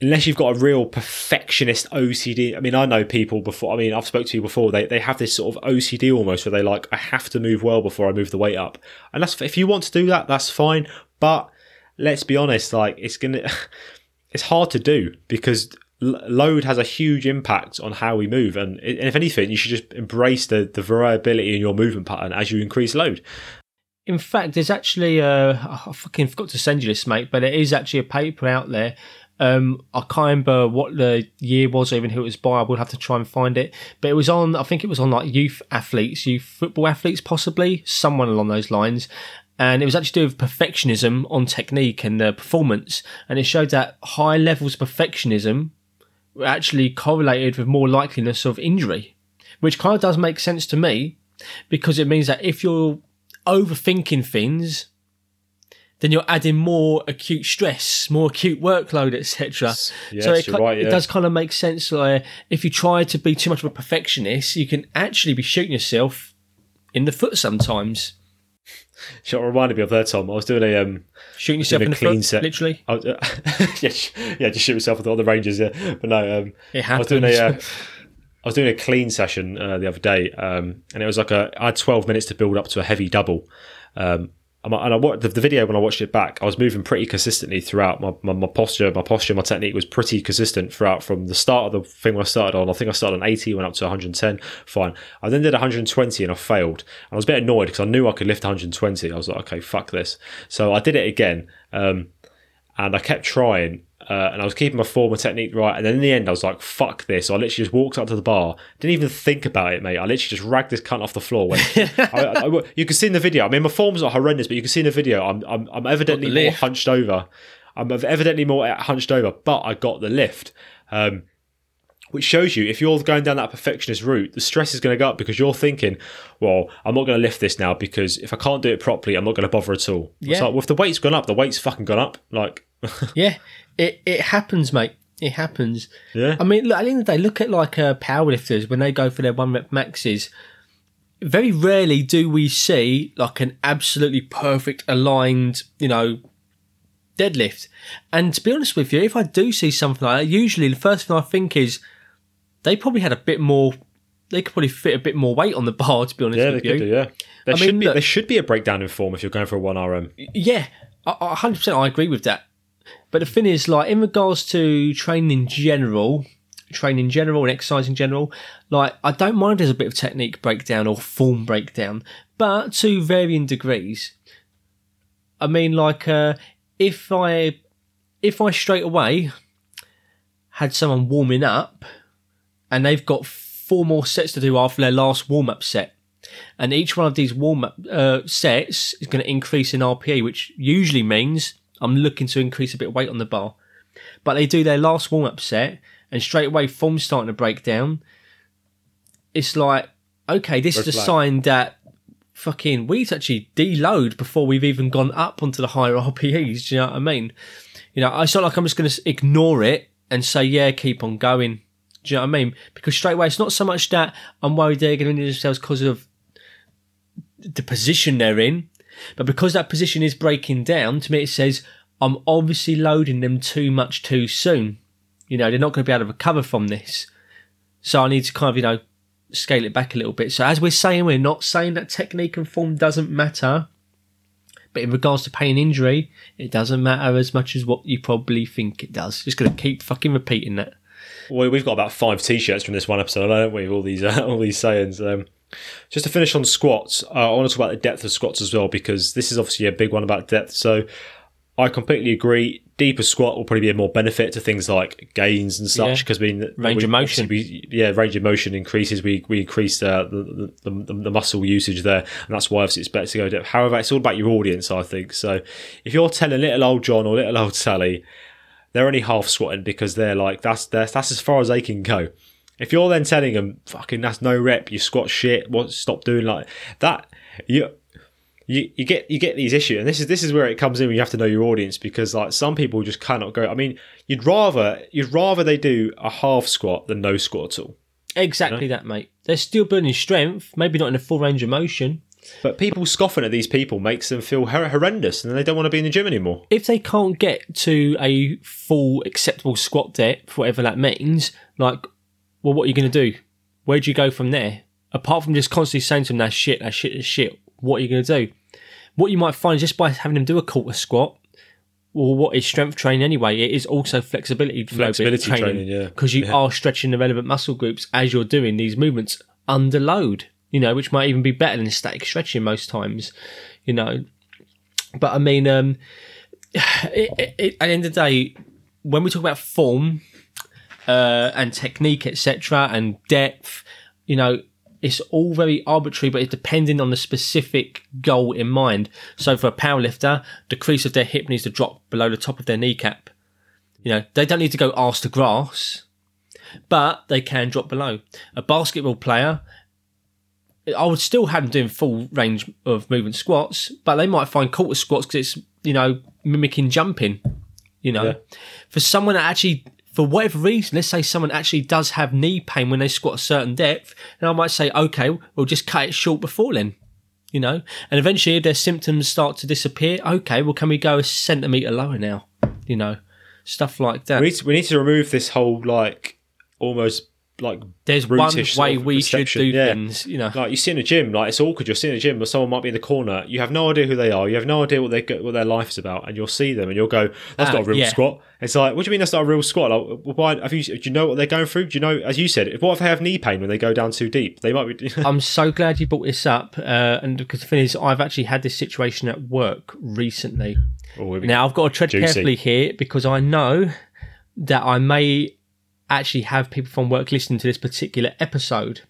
[0.00, 2.56] unless you've got a real perfectionist OCD.
[2.56, 3.72] I mean, I know people before.
[3.74, 4.70] I mean, I've spoke to you before.
[4.72, 7.62] They they have this sort of OCD almost where they like, I have to move
[7.62, 8.78] well before I move the weight up.
[9.12, 10.86] And that's if you want to do that, that's fine.
[11.20, 11.48] But
[11.96, 13.48] let's be honest, like it's gonna,
[14.30, 18.56] it's hard to do because load has a huge impact on how we move.
[18.56, 22.32] And i- if anything, you should just embrace the the variability in your movement pattern
[22.32, 23.22] as you increase load.
[24.06, 27.54] In fact, there's actually uh, I fucking forgot to send you this, mate, but it
[27.54, 28.96] is actually a paper out there.
[29.40, 32.60] Um, I can't remember what the year was, or even who it was by.
[32.60, 33.74] I would have to try and find it.
[34.00, 34.54] But it was on.
[34.54, 38.70] I think it was on like youth athletes, youth football athletes, possibly someone along those
[38.70, 39.08] lines.
[39.58, 43.02] And it was actually to do with perfectionism on technique and uh, performance.
[43.28, 45.70] And it showed that high levels of perfectionism
[46.34, 49.16] were actually correlated with more likeliness of injury,
[49.60, 51.18] which kind of does make sense to me
[51.68, 52.98] because it means that if you're
[53.46, 54.86] overthinking things,
[56.00, 59.68] then you're adding more acute stress, more acute workload, etc.
[59.68, 61.90] Yes, so it, right, it does kind of make sense.
[61.92, 65.42] Like if you try to be too much of a perfectionist, you can actually be
[65.42, 66.34] shooting yourself
[66.92, 68.14] in the foot sometimes.
[69.22, 70.30] Shit reminded me of that, Tom.
[70.30, 71.04] I was doing a um,
[71.36, 72.42] Shooting yourself in the clean foot, set.
[72.42, 72.82] literally.
[72.88, 73.18] Was, uh,
[73.80, 75.58] yeah, yeah, just shoot myself with all the Rangers.
[75.58, 77.52] Yeah, but no, um, It I was doing a, uh,
[78.44, 81.30] I was doing a clean session uh, the other day, um, and it was like
[81.30, 83.46] a I had twelve minutes to build up to a heavy double.
[83.96, 84.30] Um,
[84.72, 87.60] and I, watched the, video when I watched it back, I was moving pretty consistently
[87.60, 88.00] throughout.
[88.00, 91.74] My, my my posture, my posture, my technique was pretty consistent throughout from the start
[91.74, 92.70] of the thing I started on.
[92.70, 94.40] I think I started on eighty, went up to one hundred and ten.
[94.64, 94.94] Fine.
[95.22, 96.84] I then did one hundred and twenty, and I failed.
[97.12, 99.12] I was a bit annoyed because I knew I could lift one hundred and twenty.
[99.12, 100.16] I was like, okay, fuck this.
[100.48, 101.48] So I did it again.
[101.72, 102.08] Um,
[102.76, 105.76] and I kept trying, uh, and I was keeping my form and technique right.
[105.76, 107.98] And then in the end, I was like, "Fuck this!" So I literally just walked
[107.98, 109.96] up to the bar, didn't even think about it, mate.
[109.98, 111.54] I literally just ragged this cunt off the floor.
[111.56, 113.46] I, I- I- you can see in the video.
[113.46, 115.68] I mean, my forms are horrendous, but you can see in the video, I'm I'm,
[115.72, 117.26] I'm evidently more hunched over.
[117.76, 120.52] I'm evidently more hunched over, but I got the lift.
[120.92, 121.24] Um,
[122.14, 124.98] which shows you if you're going down that perfectionist route, the stress is going to
[124.98, 125.98] go up because you're thinking,
[126.40, 129.16] well, I'm not going to lift this now because if I can't do it properly,
[129.16, 130.12] I'm not going to bother at all.
[130.22, 130.44] It's Yeah.
[130.44, 132.16] like, well, if the weight's gone up, the weight's fucking gone up.
[132.30, 132.64] Like,
[133.14, 133.36] Yeah,
[133.76, 134.92] it it happens, mate.
[135.20, 135.88] It happens.
[136.14, 136.36] yeah.
[136.40, 138.78] I mean, look, at the end of the day, look at like uh, powerlifters when
[138.78, 140.30] they go for their one rep maxes.
[141.22, 146.18] Very rarely do we see like an absolutely perfect aligned, you know,
[147.16, 147.68] deadlift.
[148.12, 150.76] And to be honest with you, if I do see something like that, usually the
[150.76, 151.78] first thing I think is
[152.64, 153.72] they probably had a bit more.
[154.30, 156.06] They could probably fit a bit more weight on the bar.
[156.06, 156.86] To be honest Yeah, they with could you, do.
[156.86, 157.06] Yeah,
[157.46, 159.30] there I should mean, be look- there should be a breakdown in form if you're
[159.30, 160.10] going for a one RM.
[160.34, 160.66] Yeah,
[161.06, 161.76] hundred percent.
[161.76, 162.42] I agree with that.
[163.10, 166.26] But the thing is, like in regards to training in general,
[166.72, 168.32] training in general and exercise in general,
[168.70, 172.02] like I don't mind there's a bit of technique breakdown or form breakdown,
[172.38, 174.14] but to varying degrees.
[175.40, 176.34] I mean, like uh,
[176.78, 177.60] if I
[178.22, 179.30] if I straight away
[180.50, 181.84] had someone warming up
[182.74, 185.94] and they've got four more sets to do after their last warm up set,
[186.58, 190.24] and each one of these warm up uh, sets is going to increase in RPE,
[190.24, 193.54] which usually means I'm looking to increase a bit of weight on the bar.
[194.24, 195.78] But they do their last warm up set,
[196.10, 198.02] and straight away form's starting to break down.
[199.34, 199.88] It's like,
[200.28, 201.06] okay, this Red is a flag.
[201.06, 201.78] sign that
[202.32, 206.68] fucking we need to actually deload before we've even gone up onto the higher RPEs.
[206.68, 207.32] Do you know what I mean?
[207.92, 211.04] You know, it's not like I'm just going to ignore it and say, yeah, keep
[211.04, 211.60] on going.
[212.04, 212.54] Do you know what I mean?
[212.74, 215.58] Because straight away, it's not so much that I'm worried they're going to injure themselves
[215.58, 216.06] because of
[217.38, 218.68] the position they're in,
[219.16, 221.62] but because that position is breaking down, to me it says
[222.00, 224.78] I'm obviously loading them too much too soon.
[225.28, 227.06] You know, they're not going to be able to recover from this.
[227.80, 228.78] So I need to kind of, you know,
[229.32, 230.32] scale it back a little bit.
[230.32, 233.68] So as we're saying, we're not saying that technique and form doesn't matter.
[234.72, 238.00] But in regards to pain and injury, it doesn't matter as much as what you
[238.00, 239.22] probably think it does.
[239.24, 240.74] Just going to keep fucking repeating that.
[241.30, 243.68] Well, we've got about five t-shirts from this one episode, don't we?
[243.68, 245.00] All these uh, all these sayings.
[245.00, 245.26] Um,
[245.90, 248.40] Just to finish on squats, uh, I want to talk about the depth of squats
[248.40, 250.50] as well because this is obviously a big one about depth.
[250.52, 250.82] So
[251.56, 252.60] I completely agree.
[252.76, 255.94] Deeper squat will probably be a more benefit to things like gains and such Yeah.
[256.02, 257.28] because we Range we- of motion.
[257.28, 259.04] We, yeah, range of motion increases.
[259.04, 262.80] We we increase uh, the, the, the the muscle usage there, and that's why obviously
[262.80, 263.46] it's better to go depth.
[263.46, 265.12] However, it's all about your audience, I think.
[265.12, 265.40] So
[265.84, 268.02] if you're telling little old John or little old Sally,
[268.74, 271.82] they're only half squatting because they're like that's that's, that's as far as they can
[271.82, 272.08] go.
[272.58, 274.70] If you're then telling them, "Fucking, that's no rep.
[274.70, 275.50] You squat shit.
[275.50, 275.72] What?
[275.72, 276.46] Stop doing like
[276.80, 277.06] that."
[277.48, 277.70] You
[278.46, 280.80] you, you get you get these issues, and this is this is where it comes
[280.80, 280.88] in.
[280.88, 283.46] When you have to know your audience because like some people just cannot go.
[283.46, 287.64] I mean, you'd rather you'd rather they do a half squat than no squat at
[287.64, 287.76] all.
[288.16, 289.10] Exactly that, mate.
[289.24, 292.02] They're still building strength, maybe not in a full range of motion.
[292.42, 295.66] But people scoffing at these people makes them feel hor- horrendous, and they don't want
[295.66, 296.44] to be in the gym anymore.
[296.50, 301.86] If they can't get to a full acceptable squat depth, whatever that means, like,
[302.42, 303.18] well, what are you going to do?
[303.64, 304.62] Where do you go from there?
[304.92, 307.80] Apart from just constantly saying to them, that shit, that shit, that shit, what are
[307.80, 308.32] you going to do?
[308.94, 311.18] What you might find is just by having them do a quarter squat,
[311.92, 313.38] well, what is strength training anyway?
[313.40, 315.84] It is also flexibility, Flexibility training, yeah.
[315.86, 316.32] because you Yeah.
[316.32, 320.26] are stretching the relevant muscle groups as you're doing these movements under load.
[320.54, 323.12] You know, which might even be better than static stretching most times.
[323.64, 324.04] You know,
[324.98, 325.76] but I mean, um,
[326.54, 328.36] it, it, it, at the end of the day,
[328.82, 330.02] when we talk about form
[330.86, 333.64] uh, and technique, etc., and depth,
[334.06, 334.42] you know,
[334.84, 338.90] it's all very arbitrary, but it's depending on the specific goal in mind.
[339.16, 342.38] So for a powerlifter, the crease of their hip needs to drop below the top
[342.38, 343.08] of their kneecap.
[343.82, 345.84] You know, they don't need to go arse to grass,
[346.68, 348.00] but they can drop below.
[348.36, 349.40] A basketball player,
[350.76, 354.50] I would still have them doing full range of movement squats, but they might find
[354.50, 357.20] quarter squats because it's, you know, mimicking jumping.
[357.82, 358.14] You know, Yeah.
[358.70, 362.70] for someone that actually, for whatever reason, let's say someone actually does have knee pain
[362.70, 365.92] when they squat a certain depth, then I might say, okay, we'll just cut it
[365.94, 366.74] short before then.
[367.30, 369.98] You know, and eventually if their symptoms start to disappear.
[370.06, 372.26] Okay, well, can we go a centimeter lower now?
[372.66, 372.96] You know,
[373.42, 374.20] stuff like that.
[374.20, 376.20] We need to, we need to remove this whole like
[376.60, 377.08] almost
[377.40, 379.66] like There's one sort way of we should do Yeah.
[379.74, 380.06] things.
[380.06, 381.66] You know, like you sit in a gym, like it's awkward.
[381.66, 383.24] You're sitting in a gym, but someone might be in the corner.
[383.26, 384.28] You have no idea who they are.
[384.28, 386.68] You have no idea what they what their life is about, and you'll see them,
[386.68, 387.88] and you'll go, "That's Ah, not a real yeah.
[387.88, 389.70] squat." It's like, what do you mean that's not a real squat?
[389.70, 390.62] Like, why have you?
[390.62, 391.66] Do you know what they're going through?
[391.66, 393.72] Do you know, as you said, what if they have knee pain when they go
[393.72, 394.40] down too deep?
[394.40, 394.92] They might be.
[395.04, 396.56] I'm so glad you brought this up.
[396.58, 400.56] Uh, and because the thing is, I've actually had this situation at work recently.
[400.98, 402.04] Oh, Now I've got to tread Juicy.
[402.04, 403.70] carefully here because I know
[404.36, 405.33] that I may
[405.90, 408.82] actually have people from work listening to this particular episode.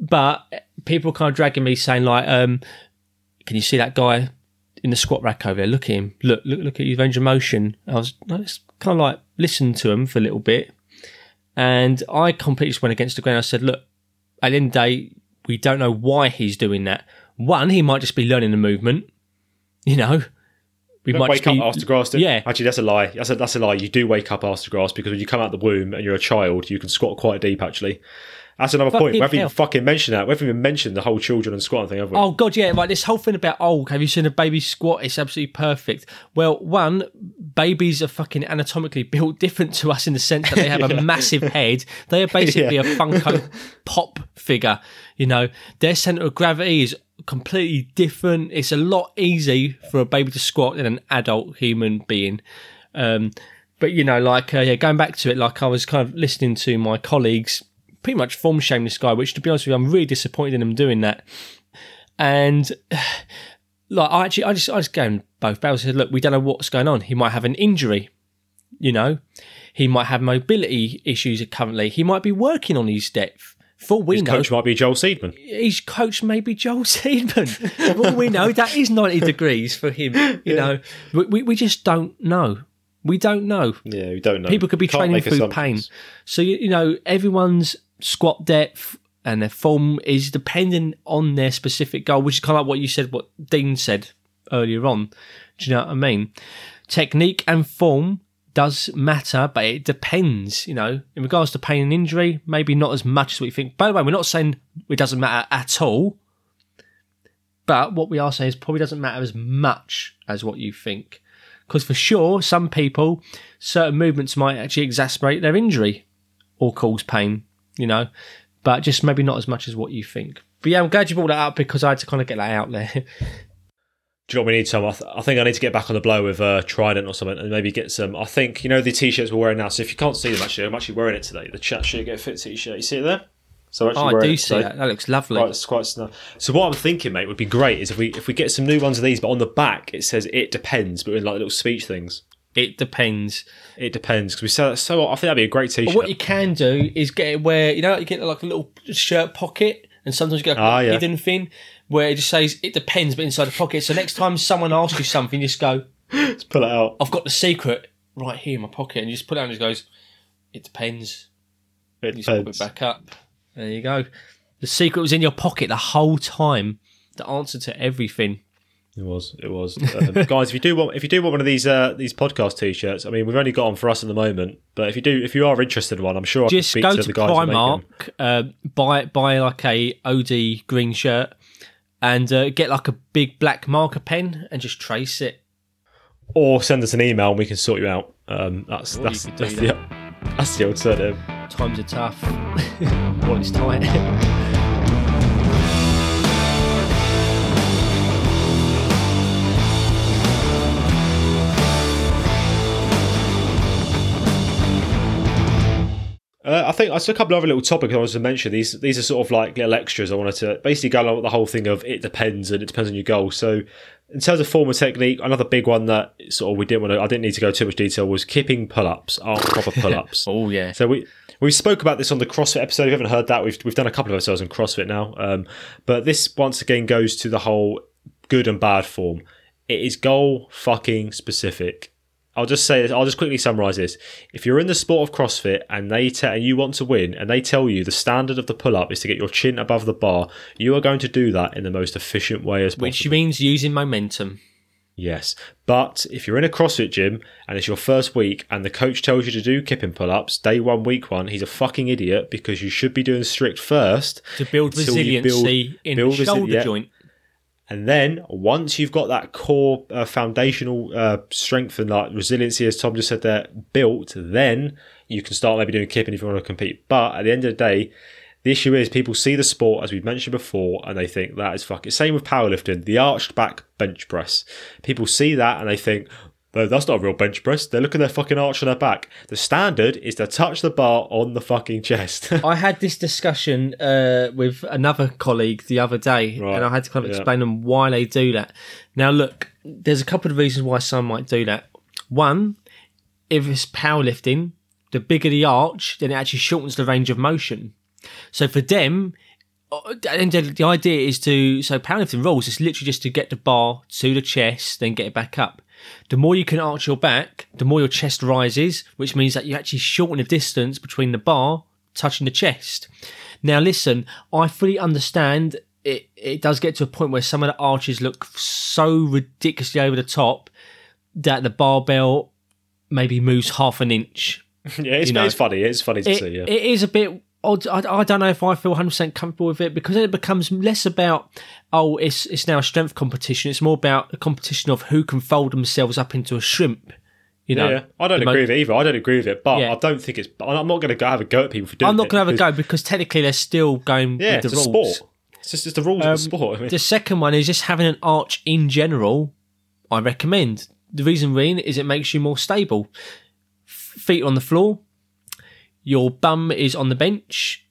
[0.00, 2.60] But people kind of dragging me saying like, um,
[3.46, 4.30] "Can you see that guy
[4.82, 5.66] in the squat rack over there?
[5.66, 6.14] Look at him.
[6.22, 9.20] Look, look, look at his range of motion." I was I just kind of like
[9.36, 10.72] listened to him for a little bit,
[11.56, 13.36] and I completely just went against the grain.
[13.36, 13.80] I said, "Look,
[14.42, 15.12] at the end of the day,
[15.46, 17.04] we don't know why he's doing that.
[17.36, 19.04] One, he might just be learning the movement.
[19.84, 20.22] You know,
[21.04, 22.14] we might wake be, up after grass.
[22.14, 22.42] Yeah.
[22.44, 23.06] actually, that's a lie.
[23.06, 23.74] That's a, that's a lie.
[23.74, 26.14] You do wake up after grass because when you come out the womb and you're
[26.14, 27.62] a child, you can squat quite deep.
[27.62, 28.00] Actually,
[28.60, 29.14] that's another point.
[29.14, 30.26] We haven't even fucking mentioned that.
[30.26, 32.18] We haven't even mentioned the whole children and squatting thing, have we?
[32.18, 35.02] Oh god, yeah, like this whole thing about oh, have you seen a baby squat?
[35.02, 36.04] It's absolutely perfect.
[36.34, 37.04] Well, one,
[37.54, 41.00] babies are fucking anatomically built different to us in the sense that they have a
[41.02, 41.86] massive head.
[42.08, 43.50] They are basically a Funko
[43.86, 44.78] Pop figure.
[45.16, 45.48] You know,
[45.78, 46.94] their center of gravity is
[47.26, 48.52] completely different.
[48.52, 52.40] It's a lot easier for a baby to squat than an adult human being.
[52.94, 53.32] Um,
[53.78, 56.14] but you know, like uh, yeah, going back to it, like I was kind of
[56.14, 57.62] listening to my colleagues
[58.02, 60.54] pretty much form shame this guy, which to be honest with you, I'm really disappointed
[60.54, 61.24] in them doing that.
[62.18, 62.70] And
[63.88, 66.40] like I actually I just I just in both barrels said, look, we don't know
[66.40, 67.02] what's going on.
[67.02, 68.10] He might have an injury,
[68.78, 69.18] you know.
[69.72, 71.88] He might have mobility issues currently.
[71.88, 73.56] He might be working on his depth.
[73.80, 75.34] For we His know, coach might be Joel Seedman.
[75.38, 77.48] his coach may be Joel Seedman.
[77.48, 80.42] For all we know, that is 90 degrees for him.
[80.44, 80.78] You know,
[81.14, 82.58] we, we, we just don't know.
[83.02, 83.74] We don't know.
[83.84, 84.48] Yeah, we don't know.
[84.50, 85.80] People could be Can't training through pain.
[86.26, 92.04] So, you, you know, everyone's squat depth and their form is dependent on their specific
[92.04, 94.10] goal, which is kind of like what you said, what Dean said
[94.52, 95.10] earlier on.
[95.58, 96.32] Do you know what I mean?
[96.86, 98.20] Technique and form
[98.54, 101.00] does matter, but it depends, you know.
[101.14, 103.76] In regards to pain and injury, maybe not as much as we think.
[103.76, 104.56] By the way, we're not saying
[104.88, 106.18] it doesn't matter at all,
[107.66, 111.22] but what we are saying is probably doesn't matter as much as what you think.
[111.66, 113.22] Because for sure, some people,
[113.60, 116.06] certain movements might actually exacerbate their injury
[116.58, 117.44] or cause pain,
[117.78, 118.08] you know,
[118.64, 120.42] but just maybe not as much as what you think.
[120.62, 122.38] But yeah, I'm glad you brought that up because I had to kind of get
[122.38, 123.04] that out there.
[124.30, 124.84] Do you know what we need, some?
[124.84, 127.08] I, th- I think I need to get back on the blow with uh, Trident
[127.08, 128.14] or something and maybe get some.
[128.14, 129.68] I think, you know, the t shirts we're wearing now.
[129.68, 131.48] So if you can't see them, actually, I'm actually wearing it today.
[131.52, 132.76] The Chat Shit Get Fit t shirt.
[132.76, 133.22] You see it there?
[133.72, 134.62] So actually, Oh, I do it see today.
[134.62, 134.76] that.
[134.78, 135.36] That looks lovely.
[135.38, 136.12] Quite, it's quite snug.
[136.38, 138.66] So what I'm thinking, mate, would be great is if we if we get some
[138.66, 141.32] new ones of these, but on the back it says "it depends," but with like
[141.34, 142.22] little speech things.
[142.54, 143.44] It depends.
[143.76, 145.06] It depends because we sell that so.
[145.06, 145.86] I think that'd be a great T-shirt.
[145.92, 148.46] But what you can do is get it where you know you get like a
[148.46, 150.92] little shirt pocket, and sometimes you get like Ah, a yeah.
[150.92, 151.50] hidden thing
[151.90, 153.82] where it just says it depends, but inside the pocket.
[153.82, 156.96] So next time someone asks you something, you just go, Let's pull it out.
[157.00, 159.44] "I've got the secret right here in my pocket," and you just put it out
[159.44, 159.84] and it goes,
[160.52, 161.28] "It depends."
[162.02, 163.10] It You just put it back up.
[163.54, 164.04] There you go.
[164.60, 166.78] The secret was in your pocket the whole time.
[167.16, 168.40] The answer to everything.
[168.96, 169.36] It was.
[169.38, 169.78] It was.
[169.94, 172.12] Um, guys, if you do want, if you do want one of these uh, these
[172.12, 174.58] podcast T-shirts, I mean, we've only got them for us at the moment.
[174.74, 176.82] But if you do, if you are interested in one, I'm sure I Just can
[176.82, 177.84] speak go to, to the guys that make them.
[177.98, 178.42] Primark, uh,
[178.74, 181.34] buy buy like a OD green shirt,
[182.02, 185.42] and uh, get like a big black marker pen and just trace it.
[186.34, 188.14] or send us an email and we can sort you out.
[188.28, 191.18] Um, that's Or that's you could do that's the, that's the alternative.
[191.50, 192.22] Times are tough.
[193.22, 193.82] well, it's tight.
[206.50, 208.50] Uh, I think I saw a couple of other little topics I wanted to mention.
[208.50, 210.10] These these are sort of like little extras.
[210.10, 212.66] I wanted to basically go along with the whole thing of it depends and it
[212.66, 213.30] depends on your goal.
[213.30, 213.60] So
[214.08, 216.94] in terms of form and technique, another big one that sort of we didn't want
[216.94, 217.00] to.
[217.00, 219.94] I didn't need to go too much detail was kipping pull ups aren't proper pull
[219.94, 220.24] ups.
[220.28, 220.72] oh yeah.
[220.72, 221.06] So we
[221.38, 222.82] we spoke about this on the CrossFit episode.
[222.82, 225.14] If you haven't heard that, we've we've done a couple of episodes on CrossFit now.
[225.18, 225.46] Um,
[225.86, 227.80] but this once again goes to the whole
[228.26, 229.22] good and bad form.
[229.68, 231.89] It is goal fucking specific.
[232.40, 232.90] I'll just say this.
[232.90, 233.98] I'll just quickly summarize this.
[234.32, 237.12] If you're in the sport of CrossFit and they te- and you want to win,
[237.14, 239.58] and they tell you the standard of the pull up is to get your chin
[239.58, 242.74] above the bar, you are going to do that in the most efficient way as
[242.74, 242.86] possible.
[242.88, 244.40] Which means using momentum.
[244.96, 245.34] Yes.
[245.66, 249.02] But if you're in a CrossFit gym and it's your first week and the coach
[249.02, 252.30] tells you to do kipping pull ups, day one, week one, he's a fucking idiot
[252.30, 254.20] because you should be doing strict first.
[254.38, 256.62] To build you build- resiliency in build the resi- shoulder yeah.
[257.70, 262.76] And then once you've got that core uh, foundational uh, strength and like resiliency, as
[262.76, 264.76] Tom just said there, built, then
[265.06, 266.86] you can start maybe doing kipping if you want to compete.
[266.88, 267.92] But at the end of the day,
[268.42, 271.54] the issue is people see the sport as we've mentioned before, and they think that
[271.54, 271.92] is fucking.
[271.92, 274.44] Same with powerlifting, the arched back bench press.
[274.82, 276.08] People see that and they think.
[276.52, 277.66] No, that's not a real bench press.
[277.66, 279.08] They're looking at their fucking arch on their back.
[279.28, 282.32] The standard is to touch the bar on the fucking chest.
[282.44, 286.84] I had this discussion uh, with another colleague the other day, Right, and I had
[286.84, 287.18] to kind of yeah.
[287.18, 288.52] explain them why they do that.
[288.96, 291.68] Now, look, there's a couple of reasons why some might do that.
[292.08, 292.56] One,
[293.28, 294.50] if it's powerlifting,
[294.90, 297.74] the bigger the arch, then it actually shortens the range of motion.
[298.32, 299.14] So for them,
[299.70, 303.30] uh, and the the idea is to so powerlifting rules is literally just to get
[303.30, 305.62] the bar to the chest, then get it back up.
[306.08, 309.46] The more you can arch your back, the more your chest rises, which means that
[309.46, 311.64] you actually shorten the distance between the bar
[311.94, 312.88] touching the chest.
[313.42, 316.08] Now, listen, I fully understand it.
[316.16, 319.96] It does get to a point where some of the arches look so ridiculously over
[319.96, 320.50] the top
[321.14, 322.32] that the barbell
[322.90, 324.44] maybe moves half an inch
[324.78, 325.62] yeah, it's, You know, it's funny.
[325.62, 326.28] It's funny to it, see.
[326.28, 326.42] Yeah.
[326.42, 327.22] it is a bit.
[327.42, 327.56] I,
[327.88, 330.84] I don't know if I feel 100% comfortable with it because then it becomes less
[330.84, 331.30] about,
[331.72, 333.50] oh, it's, it's now a strength competition.
[333.50, 336.92] It's more about a competition of who can fold themselves up into a shrimp.
[337.46, 338.74] You know, yeah, I don't the mo- agree with it either.
[338.74, 339.72] I don't agree with it, but Yeah.
[339.72, 340.28] I don't think it's.
[340.40, 341.90] I'm not going to go have a go at people for doing it.
[341.90, 344.54] I'm not going to have a go because technically they're still going Yeah, with it's
[344.54, 344.96] the a rules.
[344.96, 345.10] sport.
[345.40, 346.58] It's just it's the rules of the um, sport.
[346.58, 349.34] I mean, The second one is just having an arch in general.
[349.90, 350.68] I recommend.
[350.92, 352.86] The reason being is it makes you more stable.
[353.66, 354.78] Feet on the floor,
[355.82, 357.66] your bum is on the bench,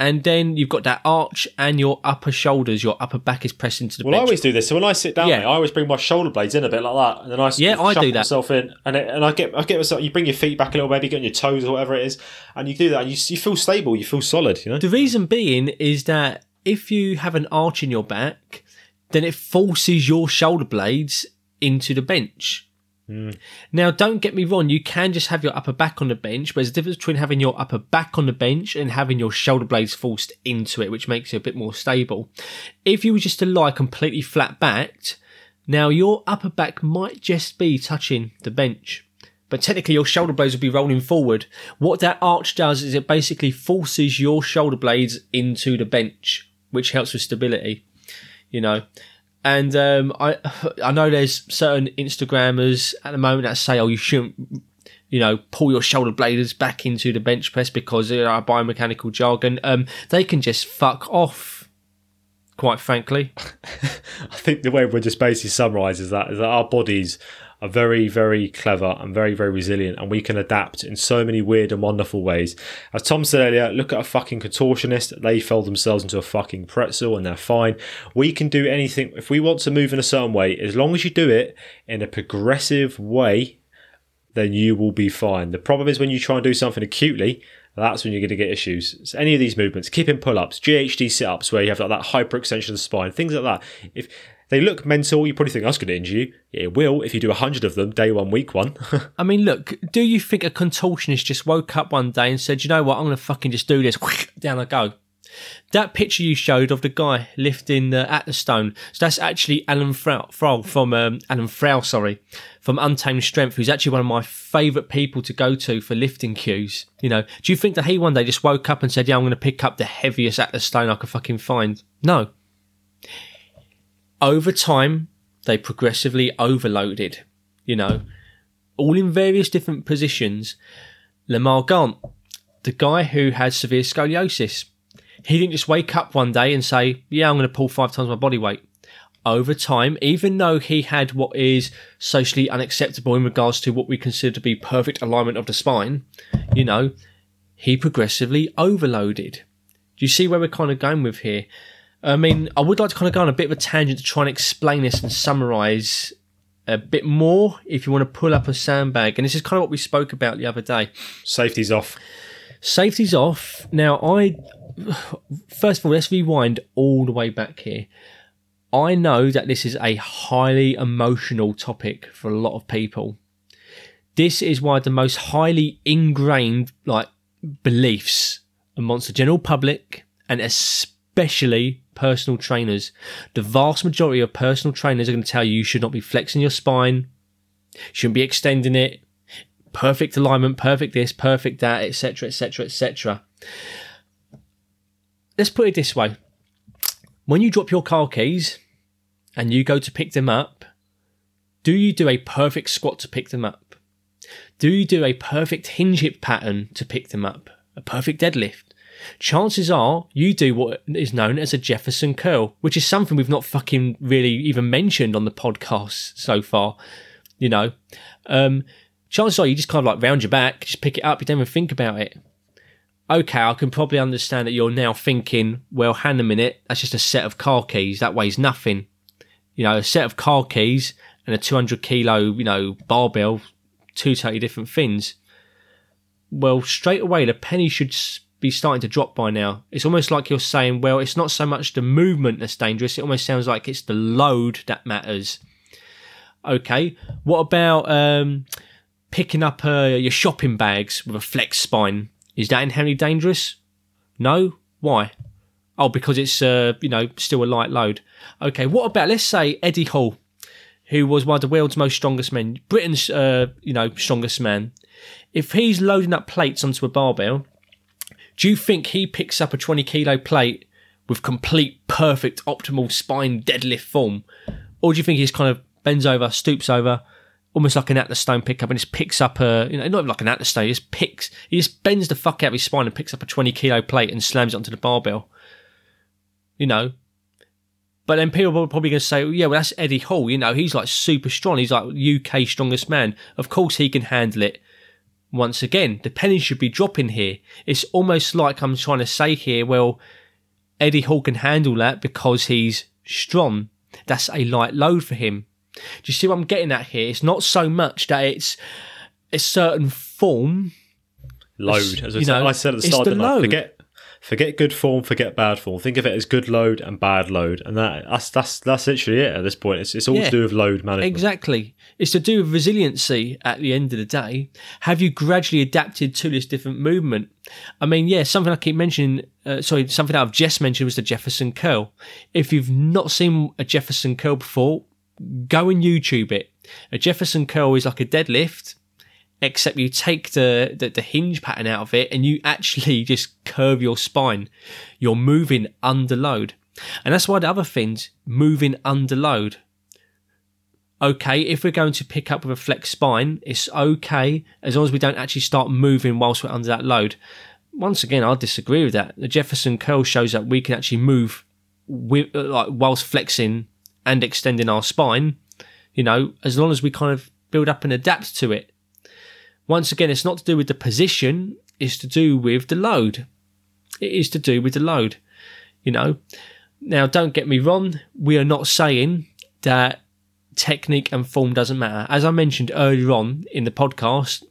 [0.00, 3.80] and then you've got that arch and your upper shoulders, your upper back is pressed
[3.80, 4.12] into the bench.
[4.12, 4.66] well, I always do this.
[4.68, 5.38] So when I sit down, Yeah.
[5.38, 7.50] mate, I always bring my shoulder blades in a bit like that, and then I
[7.56, 8.18] Yeah, I do that.
[8.20, 10.02] myself in, and it, and I get I get myself.
[10.02, 12.04] You bring your feet back a little, maybe get on your toes or whatever it
[12.06, 12.18] is,
[12.56, 14.64] and you do that, and you you feel stable, you feel solid.
[14.66, 18.64] You know, The reason being is that if you have an arch in your back,
[19.12, 21.24] then it forces your shoulder blades
[21.60, 22.68] into the bench.
[23.06, 23.30] Hmm.
[23.70, 26.54] Now, don't get me wrong, you can just have your upper back on the bench,
[26.54, 29.30] but there's a difference between having your upper back on the bench and having your
[29.30, 32.30] shoulder blades forced into it, which makes it a bit more stable.
[32.84, 35.18] If you were just to lie completely flat backed,
[35.66, 39.06] now your upper back might just be touching the bench.
[39.50, 41.46] But technically, your shoulder blades will be rolling forward.
[41.78, 46.92] What that arch does is it basically forces your shoulder blades into the bench, which
[46.92, 47.84] helps with stability.
[48.50, 48.82] You know,
[49.44, 50.38] and um, I
[50.82, 54.62] I know there's certain Instagrammers at the moment that say, "Oh, you shouldn't."
[55.10, 59.12] You know, pull your shoulder blades back into the bench press because they are biomechanical
[59.12, 59.60] jargon.
[59.62, 61.68] Um, they can just fuck off.
[62.56, 63.32] Quite frankly,
[63.64, 67.18] I think the way we're just basically summarising that is that our bodies
[67.64, 71.40] are very, very clever and very, very resilient, and we can adapt in so many
[71.40, 72.54] weird and wonderful ways.
[72.92, 75.18] As Tom said earlier, look at a fucking contortionist.
[75.22, 77.76] They fold themselves into a fucking pretzel and they're fine.
[78.14, 80.94] We can do anything if we want to move in a certain way, as long
[80.94, 81.56] as you do it
[81.88, 83.58] in a progressive way,
[84.34, 85.50] then you will be fine.
[85.50, 87.42] The problem is when you try and do something acutely,
[87.76, 89.10] that's when you're going to get issues.
[89.10, 92.68] So any of these movements, kipping pull-ups, GHD sit-ups, where you have like that hyperextension
[92.68, 93.62] of the spine, things like that.
[93.94, 94.08] If
[94.48, 96.32] they look mental, you probably think that's going to injure you.
[96.52, 98.76] Yeah, it will if you do hundred of them day one, week one.
[99.18, 102.64] I mean, look, do you think a contortionist just woke up one day and said,
[102.64, 103.96] you know what, I'm going to fucking just do this,
[104.38, 104.94] down I go?
[105.72, 109.66] That picture you showed of the guy lifting the at the stone, so that's actually
[109.66, 112.20] Alan Thrall from um, Alan Thrall, sorry,
[112.60, 116.34] from Untamed Strength, who's actually one of my favourite people to go to for lifting
[116.34, 116.86] cues.
[117.02, 119.16] You know, do you think that he one day just woke up and said, "Yeah,
[119.16, 121.82] I'm going to pick up the heaviest Atlas stone I can fucking find"?
[122.02, 122.30] No.
[124.20, 125.08] Over time,
[125.44, 127.24] they progressively overloaded.
[127.64, 128.02] You know,
[128.76, 130.56] all in various different positions.
[131.28, 131.96] Lamar Gant,
[132.64, 134.66] the guy who had severe scoliosis,
[135.24, 137.92] he didn't just wake up one day and say, Yeah, I'm going to pull five
[137.92, 138.62] times my body weight.
[139.26, 143.96] Over time, even though he had what is socially unacceptable in regards to what we
[143.96, 146.04] consider to be perfect alignment of the spine,
[146.54, 146.92] you know,
[147.54, 149.42] he progressively overloaded.
[149.96, 151.46] Do you see where we're kind of going with here?
[152.04, 153.98] I mean, I would like to kind of go on a bit of a tangent
[153.98, 156.12] to try and explain this and summarize
[156.66, 159.18] a bit more if you want to pull up a sandbag.
[159.18, 160.90] And this is kind of what we spoke about the other day.
[161.24, 161.96] Safety's off.
[162.60, 163.66] Safety's off.
[163.72, 164.36] Now, I
[165.48, 167.86] first of all, let's rewind all the way back here.
[168.72, 173.16] I know that this is a highly emotional topic for a lot of people.
[174.16, 177.08] This is one of the most highly ingrained like
[177.62, 178.40] beliefs
[178.76, 182.92] amongst the general public and especially personal trainers.
[183.34, 186.00] The vast majority of personal trainers are going to tell you you should not be
[186.00, 187.08] flexing your spine,
[187.92, 189.00] shouldn't be extending it,
[189.72, 193.22] perfect alignment, perfect this, perfect that, etc., etc., etc
[195.36, 196.16] let's put it this way
[197.26, 198.58] when you drop your car keys
[199.36, 200.64] and you go to pick them up,
[201.62, 203.76] do you do a perfect squat to pick them up?
[204.58, 207.48] Do you do a perfect hinge hip pattern to pick them up?
[207.76, 208.63] A perfect deadlift?
[209.18, 213.28] Chances are you do what is known as a Jefferson curl, which is something we've
[213.28, 216.76] not fucking really even mentioned on the podcast so far.
[217.38, 217.72] You know,
[218.26, 218.64] um,
[219.08, 221.26] chances are you just kind of like round your back, just pick it up, you
[221.26, 222.16] don't even think about it
[223.10, 226.94] okay, I can probably understand that you're now thinking, well, hang a minute, that's just
[226.94, 228.00] a set of car keys.
[228.00, 228.86] That weighs nothing.
[229.54, 230.94] You know, a set of car keys
[231.26, 233.40] and a 200 kilo, you know, barbell,
[233.94, 235.14] two totally different things.
[236.30, 237.94] Well, straight away, the penny should
[238.44, 239.64] be starting to drop by now.
[239.70, 242.98] It's almost like you're saying, well, it's not so much the movement that's dangerous.
[242.98, 245.38] It almost sounds like it's the load that matters.
[246.44, 248.44] Okay, what about um,
[249.10, 252.10] picking up uh, your shopping bags with a flex spine?
[252.36, 253.56] Is that inherently dangerous?
[254.18, 254.58] No.
[254.80, 255.12] Why?
[255.78, 258.02] Oh, because it's uh, you know still a light load.
[258.42, 258.66] Okay.
[258.66, 260.18] What about let's say Eddie Hall,
[260.90, 264.72] who was one of the world's most strongest men, Britain's uh, you know strongest man.
[265.32, 267.46] If he's loading up plates onto a barbell,
[268.36, 270.66] do you think he picks up a twenty kilo plate
[271.08, 274.24] with complete perfect optimal spine deadlift form,
[274.80, 277.02] or do you think he's kind of bends over, stoops over,
[277.54, 280.08] almost like an Atlas stone pickup and just picks up a, you know, not even
[280.08, 282.64] like an Atlas stone, he just picks, he just bends the fuck out of his
[282.64, 285.28] spine and picks up a 20 kilo plate and slams it onto the barbell.
[286.58, 286.92] You know?
[288.06, 290.28] But then people are probably going to say, well, yeah, well, that's Eddie Hall.
[290.28, 291.58] You know, he's like super strong.
[291.58, 293.16] He's like UK strongest man.
[293.38, 294.60] Of course he can handle it.
[295.34, 297.38] Once again, the penny should be dropping here.
[297.66, 299.98] It's almost like I'm trying to say here, well,
[300.78, 303.68] Eddie Hall can handle that because he's strong.
[304.06, 305.46] That's a light load for him.
[305.74, 307.08] Do you see what I'm getting at here?
[307.08, 308.56] It's not so much that it's
[309.32, 310.70] a certain form.
[311.58, 313.42] Load, as I, you know, I said at the start, the load.
[313.42, 313.80] forget
[314.20, 315.80] forget good form, forget bad form.
[315.80, 319.20] Think of it as good load and bad load, and that that's that's that's literally
[319.20, 319.80] it at this point.
[319.80, 321.12] It's it's all yeah, to do with load management.
[321.12, 323.38] Exactly, it's to do with resiliency.
[323.44, 324.50] At the end of the day,
[324.80, 327.28] have you gradually adapted to this different movement?
[327.80, 329.24] I mean, yeah, something I keep mentioning.
[329.44, 331.92] Uh, sorry, something I've just mentioned was the Jefferson curl.
[332.32, 334.84] If you've not seen a Jefferson curl before,
[335.48, 336.50] go and YouTube it.
[336.90, 338.74] A Jefferson curl is like a deadlift,
[339.42, 343.42] except you take the, the, the hinge pattern out of it and you actually just
[343.44, 344.48] curve your spine.
[344.98, 346.54] You're moving under load.
[347.04, 349.58] And that's why the other things moving under load.
[351.04, 354.86] Okay, if we're going to pick up with a flex spine, it's okay as long
[354.86, 357.16] as we don't actually start moving whilst we're under that load.
[357.74, 359.12] Once again, I disagree with that.
[359.14, 361.44] The Jefferson curl shows that we can actually move
[361.86, 363.66] with, uh, like whilst flexing
[364.06, 365.36] and extending our spine,
[365.92, 368.72] you know, as long as we kind of build up and adapt to it.
[369.66, 373.26] Once again, it's not to do with the position, it's to do with the load.
[374.00, 375.16] It is to do with the load.
[375.82, 376.16] You know,
[376.80, 379.26] now don't get me wrong, we are not saying
[379.60, 380.00] that
[380.56, 382.06] technique and form doesn't matter.
[382.10, 384.44] As I mentioned earlier on in the podcast,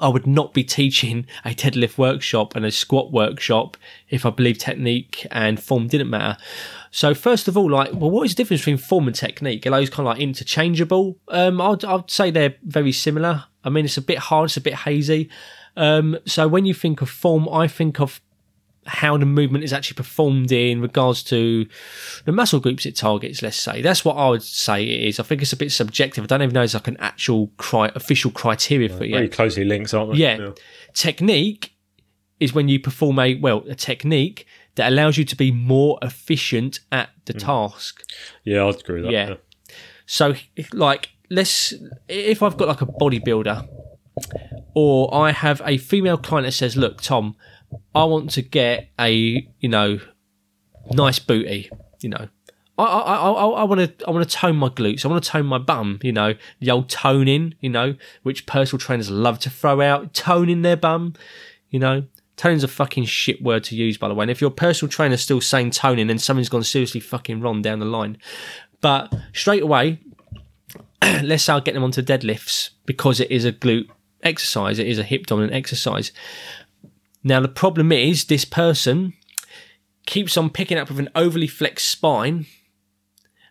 [0.00, 3.76] I would not be teaching a deadlift workshop and a squat workshop
[4.08, 6.36] if I believe technique and form didn't matter.
[6.90, 9.66] So first of all, like, well, what is the difference between form and technique?
[9.66, 11.18] Are those kind of like interchangeable?
[11.28, 13.44] Um, I'd, I'd say they're very similar.
[13.62, 15.30] I mean, it's a bit hard, it's a bit hazy.
[15.76, 18.20] Um, so when you think of form, I think of
[18.86, 21.66] how the movement is actually performed in regards to
[22.24, 23.82] the muscle groups it targets, let's say.
[23.82, 25.20] That's what I would say it is.
[25.20, 26.24] I think it's a bit subjective.
[26.24, 29.64] I don't even know it's like an actual cri- official criteria for it Very closely
[29.64, 30.18] linked, aren't they?
[30.18, 30.50] Yeah.
[30.92, 31.74] Technique
[32.40, 36.80] is when you perform a, well, a technique that allows you to be more efficient
[36.90, 37.38] at the hmm.
[37.38, 38.02] task.
[38.44, 39.12] Yeah, I'd agree with that.
[39.12, 39.28] Yeah.
[39.30, 39.34] Yeah.
[40.06, 40.34] So,
[40.72, 41.72] like, let's
[42.08, 43.66] if I've got like a bodybuilder,
[44.74, 47.36] or I have a female client that says, "Look, Tom,
[47.94, 49.12] I want to get a
[49.60, 50.00] you know
[50.90, 51.70] nice booty,
[52.00, 52.28] you know."
[52.76, 55.04] I, I, I, want to I want to tone my glutes.
[55.04, 56.00] I want to tone my bum.
[56.02, 57.54] You know the old toning.
[57.60, 57.94] You know
[58.24, 61.14] which personal trainers love to throw out toning their bum.
[61.70, 62.04] You know
[62.36, 64.24] toning's a fucking shit word to use by the way.
[64.24, 67.78] And if your personal trainer's still saying toning, then something's gone seriously fucking wrong down
[67.78, 68.18] the line.
[68.80, 70.00] But straight away,
[71.22, 73.88] let's say I'll get them onto deadlifts because it is a glute
[74.22, 76.12] exercise, it is a hip dominant exercise.
[77.24, 79.14] Now, the problem is this person
[80.04, 82.44] keeps on picking up with an overly flexed spine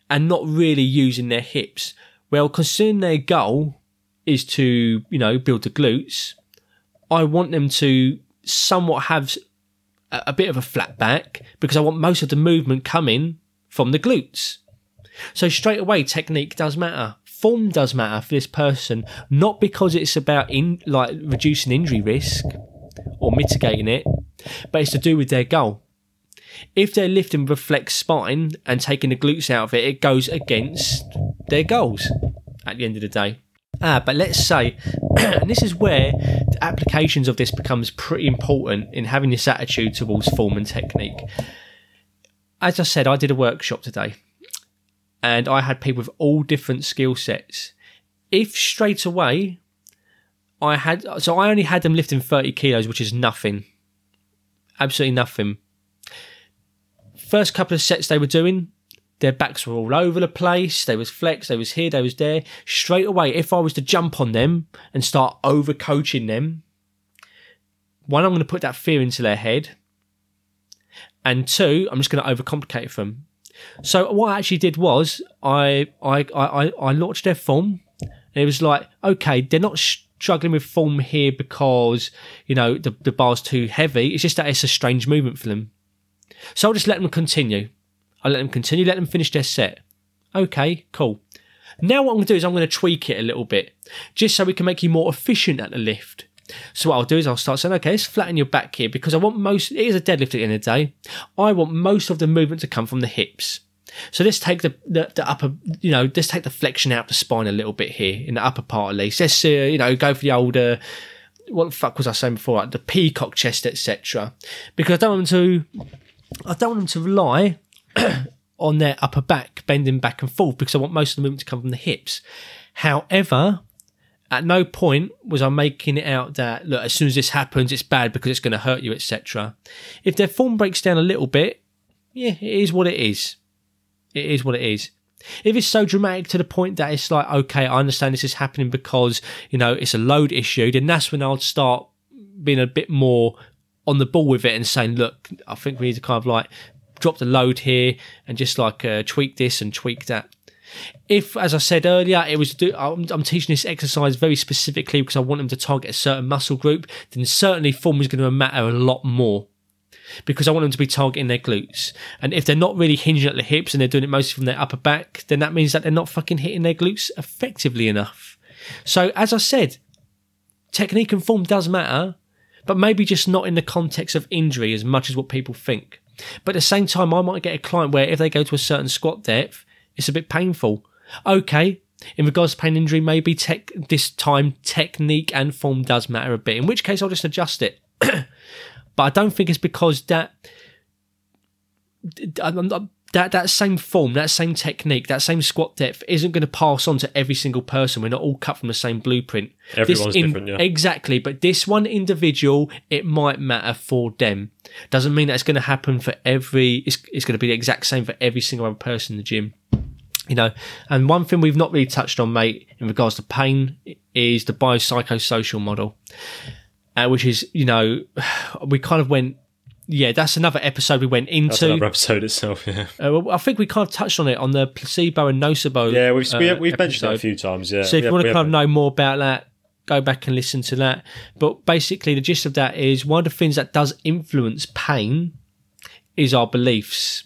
[0.09, 1.95] and not really using their hips.
[2.29, 3.81] Well, considering their goal
[4.27, 6.33] is to, you know, build the glutes,
[7.09, 9.35] I want them to somewhat have
[10.11, 13.91] a bit of a flat back because I want most of the movement coming from
[13.91, 14.57] the glutes.
[15.33, 17.15] So straight away, technique does matter.
[17.23, 22.45] Form does matter for this person, not because it's about in like reducing injury risk
[23.19, 24.05] or mitigating it,
[24.71, 25.84] but it's to do with their goal.
[26.75, 31.03] If they're lifting flexed spine and taking the glutes out of it, it goes against
[31.47, 32.11] their goals
[32.65, 33.39] at the end of the day.
[33.81, 34.77] Ah, but let's say,
[35.17, 39.93] and this is where the applications of this becomes pretty important in having this attitude
[39.93, 41.19] towards form and technique.
[42.61, 44.15] As I said, I did a workshop today
[45.21, 47.73] and I had people with all different skill sets.
[48.31, 49.59] If straight away
[50.64, 53.65] I had, so I only had them lifting 30 kilos, which is nothing,
[54.80, 55.57] absolutely nothing.
[57.18, 58.69] First couple of sets they were doing,
[59.19, 60.85] their backs were all over the place.
[60.85, 62.44] They was flex, they was here, they was there.
[62.65, 66.64] Straight away, if I was to jump on them and start over coaching them,
[68.06, 69.77] one, I'm going to put that fear into their head,
[71.26, 73.26] and two, I'm just going to overcomplicate them.
[73.81, 78.11] So what I actually did was I I I, I launched their form, and
[78.41, 79.80] it was like, okay, they're not
[80.23, 82.09] struggling with form here because
[82.47, 84.13] you know the the bar's too heavy.
[84.13, 85.71] It's just that it's a strange movement for them.
[86.55, 87.69] So I'll just let them continue.
[88.23, 89.79] I let them continue, let them finish their set.
[90.33, 91.21] Okay, cool.
[91.81, 93.75] Now what I'm going to do is I'm going to tweak it a little bit,
[94.15, 96.27] just so we can make you more efficient at the lift.
[96.73, 99.13] So what I'll do is I'll start saying, okay, let's flatten your back here because
[99.13, 99.71] I want most.
[99.71, 100.93] It is a deadlift at the end of the day.
[101.37, 103.61] I want most of the movement to come from the hips.
[104.11, 107.14] So let's take the, the, the upper, you know, let's take the flexion out the
[107.14, 109.20] spine a little bit here in the upper part at least.
[109.20, 110.80] Let's, uh, you know, go for the older.
[111.49, 112.57] What the fuck was I saying before?
[112.57, 114.34] Like the peacock chest, etc.
[114.76, 115.86] Because I don't want them to.
[116.45, 117.60] I don't want them to rely
[118.57, 121.41] on their upper back bending back and forth because I want most of the movement
[121.41, 122.22] to come from the hips.
[122.76, 123.60] However,
[124.32, 127.72] at no point was I making it out that look, as soon as this happens,
[127.72, 129.56] it's bad because it's going to hurt you, etc.
[130.03, 131.61] If their form breaks down a little bit,
[132.14, 133.36] yeah, it is what it is.
[134.14, 134.91] It is what it is.
[135.44, 138.35] If it's so dramatic to the point that it's like, okay, I understand this is
[138.35, 141.88] happening because you know it's a load issue, then that's when I'll start
[142.44, 143.35] being a bit more
[143.88, 146.26] on the ball with it and saying, look, I think we need to kind of
[146.26, 146.48] like
[146.99, 147.95] drop the load here
[148.27, 150.34] and just like uh, tweak this and tweak that.
[151.07, 155.02] If, as I said earlier, it was do, I'm, I'm teaching this exercise very specifically
[155.02, 158.23] because I want them to target a certain muscle group, then certainly form is going
[158.23, 159.48] to matter a lot more
[160.25, 161.93] because I want them to be targeting their glutes.
[162.21, 164.45] And if they're not really hinging at the hips and they're doing it mostly from
[164.45, 168.38] their upper back, then that means that they're not fucking hitting their glutes effectively enough.
[168.84, 169.77] So, as I said,
[170.71, 172.15] technique and form does matter,
[172.65, 176.01] but maybe just not in the context of injury as much as what people think.
[176.45, 178.55] But at the same time, I might get a client where if they go to
[178.55, 179.65] a certain squat depth,
[179.95, 180.85] it's a bit painful.
[181.25, 181.81] Okay,
[182.17, 186.38] in regards to pain injury, maybe tech this time technique and form does matter a
[186.38, 186.57] bit.
[186.57, 187.80] In which case, I'll just adjust it.
[188.95, 190.34] but I don't think it's because that.
[193.14, 196.88] That that same form, that same technique, that same squat depth isn't going to pass
[196.88, 198.02] on to every single person.
[198.02, 199.52] We're not all cut from the same blueprint.
[199.78, 200.57] Everyone's different, yeah.
[200.57, 204.49] Exactly, but this one individual, it might matter for them.
[204.90, 206.78] Doesn't mean that it's going to happen for every.
[206.88, 209.24] It's, it's going to be the exact same for every single other person in the
[209.24, 209.53] gym.
[210.28, 210.52] You know,
[210.90, 213.78] and one thing we've not really touched on, mate, in regards to pain,
[214.15, 215.98] is the biopsychosocial model,
[216.95, 218.02] uh, which is, you know,
[218.68, 219.38] we kind of went
[219.86, 221.65] yeah, that's another episode we went That's into.
[221.74, 222.65] another episode itself.
[222.65, 225.44] Yeah, Uh, well, I think we kind of touched on it on the placebo and
[225.44, 225.91] nocebo.
[225.91, 226.14] yeah.
[226.14, 227.70] We've we, uh, we've mentioned that a few times.
[227.70, 227.84] Yeah.
[227.84, 229.48] So if We you want have- to we kind of know more about that,
[229.86, 231.03] go back and listen to that.
[231.38, 235.34] But basically, the gist of that is one of the things that does influence pain
[236.15, 237.26] is our beliefs,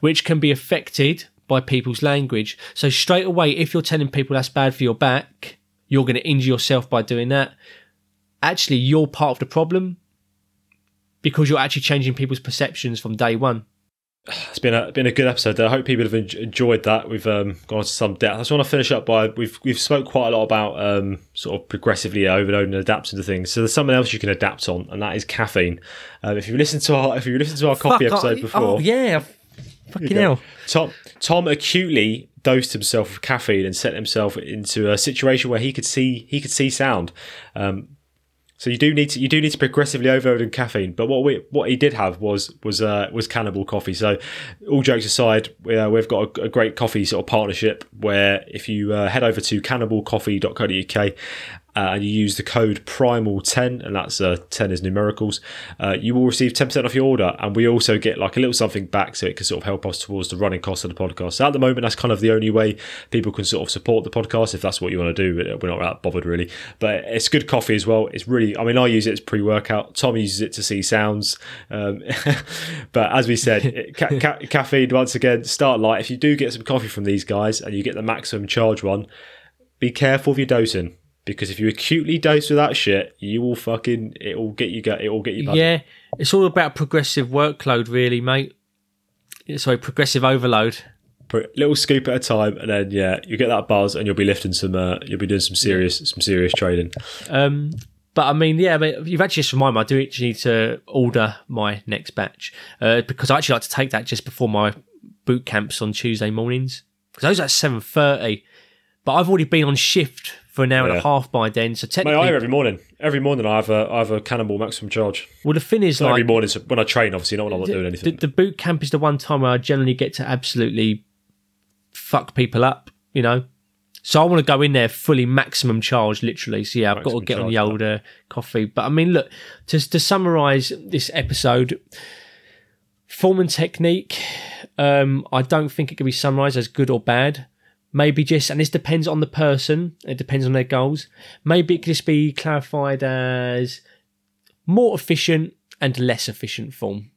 [0.00, 2.56] which can be affected by people's language.
[2.72, 5.58] So straight away, if you're telling people that's bad for your back,
[5.88, 7.52] you're going to injure yourself by doing that.
[8.44, 9.96] Actually, you're part of the problem
[11.22, 13.64] because you're actually changing people's perceptions from day one.
[14.26, 15.60] It's been a been a good episode.
[15.60, 17.10] I hope people have enjoyed that.
[17.10, 18.34] We've um, gone into some depth.
[18.34, 21.18] I just want to finish up by we've we've spoke quite a lot about um,
[21.34, 23.50] sort of progressively overloading and adapting to things.
[23.50, 25.78] So there's something else you can adapt on, and that is caffeine.
[26.22, 28.40] Um, if you listen to our if you listen to our coffee Fuck, episode I-
[28.42, 29.22] before, Oh, yeah.
[29.90, 30.40] Fucking hell.
[30.66, 30.90] Tom
[31.20, 35.84] Tom acutely dosed himself with caffeine and set himself into a situation where he could
[35.84, 37.12] see he could see sound.
[37.54, 37.88] Um,
[38.64, 40.94] so you do need to you do need to progressively overload in caffeine.
[40.94, 43.92] But what we what he did have was was uh, was Cannibal Coffee.
[43.92, 44.16] So
[44.70, 48.42] all jokes aside, we, uh, we've got a, a great coffee sort of partnership where
[48.48, 51.12] if you uh, head over to cannibalcoffee.co.uk
[51.76, 55.40] uh, and you use the code primal10 and that's uh, 10 is numericals
[55.80, 57.34] uh, you will receive 10% off your order.
[57.38, 59.86] And we also get like a little something back so it can sort of help
[59.86, 61.34] us towards the running cost of the podcast.
[61.34, 62.76] So at the moment that's kind of the only way
[63.10, 65.68] people can sort of support the podcast if that's what you want to do we're
[65.68, 66.50] not that bothered really.
[66.78, 68.08] But it's good coffee as well.
[68.08, 69.94] It's really i mean i use it as pre-workout.
[69.94, 71.38] Tom uses it to see sounds
[71.70, 72.02] um,
[72.92, 76.00] but as we said ca- ca- caffeine once again start light.
[76.00, 78.82] If you do get some coffee from these guys and you get the maximum charge
[78.82, 79.06] one
[79.78, 83.56] be careful of your dosing because if you acutely dose with that shit, you will
[83.56, 85.52] fucking it will get you get it will get you.
[85.52, 85.80] Yeah,
[86.18, 88.56] it's all about progressive workload, really, mate.
[89.56, 90.78] Sorry, progressive overload.
[91.56, 94.24] Little scoop at a time, and then yeah, you get that buzz, and you'll be
[94.24, 94.74] lifting some.
[94.74, 96.92] Uh, you'll be doing some serious some serious trading.
[97.28, 97.72] Um,
[98.12, 99.80] but I mean, yeah, I mean, you've actually just reminded me.
[99.80, 103.70] I do actually need to order my next batch uh, because I actually like to
[103.70, 104.74] take that just before my
[105.24, 108.44] boot camps on Tuesday mornings because those are at seven thirty.
[109.04, 111.86] But I've already been on shift for an hour and a half by then, so
[111.86, 112.78] Mate, technically, I every morning.
[113.00, 115.28] Every morning I have a I have a Cannibal maximum charge.
[115.42, 117.58] well, the thing is, Not every morning so when I train, obviously not when I'm
[117.58, 118.14] not doing anything.
[118.16, 121.06] the boot camp is the one time where I generally get to absolutely
[121.92, 123.46] fuck people up, you know.
[124.04, 126.62] So I want to go in there fully maximum charge, literally.
[126.62, 128.66] So yeah, I've got to get on the older coffee.
[128.66, 129.28] But I mean, look,
[129.66, 131.80] to to summarise this episode,
[133.08, 134.22] form and technique.
[134.78, 137.46] Um, I don't think it can be summarised as good or bad.
[137.96, 139.94] Maybe just, and this depends on the person.
[140.04, 141.06] It depends on their goals.
[141.44, 143.82] Maybe it could just be clarified as
[144.66, 147.12] more efficient and less efficient form.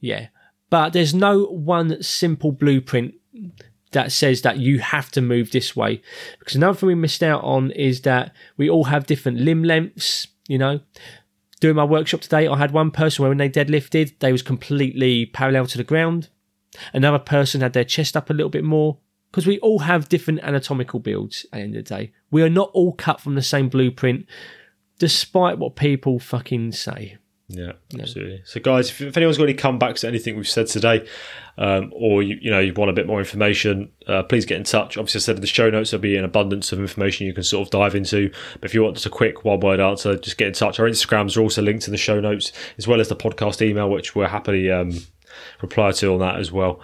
[0.00, 0.28] Yeah.
[0.70, 3.14] But there's no one simple blueprint
[3.92, 6.02] that says that you have to move this way.
[6.40, 10.26] Because another thing we missed out on is that we all have different limb lengths,
[10.48, 10.80] you know.
[11.60, 15.26] Doing my workshop today, I had one person where when they deadlifted, they was completely
[15.26, 16.28] parallel to the ground.
[16.92, 18.98] Another person had their chest up a little bit more.
[19.30, 22.12] Because we all have different anatomical builds at the end of the day.
[22.30, 24.26] We are not all cut from the same blueprint,
[24.98, 27.18] despite what people fucking say.
[27.52, 28.42] Yeah, absolutely.
[28.44, 31.06] So, guys, if, if anyone's got any comebacks to anything we've said today,
[31.58, 34.62] um, or you, you know you want a bit more information, uh, please get in
[34.62, 34.96] touch.
[34.96, 37.42] Obviously, I said in the show notes there'll be an abundance of information you can
[37.42, 38.30] sort of dive into.
[38.60, 40.78] But if you want just a quick one-word answer, just get in touch.
[40.78, 43.90] Our Instagrams are also linked in the show notes, as well as the podcast email,
[43.90, 44.92] which we're happily um,
[45.60, 46.80] reply to on that as well.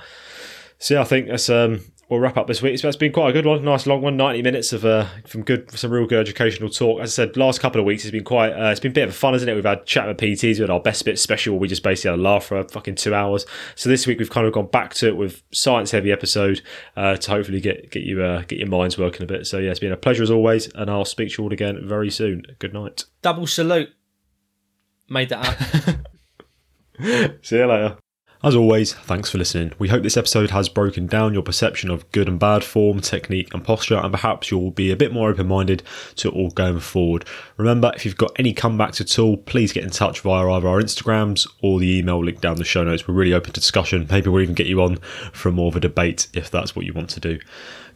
[0.79, 2.79] So, yeah, I think that's um, we'll wrap up this week.
[2.79, 5.43] So it's been quite a good one, nice long one, ninety minutes of uh, some
[5.43, 7.01] good, some real good educational talk.
[7.01, 9.09] As I said, last couple of weeks has been quite, uh, it's been a bit
[9.09, 9.55] of fun, isn't it?
[9.55, 11.55] We've had chat with PTs, we had our best bit special.
[11.55, 13.47] where We just basically had a laugh for fucking two hours.
[13.75, 16.63] So this week we've kind of gone back to it with science heavy episode
[16.97, 19.47] uh, to hopefully get get you uh, get your minds working a bit.
[19.47, 21.81] So yeah, it's been a pleasure as always, and I'll speak to you all again
[21.85, 22.43] very soon.
[22.59, 23.05] Good night.
[23.23, 23.91] Double salute.
[25.09, 27.37] Made that up.
[27.43, 27.99] See you later.
[28.47, 29.73] As always, thanks for listening.
[29.77, 33.53] We hope this episode has broken down your perception of good and bad form, technique,
[33.53, 35.83] and posture, and perhaps you'll be a bit more open minded
[36.15, 37.25] to all going forward.
[37.57, 40.81] Remember, if you've got any comebacks at all, please get in touch via either our
[40.81, 43.09] Instagrams or the email link down the show notes.
[43.09, 44.07] We're really open to discussion.
[44.09, 44.99] Maybe we'll even get you on
[45.33, 47.41] for more of a debate if that's what you want to do.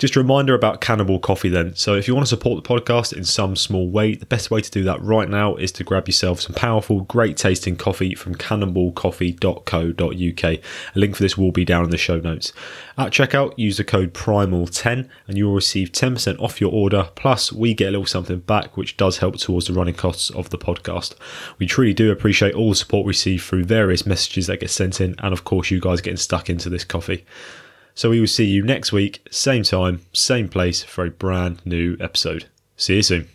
[0.00, 1.76] Just a reminder about Cannibal Coffee then.
[1.76, 4.62] So, if you want to support the podcast in some small way, the best way
[4.62, 8.34] to do that right now is to grab yourself some powerful, great tasting coffee from
[8.34, 10.44] cannibalcoffee.co.uk.
[10.44, 10.60] A
[10.94, 12.54] link for this will be down in the show notes.
[12.96, 17.10] At checkout, use the code PRIMAL10 and you will receive 10% off your order.
[17.14, 20.48] Plus, we get a little something back, which does help towards the running costs of
[20.48, 21.14] the podcast.
[21.58, 24.98] We truly do appreciate all the support we receive through various messages that get sent
[24.98, 27.26] in, and of course, you guys getting stuck into this coffee.
[27.94, 31.96] So, we will see you next week, same time, same place, for a brand new
[32.00, 32.46] episode.
[32.76, 33.28] See you soon.